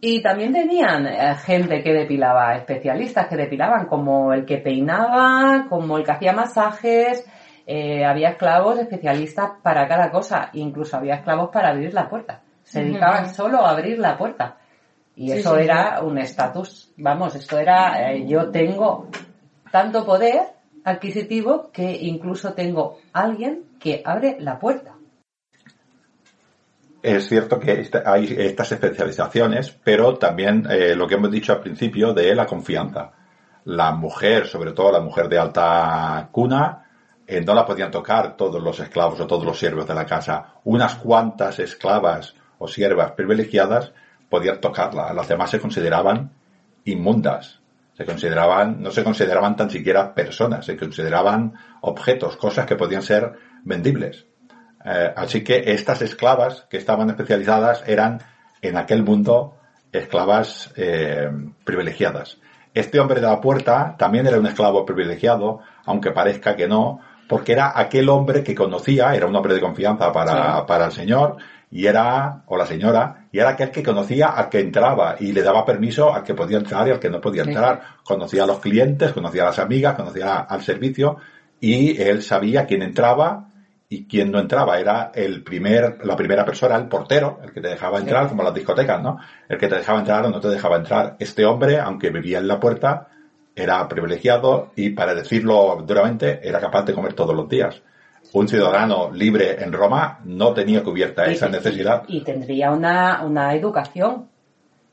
Y 0.00 0.22
también 0.22 0.52
tenían 0.52 1.06
eh, 1.06 1.34
gente 1.44 1.82
que 1.82 1.92
depilaba, 1.92 2.56
especialistas 2.56 3.26
que 3.26 3.36
depilaban, 3.36 3.86
como 3.86 4.32
el 4.32 4.46
que 4.46 4.56
peinaba, 4.58 5.66
como 5.68 5.98
el 5.98 6.04
que 6.04 6.12
hacía 6.12 6.32
masajes. 6.32 7.26
eh, 7.66 8.04
había 8.04 8.30
esclavos 8.30 8.78
especialistas 8.78 9.52
para 9.62 9.86
cada 9.86 10.10
cosa. 10.10 10.50
Incluso 10.54 10.96
había 10.96 11.16
esclavos 11.16 11.50
para 11.50 11.68
abrir 11.68 11.92
la 11.92 12.08
puerta. 12.08 12.40
Se 12.62 12.82
dedicaban 12.82 13.28
solo 13.28 13.64
a 13.64 13.70
abrir 13.70 13.98
la 13.98 14.16
puerta. 14.16 14.56
Y 15.14 15.30
Sí, 15.30 15.38
eso 15.38 15.54
sí, 15.54 15.62
era 15.62 16.00
un 16.02 16.18
estatus. 16.18 16.92
Vamos, 16.96 17.34
esto 17.34 17.58
era, 17.58 18.10
eh, 18.10 18.26
yo 18.26 18.50
tengo 18.50 19.08
tanto 19.70 20.04
poder 20.04 20.40
adquisitivo 20.84 21.70
que 21.72 21.92
incluso 22.02 22.54
tengo 22.54 22.98
alguien 23.12 23.64
que 23.78 24.02
abre 24.04 24.36
la 24.40 24.58
puerta. 24.58 24.94
Es 27.02 27.28
cierto 27.28 27.58
que 27.58 27.88
hay 28.04 28.36
estas 28.38 28.72
especializaciones, 28.72 29.70
pero 29.82 30.18
también 30.18 30.66
eh, 30.68 30.94
lo 30.94 31.06
que 31.06 31.14
hemos 31.14 31.30
dicho 31.30 31.52
al 31.52 31.60
principio 31.60 32.12
de 32.12 32.34
la 32.34 32.44
confianza. 32.44 33.12
La 33.64 33.92
mujer, 33.92 34.46
sobre 34.46 34.72
todo 34.72 34.92
la 34.92 35.00
mujer 35.00 35.28
de 35.28 35.38
alta 35.38 36.28
cuna, 36.30 36.86
eh, 37.26 37.40
no 37.40 37.54
la 37.54 37.64
podían 37.64 37.90
tocar 37.90 38.36
todos 38.36 38.62
los 38.62 38.80
esclavos 38.80 39.18
o 39.20 39.26
todos 39.26 39.46
los 39.46 39.58
siervos 39.58 39.86
de 39.86 39.94
la 39.94 40.04
casa. 40.04 40.56
Unas 40.64 40.96
cuantas 40.96 41.58
esclavas 41.58 42.34
o 42.58 42.68
siervas 42.68 43.12
privilegiadas 43.12 43.92
podían 44.28 44.60
tocarla. 44.60 45.14
Las 45.14 45.28
demás 45.28 45.50
se 45.50 45.60
consideraban 45.60 46.32
inmundas. 46.84 47.60
Se 47.94 48.04
consideraban, 48.04 48.82
no 48.82 48.90
se 48.90 49.04
consideraban 49.04 49.56
tan 49.56 49.70
siquiera 49.70 50.14
personas, 50.14 50.66
se 50.66 50.76
consideraban 50.76 51.54
objetos, 51.82 52.36
cosas 52.36 52.66
que 52.66 52.76
podían 52.76 53.02
ser 53.02 53.32
vendibles. 53.62 54.26
Eh, 54.84 55.12
así 55.16 55.42
que 55.44 55.62
estas 55.72 56.02
esclavas 56.02 56.66
que 56.70 56.76
estaban 56.78 57.10
especializadas 57.10 57.82
eran 57.86 58.20
en 58.62 58.76
aquel 58.76 59.02
mundo 59.02 59.56
esclavas 59.92 60.72
eh, 60.76 61.28
privilegiadas. 61.64 62.38
Este 62.72 63.00
hombre 63.00 63.20
de 63.20 63.26
la 63.26 63.40
puerta 63.40 63.96
también 63.98 64.26
era 64.26 64.38
un 64.38 64.46
esclavo 64.46 64.86
privilegiado, 64.86 65.60
aunque 65.86 66.12
parezca 66.12 66.54
que 66.54 66.68
no, 66.68 67.00
porque 67.28 67.52
era 67.52 67.72
aquel 67.74 68.08
hombre 68.08 68.42
que 68.44 68.54
conocía, 68.54 69.14
era 69.14 69.26
un 69.26 69.34
hombre 69.34 69.54
de 69.54 69.60
confianza 69.60 70.12
para, 70.12 70.58
Sí. 70.58 70.62
para 70.68 70.86
el 70.86 70.92
señor, 70.92 71.36
y 71.72 71.86
era, 71.86 72.42
o 72.46 72.56
la 72.56 72.66
señora, 72.66 73.26
y 73.32 73.38
era 73.38 73.50
aquel 73.50 73.70
que 73.70 73.82
conocía 73.82 74.28
al 74.28 74.48
que 74.48 74.60
entraba 74.60 75.16
y 75.20 75.32
le 75.32 75.42
daba 75.42 75.64
permiso 75.64 76.12
al 76.12 76.22
que 76.24 76.34
podía 76.34 76.58
entrar 76.58 76.86
y 76.88 76.90
al 76.92 76.98
que 77.00 77.10
no 77.10 77.20
podía 77.20 77.44
Sí. 77.44 77.50
entrar. 77.50 77.80
Conocía 78.04 78.44
a 78.44 78.46
los 78.46 78.58
clientes, 78.60 79.12
conocía 79.12 79.42
a 79.42 79.46
las 79.46 79.58
amigas, 79.58 79.94
conocía 79.94 80.38
al 80.38 80.62
servicio, 80.62 81.16
y 81.60 82.00
él 82.00 82.22
sabía 82.22 82.66
quién 82.66 82.82
entraba 82.82 83.49
y 83.92 84.06
quién 84.06 84.30
no 84.30 84.38
entraba. 84.38 84.78
Era 84.78 85.10
el 85.12 85.42
primer, 85.42 85.98
la 86.06 86.16
primera 86.16 86.44
persona, 86.44 86.76
el 86.76 86.86
portero, 86.86 87.40
el 87.42 87.52
que 87.52 87.60
te 87.60 87.68
dejaba 87.68 87.98
entrar, 87.98 88.28
como 88.28 88.44
las 88.44 88.54
discotecas, 88.54 89.02
¿no? 89.02 89.18
El 89.48 89.58
que 89.58 89.66
te 89.66 89.74
dejaba 89.74 89.98
entrar 89.98 90.24
o 90.24 90.30
no 90.30 90.40
te 90.40 90.48
dejaba 90.48 90.76
entrar. 90.76 91.16
Este 91.18 91.44
hombre, 91.44 91.78
aunque 91.78 92.10
vivía 92.10 92.38
en 92.38 92.46
la 92.46 92.60
puerta, 92.60 93.08
era 93.54 93.86
privilegiado 93.88 94.70
y, 94.76 94.90
para 94.90 95.12
decirlo 95.12 95.82
duramente, 95.84 96.40
era 96.48 96.60
capaz 96.60 96.84
de 96.84 96.94
comer 96.94 97.14
todos 97.14 97.34
los 97.34 97.48
días. 97.48 97.82
Un 98.32 98.46
ciudadano 98.46 99.10
libre 99.10 99.60
en 99.60 99.72
Roma 99.72 100.20
no 100.24 100.54
tenía 100.54 100.84
cubierta 100.84 101.24
esa 101.24 101.48
necesidad. 101.48 102.04
Y 102.06 102.22
tendría 102.22 102.70
una, 102.70 103.24
una 103.24 103.54
educación 103.56 104.28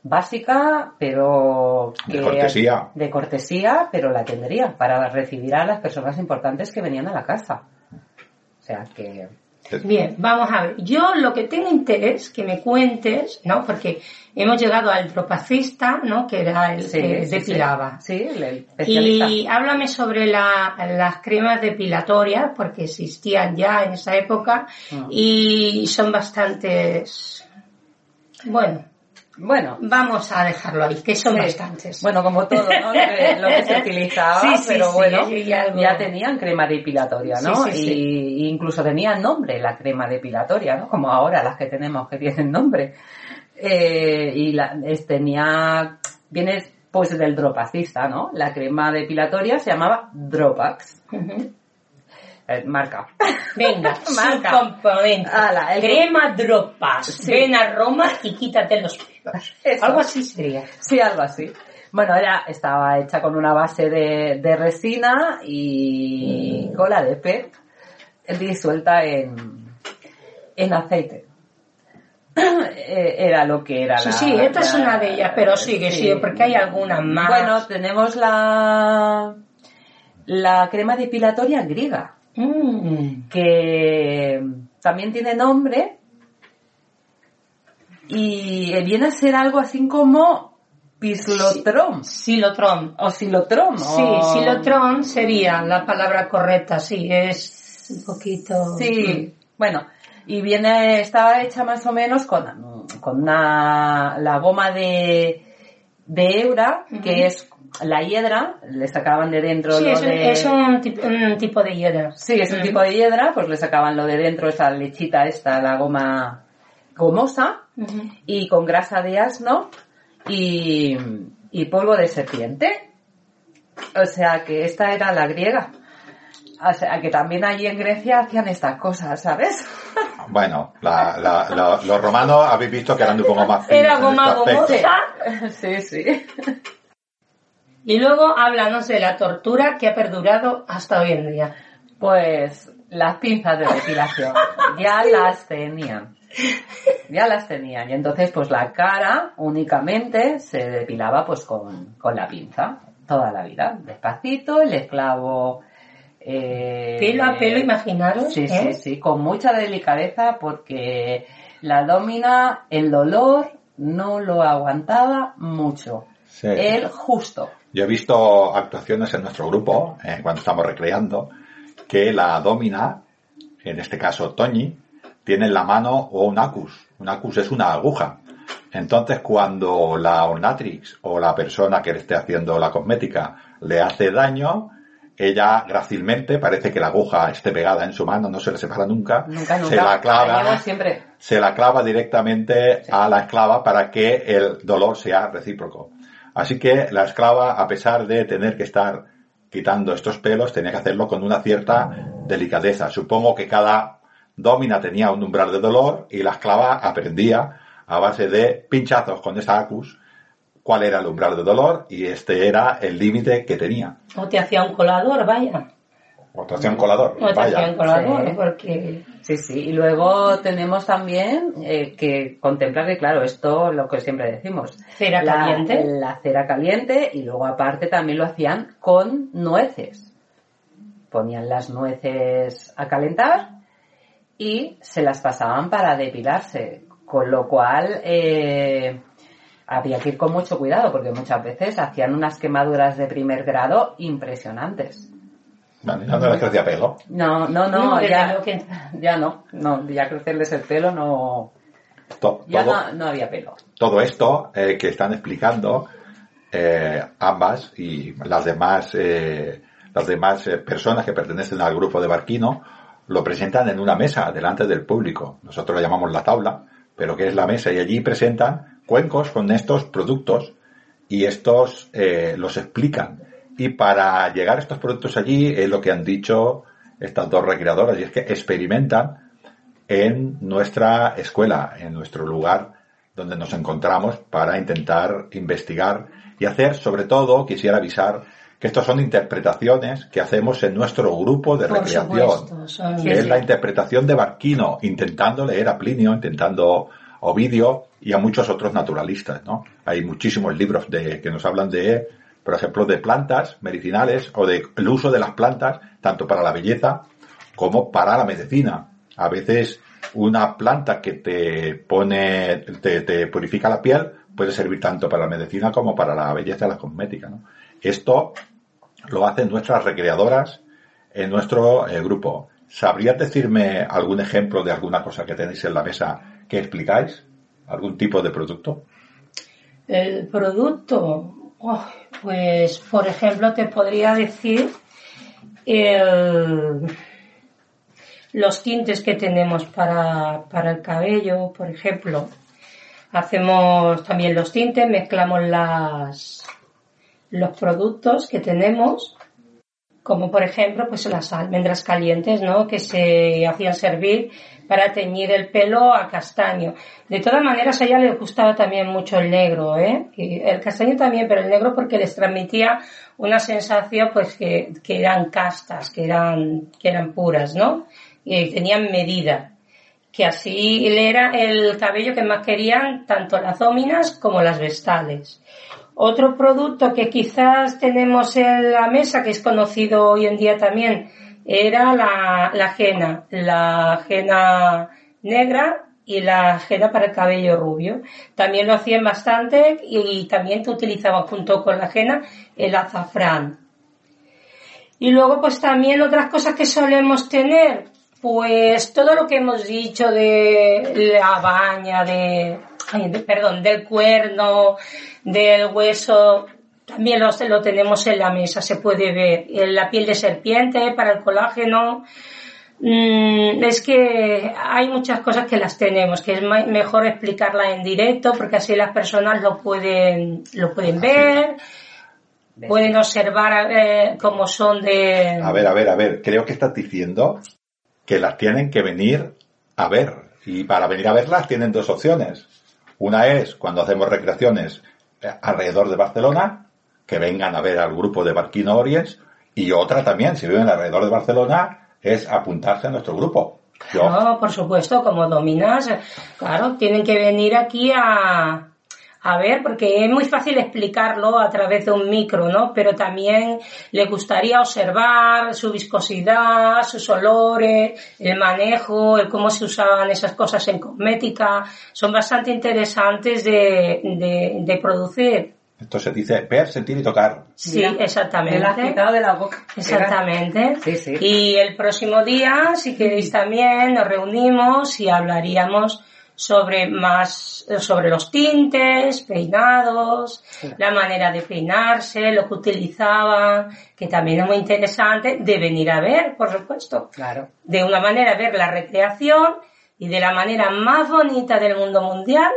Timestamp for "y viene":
88.09-89.07, 100.25-101.01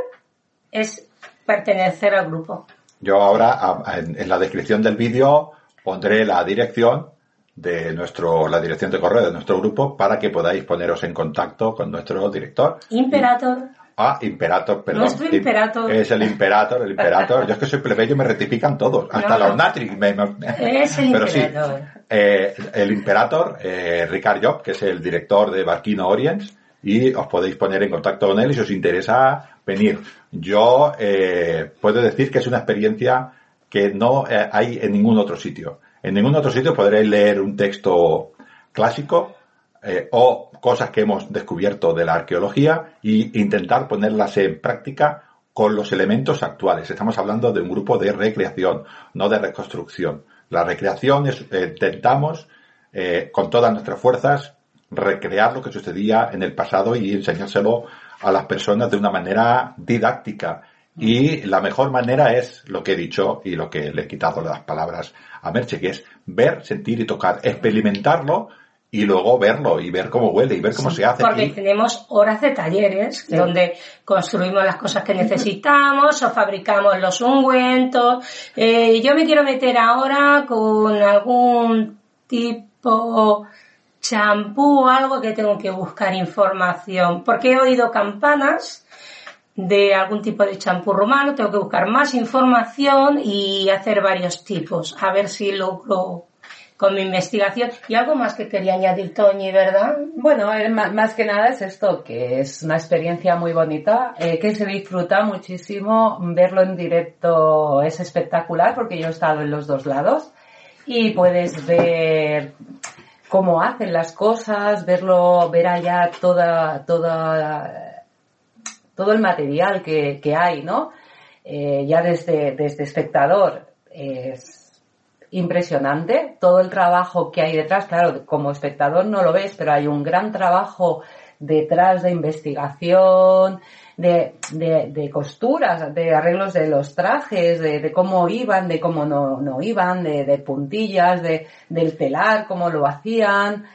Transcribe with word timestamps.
es 0.71 1.09
pertenecer 1.47 2.15
al 2.15 2.27
grupo. 2.27 2.67
Yo 3.01 3.21
ahora 3.21 3.83
en 3.97 4.29
la 4.29 4.39
descripción 4.39 4.83
del 4.83 4.97
vídeo 4.97 5.53
pondré 5.83 6.25
la 6.25 6.45
dirección 6.45 7.09
de 7.57 7.93
nuestro, 7.93 8.49
la 8.49 8.61
dirección 8.61 8.91
de 8.91 9.01
correo 9.01 9.27
de 9.27 9.33
nuestro 9.33 9.59
grupo 9.59 9.97
para 9.97 10.19
que 10.19 10.31
podáis 10.31 10.65
poneros 10.65 11.03
en 11.05 11.13
contacto 11.13 11.75
con 11.75 11.91
nuestro 11.91 12.31
director. 12.31 12.79
Imperator. 12.91 13.69
Ah, 13.97 14.19
Imperator, 14.23 14.83
perdón. 14.83 15.03
Nuestro 15.03 15.35
Imperator. 15.35 15.93
Es 15.93 16.11
el 16.11 16.23
Imperator, 16.23 16.83
el 16.83 16.91
Imperator. 16.93 17.47
Yo 17.47 17.53
es 17.53 17.59
que 17.59 17.67
soy 17.67 17.81
plebeyo 17.81 18.15
y 18.15 18.19
me 18.19 18.25
rectifican 18.25 18.79
todos. 18.79 19.09
Hasta 19.11 19.39
los 19.39 19.57
Natri. 19.57 19.91
Es 19.91 20.99
el 20.99 21.13
Pero 21.13 21.27
Imperator. 21.27 21.79
Sí, 21.79 22.01
eh, 22.09 22.55
el 22.73 22.93
Imperator, 22.93 23.59
eh, 23.61 24.07
Ricard 24.09 24.43
Job, 24.43 24.63
que 24.63 24.71
es 24.71 24.83
el 24.83 25.03
director 25.03 25.51
de 25.51 25.65
Barquino 25.65 26.09
Orients, 26.09 26.57
y 26.83 27.13
os 27.13 27.27
podéis 27.27 27.57
poner 27.57 27.83
en 27.83 27.91
contacto 27.91 28.29
con 28.29 28.41
él 28.41 28.55
si 28.55 28.61
os 28.61 28.71
interesa 28.71 29.59
venir. 29.67 30.01
Yo 30.31 30.93
eh, 30.99 31.71
puedo 31.81 32.01
decir 32.01 32.31
que 32.31 32.39
es 32.39 32.47
una 32.47 32.59
experiencia 32.59 33.33
que 33.69 33.93
no 33.93 34.27
eh, 34.29 34.49
hay 34.51 34.79
en 34.83 34.93
ningún 34.93 35.19
otro 35.19 35.37
sitio. 35.37 35.81
En 36.03 36.15
ningún 36.15 36.35
otro 36.35 36.51
sitio 36.51 36.75
podréis 36.75 37.09
leer 37.09 37.41
un 37.41 37.57
texto 37.57 38.33
clásico 38.73 39.37
eh, 39.83 40.09
o 40.13 40.51
cosas 40.61 40.91
que 40.91 41.03
hemos 41.03 41.33
descubierto 41.33 41.95
de 41.95 42.05
la 42.05 42.15
arqueología 42.15 42.97
e 43.03 43.31
intentar 43.35 43.89
ponerlas 43.89 44.37
en 44.37 44.61
práctica 44.61 45.25
con 45.53 45.75
los 45.75 45.93
elementos 45.93 46.43
actuales. 46.43 46.91
Estamos 46.91 47.17
hablando 47.19 47.53
de 47.53 47.61
un 47.61 47.71
grupo 47.71 47.99
de 47.99 48.13
recreación, 48.13 48.85
no 49.15 49.29
de 49.29 49.39
reconstrucción. 49.39 50.25
La 50.51 50.65
recreación 50.65 51.27
es, 51.27 51.45
eh, 51.51 51.73
intentamos 51.73 52.49
eh, 52.93 53.31
con 53.33 53.51
todas 53.51 53.73
nuestras 53.73 53.99
fuerzas 53.99 54.55
recrear 54.91 55.55
lo 55.55 55.63
que 55.63 55.73
sucedía 55.73 56.31
en 56.33 56.43
el 56.43 56.55
pasado 56.55 56.97
y 56.97 57.13
enseñárselo 57.13 57.85
a 58.21 58.33
las 58.33 58.47
personas 58.47 58.91
de 58.91 58.97
una 58.97 59.11
manera 59.11 59.75
didáctica. 59.77 60.63
Y 60.97 61.43
la 61.43 61.61
mejor 61.61 61.91
manera 61.91 62.35
es 62.35 62.65
lo 62.67 62.83
que 62.83 62.93
he 62.93 62.97
dicho 62.97 63.41
y 63.45 63.55
lo 63.55 63.71
que 63.71 63.93
le 63.93 64.03
he 64.03 64.09
quitado 64.09 64.43
las 64.43 64.61
palabras 64.61 65.15
a 65.41 65.51
Merche, 65.51 65.81
que 65.81 65.91
es 65.91 66.05
ver, 66.27 66.65
sentir 66.65 67.01
y 67.01 67.07
tocar, 67.07 67.41
experimentarlo 67.43 68.49
y 68.91 69.05
luego 69.05 69.39
verlo 69.39 69.81
y 69.81 69.91
ver 69.91 70.11
cómo 70.11 70.31
huele 70.31 70.57
y 70.57 70.61
ver 70.61 70.75
cómo 70.75 70.91
se 70.91 71.05
hace. 71.05 71.23
Porque 71.23 71.51
tenemos 71.51 72.07
horas 72.09 72.41
de 72.41 72.51
talleres 72.51 73.27
donde 73.29 73.75
construimos 74.05 74.65
las 74.65 74.77
cosas 74.77 75.05
que 75.05 75.15
necesitamos 75.15 76.21
o 76.23 76.31
fabricamos 76.31 76.99
los 76.99 77.21
ungüentos. 77.21 78.25
Eh, 78.57 79.01
yo 79.01 79.15
me 79.15 79.25
quiero 79.25 79.45
meter 79.45 79.79
ahora 79.79 80.45
con 80.47 81.01
algún 81.01 81.99
tipo 82.27 83.47
champú 84.01 84.85
o 84.85 84.89
algo 84.89 85.21
que 85.21 85.33
tengo 85.33 85.59
que 85.59 85.71
buscar 85.71 86.15
información. 86.15 87.23
Porque 87.25 87.53
he 87.53 87.59
oído 87.59 87.91
campanas 87.91 88.87
de 89.55 89.95
algún 89.95 90.23
tipo 90.23 90.45
de 90.45 90.59
champú 90.59 90.93
romano, 90.93 91.35
tengo 91.35 91.51
que 91.51 91.59
buscar 91.59 91.89
más 91.89 92.15
información 92.15 93.21
y 93.23 93.69
hacer 93.69 94.01
varios 94.01 94.45
tipos, 94.45 94.97
a 95.01 95.13
ver 95.13 95.29
si 95.29 95.53
logro 95.53 96.27
con 96.81 96.95
mi 96.95 97.03
investigación. 97.03 97.71
Y 97.89 97.95
algo 97.95 98.15
más 98.15 98.35
que 98.35 98.49
quería 98.49 98.73
añadir, 98.73 99.13
Toñi, 99.13 99.53
¿verdad? 99.53 99.99
Bueno, 100.15 100.51
eh, 100.55 100.71
más 100.71 101.13
que 101.13 101.27
nada 101.27 101.49
es 101.49 101.61
esto, 101.61 102.03
que 102.03 102.41
es 102.41 102.63
una 102.63 102.77
experiencia 102.77 103.37
muy 103.37 103.53
bonita, 103.53 104.15
eh, 104.19 104.39
que 104.39 104.55
se 104.55 104.65
disfruta 104.65 105.23
muchísimo, 105.23 106.19
verlo 106.21 106.63
en 106.63 106.77
directo 106.77 107.83
es 107.83 108.01
espectacular 108.01 108.75
porque 108.75 108.99
yo 108.99 109.09
he 109.09 109.11
estado 109.11 109.43
en 109.43 109.51
los 109.51 109.67
dos 109.67 109.85
lados 109.85 110.33
y 110.87 111.11
puedes 111.11 111.67
ver 111.67 112.55
cómo 113.31 113.63
hacen 113.63 113.93
las 113.93 114.13
cosas, 114.13 114.85
verlo, 114.85 115.49
ver 115.49 115.69
allá 115.69 116.11
toda, 116.21 116.85
toda 116.85 117.91
todo 118.95 119.13
el 119.13 119.21
material 119.21 119.83
que, 119.83 120.21
que 120.21 120.37
hay, 120.37 120.63
¿no? 120.63 120.91
Eh, 121.43 121.87
ya 121.87 122.03
desde, 122.03 122.53
desde 122.53 122.85
espectador 122.85 123.73
es 123.91 124.83
impresionante 125.31 126.37
todo 126.39 126.61
el 126.61 126.69
trabajo 126.69 127.31
que 127.31 127.41
hay 127.41 127.57
detrás. 127.57 127.87
Claro, 127.87 128.27
como 128.27 128.51
espectador 128.51 129.07
no 129.07 129.23
lo 129.23 129.33
ves, 129.33 129.55
pero 129.57 129.73
hay 129.73 129.87
un 129.87 130.03
gran 130.03 130.33
trabajo 130.33 131.03
detrás 131.39 132.03
de 132.03 132.11
investigación, 132.11 133.61
de, 134.01 134.89
de, 134.89 135.11
costuras, 135.11 135.95
de 135.95 136.15
arreglos 136.15 136.55
de 136.55 136.69
los 136.69 136.95
trajes, 136.95 137.61
de, 137.61 137.93
cómo 137.93 138.29
iban, 138.29 138.67
de 138.67 138.81
cómo 138.81 139.05
no, 139.05 139.41
no 139.41 139.61
iban, 139.61 140.03
de, 140.03 140.39
puntillas, 140.39 141.23
de, 141.23 141.47
del 141.69 141.97
telar, 141.97 142.47
cómo 142.47 142.71
lo 142.71 142.87
hacían, 142.87 143.67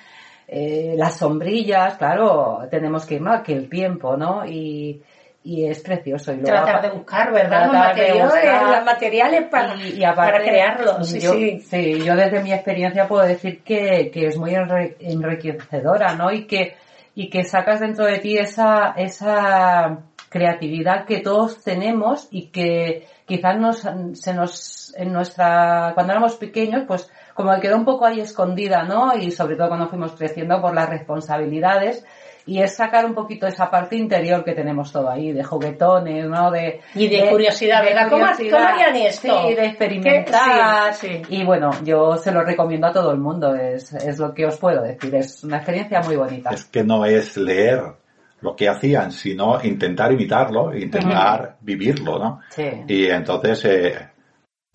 eh, 0.47 0.95
las 0.97 1.17
sombrillas, 1.17 1.97
claro, 1.97 2.67
tenemos 2.71 3.05
que 3.05 3.15
ir 3.15 3.21
más 3.21 3.43
que 3.43 3.53
el 3.53 3.69
tiempo, 3.69 4.17
¿no? 4.17 4.45
Y, 4.45 5.03
y 5.43 5.65
es 5.65 5.81
precioso. 5.81 6.33
Y 6.33 6.41
tratar 6.41 6.81
de 6.81 6.89
buscar, 6.89 7.31
¿verdad? 7.31 7.67
Los 7.67 7.75
materiales, 7.75 8.85
materiales 8.85 9.43
para, 9.49 9.75
y, 9.75 10.01
para 10.01 10.39
crearlos. 10.39 11.07
Sí, 11.07 11.19
yo, 11.19 11.33
sí. 11.33 11.59
sí, 11.59 12.03
yo 12.03 12.15
desde 12.15 12.41
mi 12.41 12.51
experiencia 12.51 13.07
puedo 13.07 13.27
decir 13.27 13.61
que, 13.61 14.09
que 14.11 14.25
es 14.25 14.37
muy 14.37 14.55
enriquecedora, 14.55 16.15
¿no? 16.15 16.31
Y 16.31 16.47
que, 16.47 16.75
y 17.13 17.29
que 17.29 17.43
sacas 17.43 17.79
dentro 17.79 18.05
de 18.05 18.17
ti 18.17 18.39
esa, 18.39 18.95
esa 18.97 19.99
creatividad 20.35 21.05
que 21.05 21.21
todos 21.21 21.63
tenemos 21.63 22.27
y 22.29 22.47
que 22.47 23.07
quizás 23.25 23.57
nos, 23.57 23.87
se 24.19 24.33
nos, 24.33 24.93
en 24.97 25.13
nuestra, 25.13 25.91
cuando 25.93 26.11
éramos 26.11 26.35
pequeños, 26.35 26.83
pues 26.85 27.09
como 27.33 27.55
que 27.55 27.61
quedó 27.61 27.77
un 27.77 27.85
poco 27.85 28.05
ahí 28.05 28.19
escondida, 28.19 28.83
¿no? 28.83 29.15
Y 29.15 29.31
sobre 29.31 29.55
todo 29.55 29.69
cuando 29.69 29.87
fuimos 29.87 30.11
creciendo 30.11 30.59
por 30.61 30.75
las 30.75 30.89
responsabilidades, 30.89 32.05
y 32.45 32.61
es 32.61 32.75
sacar 32.75 33.05
un 33.05 33.15
poquito 33.15 33.47
esa 33.47 33.71
parte 33.71 33.95
interior 33.95 34.43
que 34.43 34.51
tenemos 34.51 34.91
todo 34.91 35.09
ahí, 35.09 35.31
de 35.31 35.41
juguetones, 35.41 36.27
¿no? 36.27 36.51
De, 36.51 36.81
y 36.95 37.07
de, 37.07 37.29
curiosidad, 37.29 37.81
¿verdad? 37.81 38.09
¿Cómo, 38.09 38.25
harían 38.25 38.95
esto? 38.97 39.47
Sí, 39.47 39.55
de 39.55 39.65
experimentar. 39.67 40.93
Y 41.29 41.45
bueno, 41.45 41.71
yo 41.85 42.17
se 42.17 42.33
lo 42.33 42.43
recomiendo 42.43 42.87
a 42.87 42.91
todo 42.91 43.11
el 43.11 43.19
mundo, 43.19 43.55
es, 43.55 43.93
es 43.93 44.19
lo 44.19 44.33
que 44.33 44.45
os 44.45 44.57
puedo 44.57 44.83
decir, 44.83 45.15
es 45.15 45.45
una 45.45 45.57
experiencia 45.57 46.01
muy 46.01 46.17
bonita. 46.17 46.49
Es 46.49 46.65
que 46.65 46.83
no 46.83 47.05
es 47.05 47.37
leer 47.37 48.03
lo 48.41 48.55
que 48.55 48.69
hacían, 48.69 49.11
sino 49.11 49.63
intentar 49.63 50.11
imitarlo, 50.11 50.75
intentar 50.75 51.57
vivirlo, 51.61 52.19
¿no? 52.19 52.41
Sí. 52.49 52.83
Y 52.87 53.05
entonces, 53.05 53.65
eh, 53.65 54.09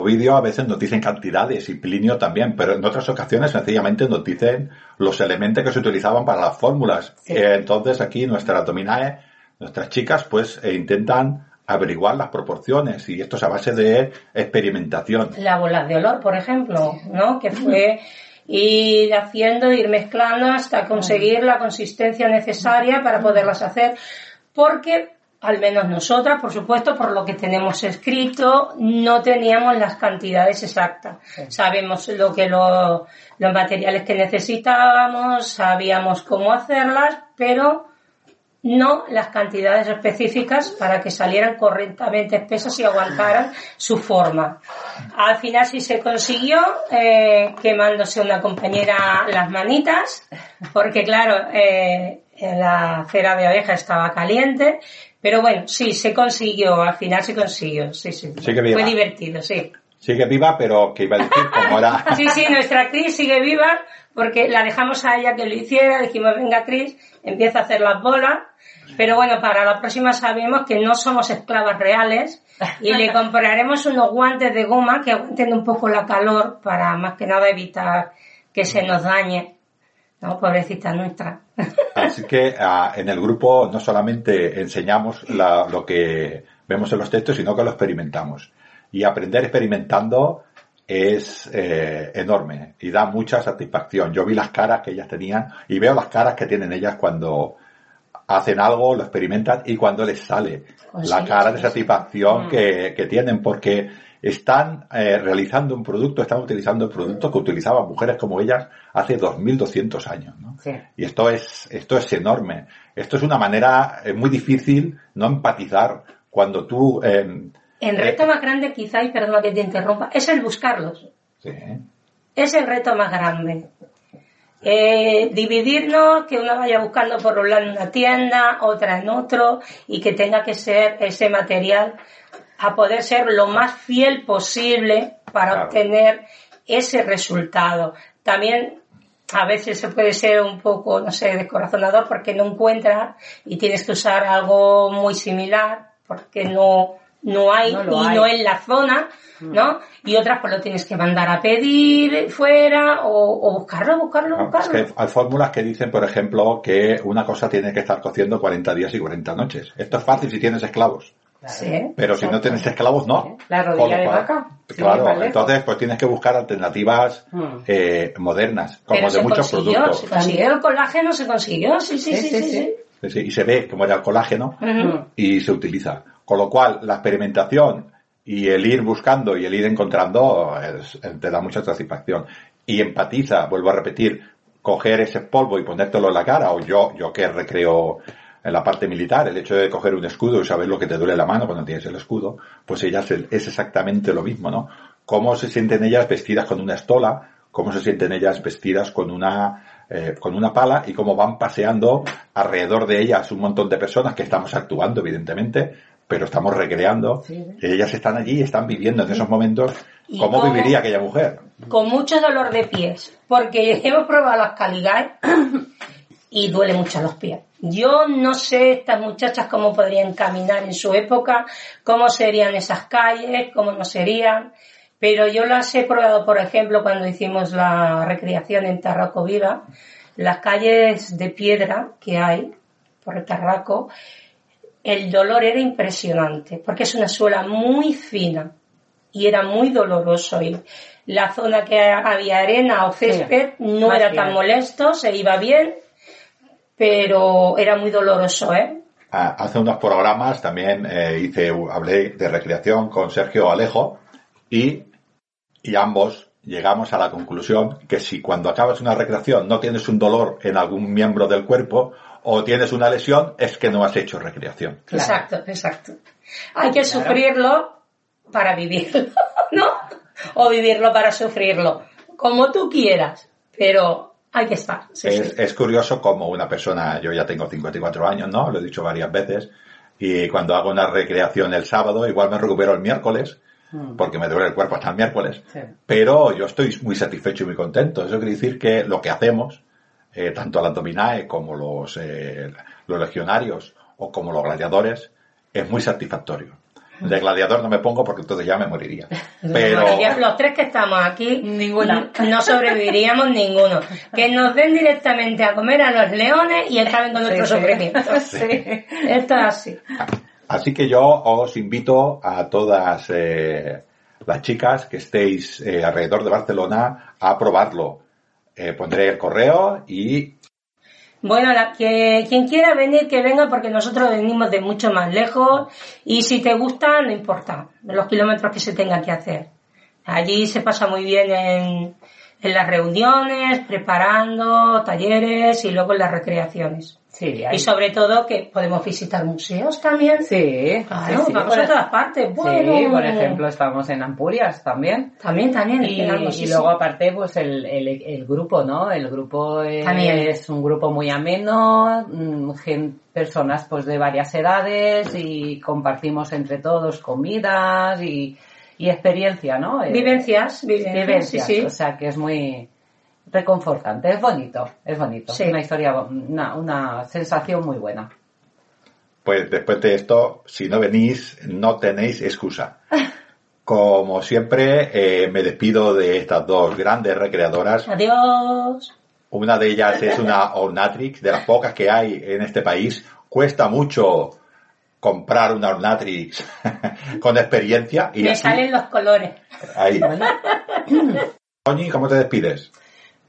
vídeo 0.03 0.35
a 0.35 0.41
veces 0.41 0.67
nos 0.67 0.79
dicen 0.79 0.99
cantidades 0.99 1.69
y 1.69 1.75
Plinio 1.75 2.17
también, 2.17 2.55
pero 2.55 2.73
en 2.73 2.83
otras 2.83 3.07
ocasiones 3.09 3.51
sencillamente 3.51 4.07
nos 4.07 4.23
dicen 4.23 4.69
los 4.97 5.19
elementos 5.21 5.63
que 5.63 5.71
se 5.71 5.79
utilizaban 5.79 6.25
para 6.25 6.41
las 6.41 6.57
fórmulas. 6.57 7.15
Eh, 7.25 7.55
entonces 7.59 8.01
aquí 8.01 8.25
nuestras 8.27 8.65
dominae, 8.65 9.19
nuestras 9.59 9.89
chicas, 9.89 10.23
pues 10.25 10.59
eh, 10.63 10.73
intentan 10.73 11.47
averiguar 11.67 12.15
las 12.15 12.29
proporciones 12.29 13.07
y 13.09 13.21
esto 13.21 13.37
es 13.37 13.43
a 13.43 13.47
base 13.47 13.73
de 13.73 14.11
experimentación. 14.33 15.29
La 15.37 15.57
bola 15.57 15.85
de 15.85 15.95
olor, 15.95 16.19
por 16.19 16.35
ejemplo, 16.35 16.93
¿no? 17.11 17.39
Que 17.39 17.51
fue 17.51 17.99
ir 18.47 19.13
haciendo, 19.13 19.71
ir 19.71 19.87
mezclando 19.87 20.47
hasta 20.47 20.87
conseguir 20.87 21.43
la 21.43 21.59
consistencia 21.59 22.27
necesaria 22.27 23.01
para 23.03 23.19
poderlas 23.19 23.61
hacer, 23.61 23.97
porque 24.53 25.09
al 25.41 25.59
menos 25.59 25.89
nosotras, 25.89 26.39
por 26.39 26.53
supuesto, 26.53 26.95
por 26.95 27.11
lo 27.11 27.25
que 27.25 27.33
tenemos 27.33 27.83
escrito, 27.83 28.75
no 28.77 29.23
teníamos 29.23 29.75
las 29.77 29.95
cantidades 29.95 30.61
exactas. 30.61 31.17
Sabemos 31.47 32.07
lo 32.09 32.31
que 32.31 32.47
los 32.47 33.07
materiales 33.39 34.03
que 34.03 34.13
necesitábamos, 34.13 35.47
sabíamos 35.47 36.21
cómo 36.21 36.53
hacerlas, 36.53 37.17
pero 37.35 37.90
no 38.63 39.05
las 39.09 39.27
cantidades 39.29 39.87
específicas 39.87 40.71
para 40.71 41.01
que 41.01 41.09
salieran 41.09 41.55
correctamente 41.55 42.35
espesas 42.35 42.77
y 42.79 42.83
aguantaran 42.83 43.51
su 43.75 43.97
forma. 43.97 44.59
Al 45.15 45.37
final 45.37 45.65
sí 45.65 45.81
se 45.81 45.99
consiguió, 45.99 46.59
eh, 46.91 47.55
quemándose 47.61 48.21
una 48.21 48.39
compañera 48.39 49.25
las 49.31 49.49
manitas, 49.49 50.27
porque 50.73 51.03
claro, 51.03 51.47
eh, 51.51 52.21
la 52.39 53.05
cera 53.09 53.35
de 53.35 53.47
abeja 53.47 53.73
estaba 53.73 54.11
caliente, 54.11 54.79
pero 55.19 55.41
bueno, 55.41 55.67
sí, 55.67 55.93
se 55.93 56.13
consiguió, 56.13 56.81
al 56.81 56.95
final 56.95 57.23
se 57.23 57.35
consiguió, 57.35 57.93
sí, 57.93 58.11
sí. 58.11 58.33
Fue 58.43 58.83
divertido, 58.83 59.41
sí. 59.41 59.71
Sigue 60.01 60.25
viva, 60.25 60.57
pero 60.57 60.95
que 60.95 61.03
iba 61.03 61.17
a 61.17 61.19
decir 61.19 61.43
cómo 61.53 61.77
era. 61.77 62.03
sí, 62.15 62.27
sí, 62.29 62.43
nuestra 62.49 62.89
Cris 62.89 63.15
sigue 63.15 63.39
viva, 63.39 63.81
porque 64.13 64.47
la 64.49 64.63
dejamos 64.63 65.05
a 65.05 65.17
ella 65.17 65.35
que 65.35 65.45
lo 65.45 65.53
hiciera, 65.53 66.01
dijimos, 66.01 66.35
venga 66.35 66.63
Cris, 66.63 66.97
empieza 67.23 67.59
a 67.59 67.61
hacer 67.63 67.81
las 67.81 68.01
bolas, 68.01 68.39
pero 68.97 69.15
bueno, 69.15 69.39
para 69.41 69.63
la 69.63 69.79
próxima 69.79 70.13
sabemos 70.13 70.63
que 70.65 70.79
no 70.79 70.95
somos 70.95 71.29
esclavas 71.29 71.79
reales 71.79 72.43
y 72.81 72.93
le 72.93 73.11
compraremos 73.13 73.85
unos 73.85 74.11
guantes 74.11 74.53
de 74.53 74.65
goma 74.65 75.01
que 75.01 75.11
aguanten 75.11 75.53
un 75.53 75.63
poco 75.63 75.87
la 75.87 76.05
calor 76.05 76.59
para 76.61 76.95
más 76.97 77.15
que 77.15 77.25
nada 77.25 77.49
evitar 77.49 78.11
que 78.53 78.65
se 78.65 78.83
nos 78.83 79.03
dañe. 79.03 79.57
No, 80.19 80.39
pobrecita 80.39 80.93
nuestra. 80.93 81.41
Así 81.95 82.23
que 82.25 82.55
ah, 82.59 82.93
en 82.95 83.09
el 83.09 83.19
grupo 83.19 83.69
no 83.71 83.79
solamente 83.79 84.61
enseñamos 84.61 85.27
lo 85.29 85.85
que 85.85 86.45
vemos 86.67 86.91
en 86.93 86.99
los 86.99 87.09
textos, 87.09 87.37
sino 87.37 87.55
que 87.55 87.63
lo 87.63 87.71
experimentamos. 87.71 88.51
Y 88.91 89.03
aprender 89.03 89.43
experimentando 89.43 90.43
es 90.91 91.49
eh, 91.53 92.11
enorme 92.15 92.75
y 92.81 92.91
da 92.91 93.05
mucha 93.05 93.41
satisfacción. 93.41 94.11
Yo 94.11 94.25
vi 94.25 94.35
las 94.35 94.49
caras 94.49 94.81
que 94.81 94.91
ellas 94.91 95.07
tenían 95.07 95.47
y 95.69 95.79
veo 95.79 95.93
las 95.93 96.07
caras 96.07 96.35
que 96.35 96.47
tienen 96.47 96.73
ellas 96.73 96.95
cuando 96.95 97.55
hacen 98.27 98.59
algo, 98.59 98.95
lo 98.95 99.03
experimentan 99.03 99.63
y 99.65 99.77
cuando 99.77 100.05
les 100.05 100.19
sale 100.19 100.63
pues 100.91 101.09
la 101.09 101.23
cara 101.23 101.53
de 101.53 101.61
satisfacción 101.61 102.47
mm. 102.47 102.49
que, 102.49 102.93
que 102.95 103.05
tienen 103.05 103.41
porque 103.41 103.89
están 104.21 104.85
eh, 104.91 105.17
realizando 105.17 105.75
un 105.75 105.81
producto, 105.81 106.21
están 106.21 106.41
utilizando 106.41 106.85
el 106.85 106.91
producto 106.91 107.31
que 107.31 107.37
utilizaban 107.37 107.87
mujeres 107.87 108.17
como 108.17 108.41
ellas 108.41 108.67
hace 108.93 109.17
2.200 109.17 110.07
años. 110.07 110.35
¿no? 110.39 110.57
Y 110.97 111.05
esto 111.05 111.29
es, 111.29 111.67
esto 111.71 111.97
es 111.97 112.11
enorme. 112.13 112.67
Esto 112.95 113.15
es 113.15 113.23
una 113.23 113.37
manera 113.37 114.01
eh, 114.03 114.13
muy 114.13 114.29
difícil 114.29 114.99
no 115.15 115.25
empatizar 115.27 116.03
cuando 116.29 116.67
tú... 116.67 117.01
Em, 117.01 117.51
el 117.81 117.97
reto 117.97 118.25
más 118.25 118.41
grande 118.41 118.73
quizá, 118.73 119.03
y 119.03 119.11
perdona 119.11 119.41
que 119.41 119.51
te 119.51 119.61
interrumpa, 119.61 120.09
es 120.13 120.29
el 120.29 120.41
buscarlos. 120.41 121.07
Sí. 121.39 121.51
Es 122.35 122.53
el 122.53 122.65
reto 122.65 122.95
más 122.95 123.11
grande. 123.11 123.67
Eh, 124.63 125.29
dividirnos, 125.33 126.25
que 126.25 126.37
uno 126.37 126.55
vaya 126.55 126.79
buscando 126.79 127.17
por 127.17 127.39
un 127.39 127.49
lado 127.49 127.63
en 127.63 127.71
una 127.71 127.89
tienda, 127.89 128.59
otra 128.61 128.99
en 128.99 129.09
otro, 129.09 129.59
y 129.87 129.99
que 129.99 130.13
tenga 130.13 130.43
que 130.43 130.53
ser 130.53 130.97
ese 130.99 131.29
material 131.29 131.95
a 132.59 132.75
poder 132.75 133.01
ser 133.01 133.31
lo 133.31 133.47
más 133.47 133.73
fiel 133.73 134.23
posible 134.23 135.15
para 135.31 135.63
obtener 135.63 136.27
ese 136.67 137.01
resultado. 137.01 137.95
También 138.21 138.81
a 139.33 139.45
veces 139.45 139.79
se 139.79 139.89
puede 139.89 140.13
ser 140.13 140.41
un 140.41 140.61
poco, 140.61 140.99
no 140.99 141.11
sé, 141.11 141.35
descorazonador 141.35 142.07
porque 142.07 142.35
no 142.35 142.45
encuentras 142.45 143.15
y 143.45 143.57
tienes 143.57 143.83
que 143.83 143.93
usar 143.93 144.25
algo 144.25 144.91
muy 144.91 145.15
similar 145.15 145.91
porque 146.05 146.45
no, 146.45 146.97
no 147.23 147.53
hay 147.53 147.71
y 147.71 147.75
no 147.75 148.25
en 148.25 148.43
la 148.43 148.57
zona, 148.59 149.09
mm. 149.39 149.51
¿no? 149.51 149.79
Y 150.03 150.15
otras 150.15 150.39
pues 150.41 150.53
lo 150.53 150.61
tienes 150.61 150.85
que 150.85 150.95
mandar 150.95 151.29
a 151.29 151.41
pedir 151.41 152.29
fuera 152.29 153.01
o, 153.03 153.59
buscarlo, 153.59 153.99
buscarlo, 153.99 154.37
buscarlo. 154.37 154.77
Es 154.79 154.87
que 154.87 154.93
hay 154.95 155.07
fórmulas 155.07 155.51
que 155.51 155.63
dicen, 155.63 155.91
por 155.91 156.03
ejemplo, 156.03 156.61
que 156.61 156.99
una 157.03 157.25
cosa 157.25 157.47
tiene 157.49 157.71
que 157.73 157.81
estar 157.81 158.01
cociendo 158.01 158.39
40 158.39 158.73
días 158.73 158.93
y 158.93 158.99
40 158.99 159.35
noches. 159.35 159.73
Esto 159.77 159.97
es 159.97 160.03
fácil 160.03 160.29
si 160.31 160.39
tienes 160.39 160.63
esclavos. 160.63 161.13
Pero 161.95 162.15
si 162.15 162.27
no 162.27 162.39
tienes 162.39 162.65
esclavos, 162.65 163.07
no. 163.07 163.37
La 163.49 163.63
rodilla 163.63 163.97
de 163.97 164.07
vaca. 164.07 164.47
Claro, 164.67 165.23
entonces 165.23 165.63
pues 165.63 165.77
tienes 165.77 165.97
que 165.97 166.05
buscar 166.05 166.35
alternativas 166.35 167.25
hmm. 167.31 167.57
eh, 167.65 168.13
modernas, 168.19 168.79
como 168.85 169.09
de 169.09 169.21
muchos 169.23 169.49
productos. 169.49 170.01
Se 170.01 170.07
consiguió 170.07 170.53
el 170.53 170.59
colágeno, 170.59 171.11
se 171.11 171.25
consiguió, 171.25 171.79
sí, 171.79 171.97
sí, 171.97 172.15
sí. 172.15 172.75
sí, 173.09 173.19
Y 173.19 173.31
se 173.31 173.43
ve 173.43 173.67
cómo 173.67 173.85
era 173.85 173.95
el 173.95 174.01
colágeno 174.01 174.57
y 175.15 175.41
se 175.41 175.51
utiliza. 175.51 176.03
Con 176.31 176.37
lo 176.37 176.49
cual, 176.49 176.79
la 176.83 176.93
experimentación 176.93 177.91
y 178.23 178.47
el 178.47 178.65
ir 178.65 178.83
buscando 178.83 179.35
y 179.35 179.45
el 179.45 179.53
ir 179.53 179.65
encontrando 179.65 180.53
te 181.19 181.29
da 181.29 181.41
mucha 181.41 181.61
satisfacción. 181.61 182.25
Y 182.65 182.79
empatiza, 182.79 183.47
vuelvo 183.47 183.69
a 183.69 183.73
repetir, 183.73 184.21
coger 184.61 185.01
ese 185.01 185.19
polvo 185.19 185.59
y 185.59 185.65
ponértelo 185.65 186.07
en 186.07 186.13
la 186.13 186.23
cara, 186.23 186.53
o 186.53 186.61
yo, 186.61 186.93
yo 186.97 187.11
que 187.11 187.27
recreo 187.27 187.97
en 188.41 188.53
la 188.53 188.63
parte 188.63 188.87
militar, 188.87 189.27
el 189.27 189.35
hecho 189.35 189.55
de 189.55 189.69
coger 189.69 189.93
un 189.93 190.05
escudo 190.05 190.39
y 190.39 190.45
saber 190.45 190.69
lo 190.69 190.79
que 190.79 190.87
te 190.87 190.97
duele 190.97 191.17
la 191.17 191.25
mano 191.25 191.47
cuando 191.47 191.65
tienes 191.65 191.85
el 191.87 191.97
escudo, 191.97 192.37
pues 192.65 192.81
ellas 192.85 193.11
es 193.11 193.47
exactamente 193.49 194.13
lo 194.13 194.23
mismo, 194.23 194.49
¿no? 194.49 194.69
Cómo 195.03 195.35
se 195.35 195.49
sienten 195.49 195.83
ellas 195.83 196.07
vestidas 196.07 196.45
con 196.45 196.61
una 196.61 196.75
estola, 196.75 197.29
cómo 197.51 197.73
se 197.73 197.81
sienten 197.81 198.13
ellas 198.13 198.41
vestidas 198.41 198.91
con 198.91 199.11
una, 199.11 199.85
eh, 199.89 200.15
con 200.17 200.33
una 200.33 200.53
pala 200.53 200.83
y 200.87 200.93
cómo 200.93 201.13
van 201.13 201.37
paseando 201.37 202.05
alrededor 202.33 202.87
de 202.87 203.01
ellas 203.01 203.29
un 203.33 203.41
montón 203.41 203.67
de 203.67 203.77
personas 203.77 204.15
que 204.15 204.23
estamos 204.23 204.53
actuando, 204.53 205.01
evidentemente, 205.01 205.90
pero 206.11 206.25
estamos 206.25 206.53
recreando. 206.53 207.23
Ellas 207.61 207.93
están 207.93 208.17
allí 208.17 208.39
y 208.39 208.41
están 208.41 208.67
viviendo 208.67 209.03
en 209.03 209.11
esos 209.13 209.29
momentos 209.29 209.71
cómo, 210.19 210.43
viviría 210.43 210.79
aquella 210.79 210.99
mujer. 210.99 211.39
Con 211.69 211.87
mucho 211.87 212.19
dolor 212.19 212.51
de 212.51 212.65
pies, 212.65 213.17
porque 213.29 213.79
hemos 213.81 214.05
probado 214.07 214.39
las 214.39 214.51
Caligae 214.51 215.13
y 216.29 216.51
duele 216.51 216.73
mucho 216.73 217.01
los 217.01 217.13
pies. 217.13 217.39
Yo 217.61 218.09
no 218.09 218.33
sé 218.33 218.73
estas 218.73 218.99
muchachas 218.99 219.47
cómo 219.47 219.71
podrían 219.71 220.11
caminar 220.11 220.63
en 220.63 220.73
su 220.73 220.93
época, 220.93 221.45
cómo 221.85 222.09
serían 222.09 222.55
esas 222.55 222.87
calles, 222.87 223.51
cómo 223.53 223.71
no 223.71 223.85
serían, 223.85 224.51
pero 224.99 225.27
yo 225.27 225.45
las 225.45 225.73
he 225.75 225.85
probado, 225.85 226.25
por 226.25 226.39
ejemplo, 226.39 226.83
cuando 226.83 227.07
hicimos 227.07 227.53
la 227.53 228.03
recreación 228.03 228.65
en 228.65 228.81
Tarraco 228.81 229.23
Viva, 229.23 229.63
las 230.17 230.39
calles 230.39 231.17
de 231.17 231.29
piedra 231.29 231.91
que 232.01 232.17
hay, 232.17 232.51
por 233.01 233.17
el 233.17 233.23
Tarraco, 233.23 233.89
el 234.83 235.11
dolor 235.11 235.43
era 235.43 235.59
impresionante, 235.59 236.61
porque 236.63 236.83
es 236.83 236.95
una 236.95 237.07
suela 237.07 237.43
muy 237.43 237.93
fina 237.93 238.51
y 239.11 239.27
era 239.27 239.43
muy 239.43 239.69
doloroso 239.69 240.41
ir. 240.41 240.63
La 241.05 241.33
zona 241.33 241.65
que 241.65 241.79
había 241.79 242.39
arena 242.39 242.85
o 242.85 242.91
césped 242.91 243.53
no 243.59 243.93
era 243.93 244.09
bien. 244.09 244.23
tan 244.23 244.33
molesto, 244.33 244.93
se 244.93 245.15
iba 245.15 245.37
bien, 245.37 245.75
pero 246.75 247.57
era 247.57 247.77
muy 247.77 247.91
doloroso, 247.91 248.53
¿eh? 248.53 248.81
Ah, 249.11 249.35
Hace 249.37 249.59
unos 249.59 249.77
programas 249.77 250.41
también 250.41 250.87
eh, 250.89 251.19
hice, 251.19 251.51
hablé 251.69 252.09
de 252.11 252.29
recreación 252.29 252.89
con 252.89 253.11
Sergio 253.11 253.51
Alejo 253.51 253.99
y, 254.49 254.83
y 255.61 255.75
ambos 255.75 256.31
llegamos 256.43 256.93
a 256.93 256.97
la 256.97 257.11
conclusión 257.11 257.77
que 257.87 257.99
si 257.99 258.21
cuando 258.21 258.49
acabas 258.49 258.81
una 258.81 258.95
recreación 258.95 259.47
no 259.47 259.59
tienes 259.59 259.87
un 259.89 259.99
dolor 259.99 260.39
en 260.43 260.57
algún 260.57 260.93
miembro 260.93 261.27
del 261.27 261.45
cuerpo 261.45 261.91
o 262.23 262.43
tienes 262.43 262.71
una 262.73 262.89
lesión, 262.89 263.33
es 263.37 263.57
que 263.57 263.69
no 263.69 263.83
has 263.83 263.95
hecho 263.95 264.19
recreación. 264.19 264.79
Claro. 264.85 265.03
Exacto, 265.03 265.35
exacto. 265.47 265.91
Hay 266.55 266.71
que 266.71 266.81
Claro. 266.81 266.87
sufrirlo 267.05 267.81
para 268.31 268.55
vivirlo, 268.55 269.05
¿no? 269.51 269.65
O 270.35 270.49
vivirlo 270.49 270.93
para 270.93 271.11
sufrirlo, 271.11 271.83
como 272.15 272.51
tú 272.51 272.69
quieras, 272.69 273.27
pero 273.57 274.13
hay 274.31 274.45
que 274.45 274.53
estar. 274.53 274.83
sí, 274.93 275.07
es, 275.09 275.29
sí. 275.29 275.35
es 275.37 275.53
curioso 275.53 275.99
como 276.01 276.27
una 276.29 276.47
persona, 276.47 277.01
yo 277.01 277.11
ya 277.11 277.25
tengo 277.25 277.47
54 277.49 278.07
años, 278.07 278.29
¿no? 278.29 278.49
Lo 278.51 278.59
he 278.59 278.63
dicho 278.63 278.83
varias 278.83 279.11
veces, 279.11 279.49
y 279.99 280.27
cuando 280.29 280.55
hago 280.55 280.69
una 280.71 280.87
recreación 280.87 281.53
el 281.53 281.65
sábado, 281.65 282.07
igual 282.07 282.29
me 282.29 282.37
recupero 282.37 282.73
el 282.73 282.79
miércoles, 282.79 283.39
Mm. 283.73 283.95
porque 283.95 284.19
me 284.19 284.27
duele 284.27 284.47
el 284.47 284.53
cuerpo 284.53 284.75
hasta 284.75 284.89
el 284.89 284.97
miércoles, 284.97 285.41
Sí. 285.53 285.59
pero 285.85 286.35
yo 286.35 286.45
estoy 286.45 286.77
muy 286.81 286.93
satisfecho 286.93 287.43
y 287.43 287.47
muy 287.47 287.55
contento. 287.55 288.01
Eso 288.05 288.17
quiere 288.17 288.31
decir 288.33 288.59
que 288.59 288.83
lo 288.83 288.99
que 288.99 289.09
hacemos, 289.09 289.61
eh, 290.13 290.31
tanto 290.31 290.61
las 290.61 290.73
dominae 290.73 291.27
como 291.27 291.55
los, 291.55 291.97
eh, 291.97 292.51
los 292.87 292.99
legionarios 292.99 293.73
o 293.97 294.11
como 294.11 294.31
los 294.31 294.43
gladiadores, 294.43 295.11
es 295.53 295.69
muy 295.69 295.81
satisfactorio. 295.81 296.57
De 296.99 297.19
gladiador 297.19 297.63
no 297.63 297.69
me 297.69 297.79
pongo 297.79 298.03
porque 298.03 298.21
entonces 298.21 298.45
ya 298.45 298.57
me 298.59 298.67
moriría. 298.67 299.07
Pero, 299.41 299.83
los 300.19 300.37
tres 300.37 300.53
que 300.53 300.61
estamos 300.63 300.99
aquí, 301.03 301.41
Ninguna. 301.43 302.11
no 302.19 302.41
sobreviviríamos 302.43 303.31
ninguno. 303.31 303.79
Que 304.13 304.29
nos 304.29 304.53
den 304.53 304.73
directamente 304.75 305.43
a 305.43 305.55
comer 305.55 305.81
a 305.81 305.91
los 306.03 306.11
leones 306.15 306.69
y 306.69 306.77
acaben 306.77 307.11
con 307.11 307.23
nuestro 307.23 307.45
Sí, 307.47 307.53
sí. 307.53 307.59
sufrimiento. 307.59 307.99
Sí. 308.19 308.85
Esto 309.07 309.33
es 309.35 309.43
así. 309.43 309.77
Así 310.47 310.73
que 310.75 310.87
yo 310.87 311.01
os 311.01 311.57
invito 311.57 312.19
a 312.21 312.47
todas 312.49 313.09
eh, 313.09 313.83
las 314.27 314.41
chicas 314.43 314.85
que 314.85 314.97
estéis 314.97 315.59
eh, 315.61 315.83
alrededor 315.83 316.23
de 316.23 316.29
Barcelona 316.29 317.15
a 317.19 317.35
probarlo. 317.37 318.00
Eh, 318.55 318.73
pondré 318.73 319.07
el 319.09 319.17
correo 319.17 319.83
y 319.87 320.35
Bueno, 321.23 321.53
la- 321.53 321.73
que 321.73 322.25
quien 322.27 322.47
quiera 322.47 322.73
venir, 322.73 323.07
que 323.07 323.21
venga, 323.21 323.47
porque 323.47 323.69
nosotros 323.69 324.09
venimos 324.09 324.49
de 324.49 324.59
mucho 324.59 324.91
más 324.91 325.13
lejos 325.13 325.67
y 326.03 326.23
si 326.23 326.41
te 326.41 326.55
gusta, 326.55 327.01
no 327.03 327.11
importa 327.11 327.67
los 327.83 328.07
kilómetros 328.07 328.51
que 328.51 328.59
se 328.59 328.73
tengan 328.73 329.03
que 329.03 329.11
hacer. 329.11 329.47
Allí 330.05 330.47
se 330.47 330.61
pasa 330.61 330.87
muy 330.87 331.03
bien 331.03 331.29
en, 331.29 331.95
en 332.41 332.53
las 332.53 332.65
reuniones, 332.67 333.59
preparando 333.67 334.83
talleres 334.83 335.63
y 335.63 335.69
luego 335.71 335.93
en 335.93 335.99
las 335.99 336.11
recreaciones. 336.11 336.97
Sí, 337.21 337.43
hay- 337.45 337.55
Y 337.55 337.59
sobre 337.59 337.91
todo 337.91 338.25
que 338.25 338.49
podemos 338.51 338.83
visitar 338.83 339.23
museos 339.23 339.79
también. 339.79 340.23
sí, 340.23 340.83
Claro, 340.87 341.05
sí, 341.19 341.23
sí, 341.27 341.31
vamos 341.33 341.53
por 341.55 341.63
a 341.63 341.67
todas 341.67 341.89
partes. 341.89 342.27
Sí, 342.29 342.33
Bueno. 342.35 342.91
por 342.91 343.05
ejemplo, 343.05 343.47
estamos 343.47 343.87
en 343.91 344.01
Ampurias 344.01 344.63
también. 344.63 345.13
También, 345.21 345.51
también. 345.51 345.83
Y, 345.83 346.01
sí, 346.31 346.45
sí. 346.47 346.47
luego 346.51 346.69
aparte 346.71 347.11
pues 347.13 347.37
el, 347.37 347.63
el, 347.67 347.87
el 347.87 348.25
grupo, 348.25 348.63
¿no? 348.63 348.89
El 348.91 349.07
grupo 349.07 349.61
es, 349.61 349.85
También. 349.85 350.33
un 350.49 350.63
grupo 350.63 350.89
muy 350.91 351.11
ameno, 351.11 352.07
mm, 352.07 352.53
gen- 352.55 352.99
personas 353.13 353.67
pues 353.69 353.85
de 353.85 353.99
varias 353.99 354.33
edades 354.33 355.13
y 355.15 355.59
compartimos 355.59 356.31
entre 356.33 356.57
todos 356.57 356.97
comidas 356.99 358.01
y, 358.01 358.35
y 358.79 358.89
experiencia, 358.89 359.59
¿no? 359.59 359.83
Eh, 359.83 359.91
Vivencias, 359.91 360.65
vivencias, 360.65 361.05
vivencias, 361.07 361.45
sí, 361.45 361.55
sí. 361.59 361.65
o 361.65 361.69
sea 361.69 361.95
que 361.97 362.07
es 362.07 362.17
muy 362.17 362.67
reconfortante, 363.31 364.09
es 364.09 364.21
bonito, 364.21 364.69
es 364.85 364.97
bonito, 364.97 365.33
Sí. 365.33 365.43
una 365.45 365.61
historia, 365.61 365.93
una, 366.01 366.55
una 366.55 367.05
sensación 367.05 367.65
muy 367.65 367.77
buena. 367.77 368.09
pues 369.23 369.49
después 369.51 369.79
de 369.81 369.93
esto, 369.95 370.43
si 370.47 370.67
no 370.67 370.79
venís, 370.79 371.37
no 371.47 371.77
tenéis 371.77 372.21
excusa. 372.21 372.79
Como 373.63 374.21
siempre, 374.23 374.89
eh, 374.93 375.29
me 375.31 375.43
despido 375.43 375.93
de 375.93 376.17
estas 376.17 376.45
dos 376.47 376.75
grandes 376.75 377.15
recreadoras. 377.15 377.87
Adiós. 377.87 378.97
Una 379.29 379.57
de 379.59 379.67
ellas 379.67 380.01
es 380.01 380.17
una 380.19 380.53
Ornatrix, 380.55 381.21
de 381.21 381.31
las 381.31 381.45
pocas 381.45 381.73
que 381.73 381.89
hay 381.89 382.21
en 382.25 382.41
este 382.41 382.61
país. 382.63 383.05
Cuesta 383.29 383.69
mucho 383.69 384.31
comprar 384.99 385.55
una 385.55 385.69
Ornatrix 385.69 386.43
con 387.21 387.37
experiencia. 387.37 388.11
Y 388.13 388.23
Me 388.23 388.31
así, 388.31 388.41
salen 388.41 388.71
los 388.71 388.83
colores. 388.83 389.31
ahí. 389.75 390.01
Toñi, 391.63 391.89
¿cómo 391.89 392.07
te 392.07 392.15
despides? 392.15 392.71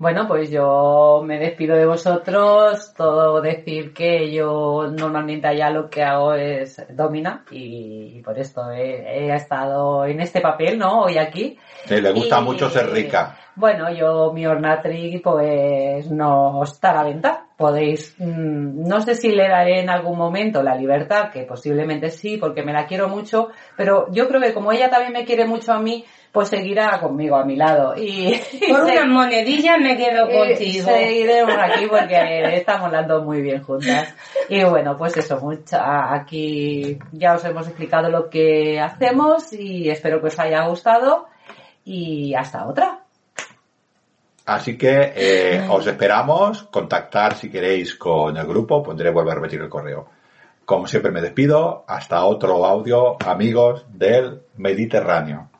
Bueno, 0.03 0.27
pues 0.27 0.51
yo 0.51 1.23
me 1.25 1.39
despido 1.39 1.77
de 1.77 1.87
vosotros. 1.87 2.93
Todo 2.93 3.41
decir 3.41 3.95
que 3.95 4.33
yo 4.33 4.89
normalmente 4.91 5.47
allá 5.47 5.71
lo 5.71 5.89
que 5.89 6.03
hago 6.03 6.35
es 6.35 6.85
domina 6.91 7.45
y, 7.53 8.21
por 8.21 8.37
esto 8.37 8.69
he, 8.73 9.29
he 9.29 9.33
estado 9.33 10.05
en 10.05 10.19
este 10.19 10.41
papel, 10.41 10.77
¿no? 10.77 11.03
Hoy 11.03 11.19
aquí. 11.19 11.57
Sí, 11.85 12.01
le 12.01 12.11
gusta 12.11 12.41
Y, 12.41 12.43
mucho 12.43 12.69
ser 12.69 12.91
rica. 12.91 13.39
Bueno, 13.55 13.93
yo 13.95 14.33
mi 14.33 14.45
Ornatri 14.45 15.21
pues 15.23 16.11
no 16.11 16.65
está 16.65 16.91
a 16.91 16.95
la 16.95 17.05
venta. 17.05 17.47
Podéis, 17.57 18.17
mm, 18.19 18.89
no 18.89 19.01
sé 19.03 19.15
si 19.15 19.31
le 19.31 19.49
daré 19.49 19.83
en 19.83 19.91
algún 19.91 20.19
momento 20.19 20.65
la 20.65 20.75
libertad, 20.75 21.31
que 21.31 21.43
posiblemente 21.43 22.11
sí, 22.11 22.39
porque 22.39 22.65
me 22.65 22.73
la 22.73 22.87
quiero 22.87 23.09
mucho, 23.09 23.51
pero 23.77 24.11
yo 24.11 24.27
creo 24.27 24.41
que 24.41 24.55
como 24.55 24.73
ella 24.73 24.91
también 24.91 25.13
me 25.13 25.25
quiere 25.25 25.45
mucho 25.45 25.73
a 25.73 25.79
mí, 25.79 26.05
pues 26.33 26.49
seguirá 26.49 26.99
conmigo 26.99 27.37
a 27.37 27.45
mi 27.45 27.57
lado. 27.57 27.95
Y, 27.95 28.41
Por 28.69 28.81
unas 28.85 29.07
monedillas 29.07 29.79
me 29.79 29.97
quedo 29.97 30.27
contigo. 30.31 30.87
Seguiremos 30.87 31.55
aquí 31.59 31.87
porque 31.91 32.57
estamos 32.57 32.87
hablando 32.87 33.23
muy 33.23 33.43
bien 33.43 33.63
juntas. 33.63 34.15
Y 34.49 34.65
bueno, 34.65 34.97
pues 34.97 35.17
eso, 35.19 35.39
mucha, 35.41 36.15
aquí 36.15 36.99
ya 37.13 37.35
os 37.35 37.45
hemos 37.45 37.69
explicado 37.69 38.09
lo 38.09 38.31
que 38.31 38.81
hacemos 38.81 39.53
y 39.53 39.91
espero 39.91 40.21
que 40.21 40.29
os 40.29 40.39
haya 40.39 40.67
gustado 40.67 41.27
y 41.85 42.35
hasta 42.35 42.67
otra. 42.67 43.01
Así 44.47 44.77
que 44.77 45.13
eh, 45.15 45.67
os 45.71 45.87
esperamos 45.87 46.65
contactar 46.65 47.37
si 47.37 47.51
queréis 47.51 47.95
con 47.95 48.37
el 48.37 48.47
grupo, 48.47 48.83
pondré 48.83 49.11
volver 49.11 49.33
a 49.33 49.35
repetir 49.37 49.61
el 49.61 49.69
correo. 49.69 50.09
Como 50.65 50.87
siempre 50.87 51.13
me 51.13 51.21
despido, 51.21 51.85
hasta 51.87 52.25
otro 52.25 52.65
audio, 52.65 53.17
amigos 53.25 53.85
del 53.91 54.43
Mediterráneo. 54.57 55.52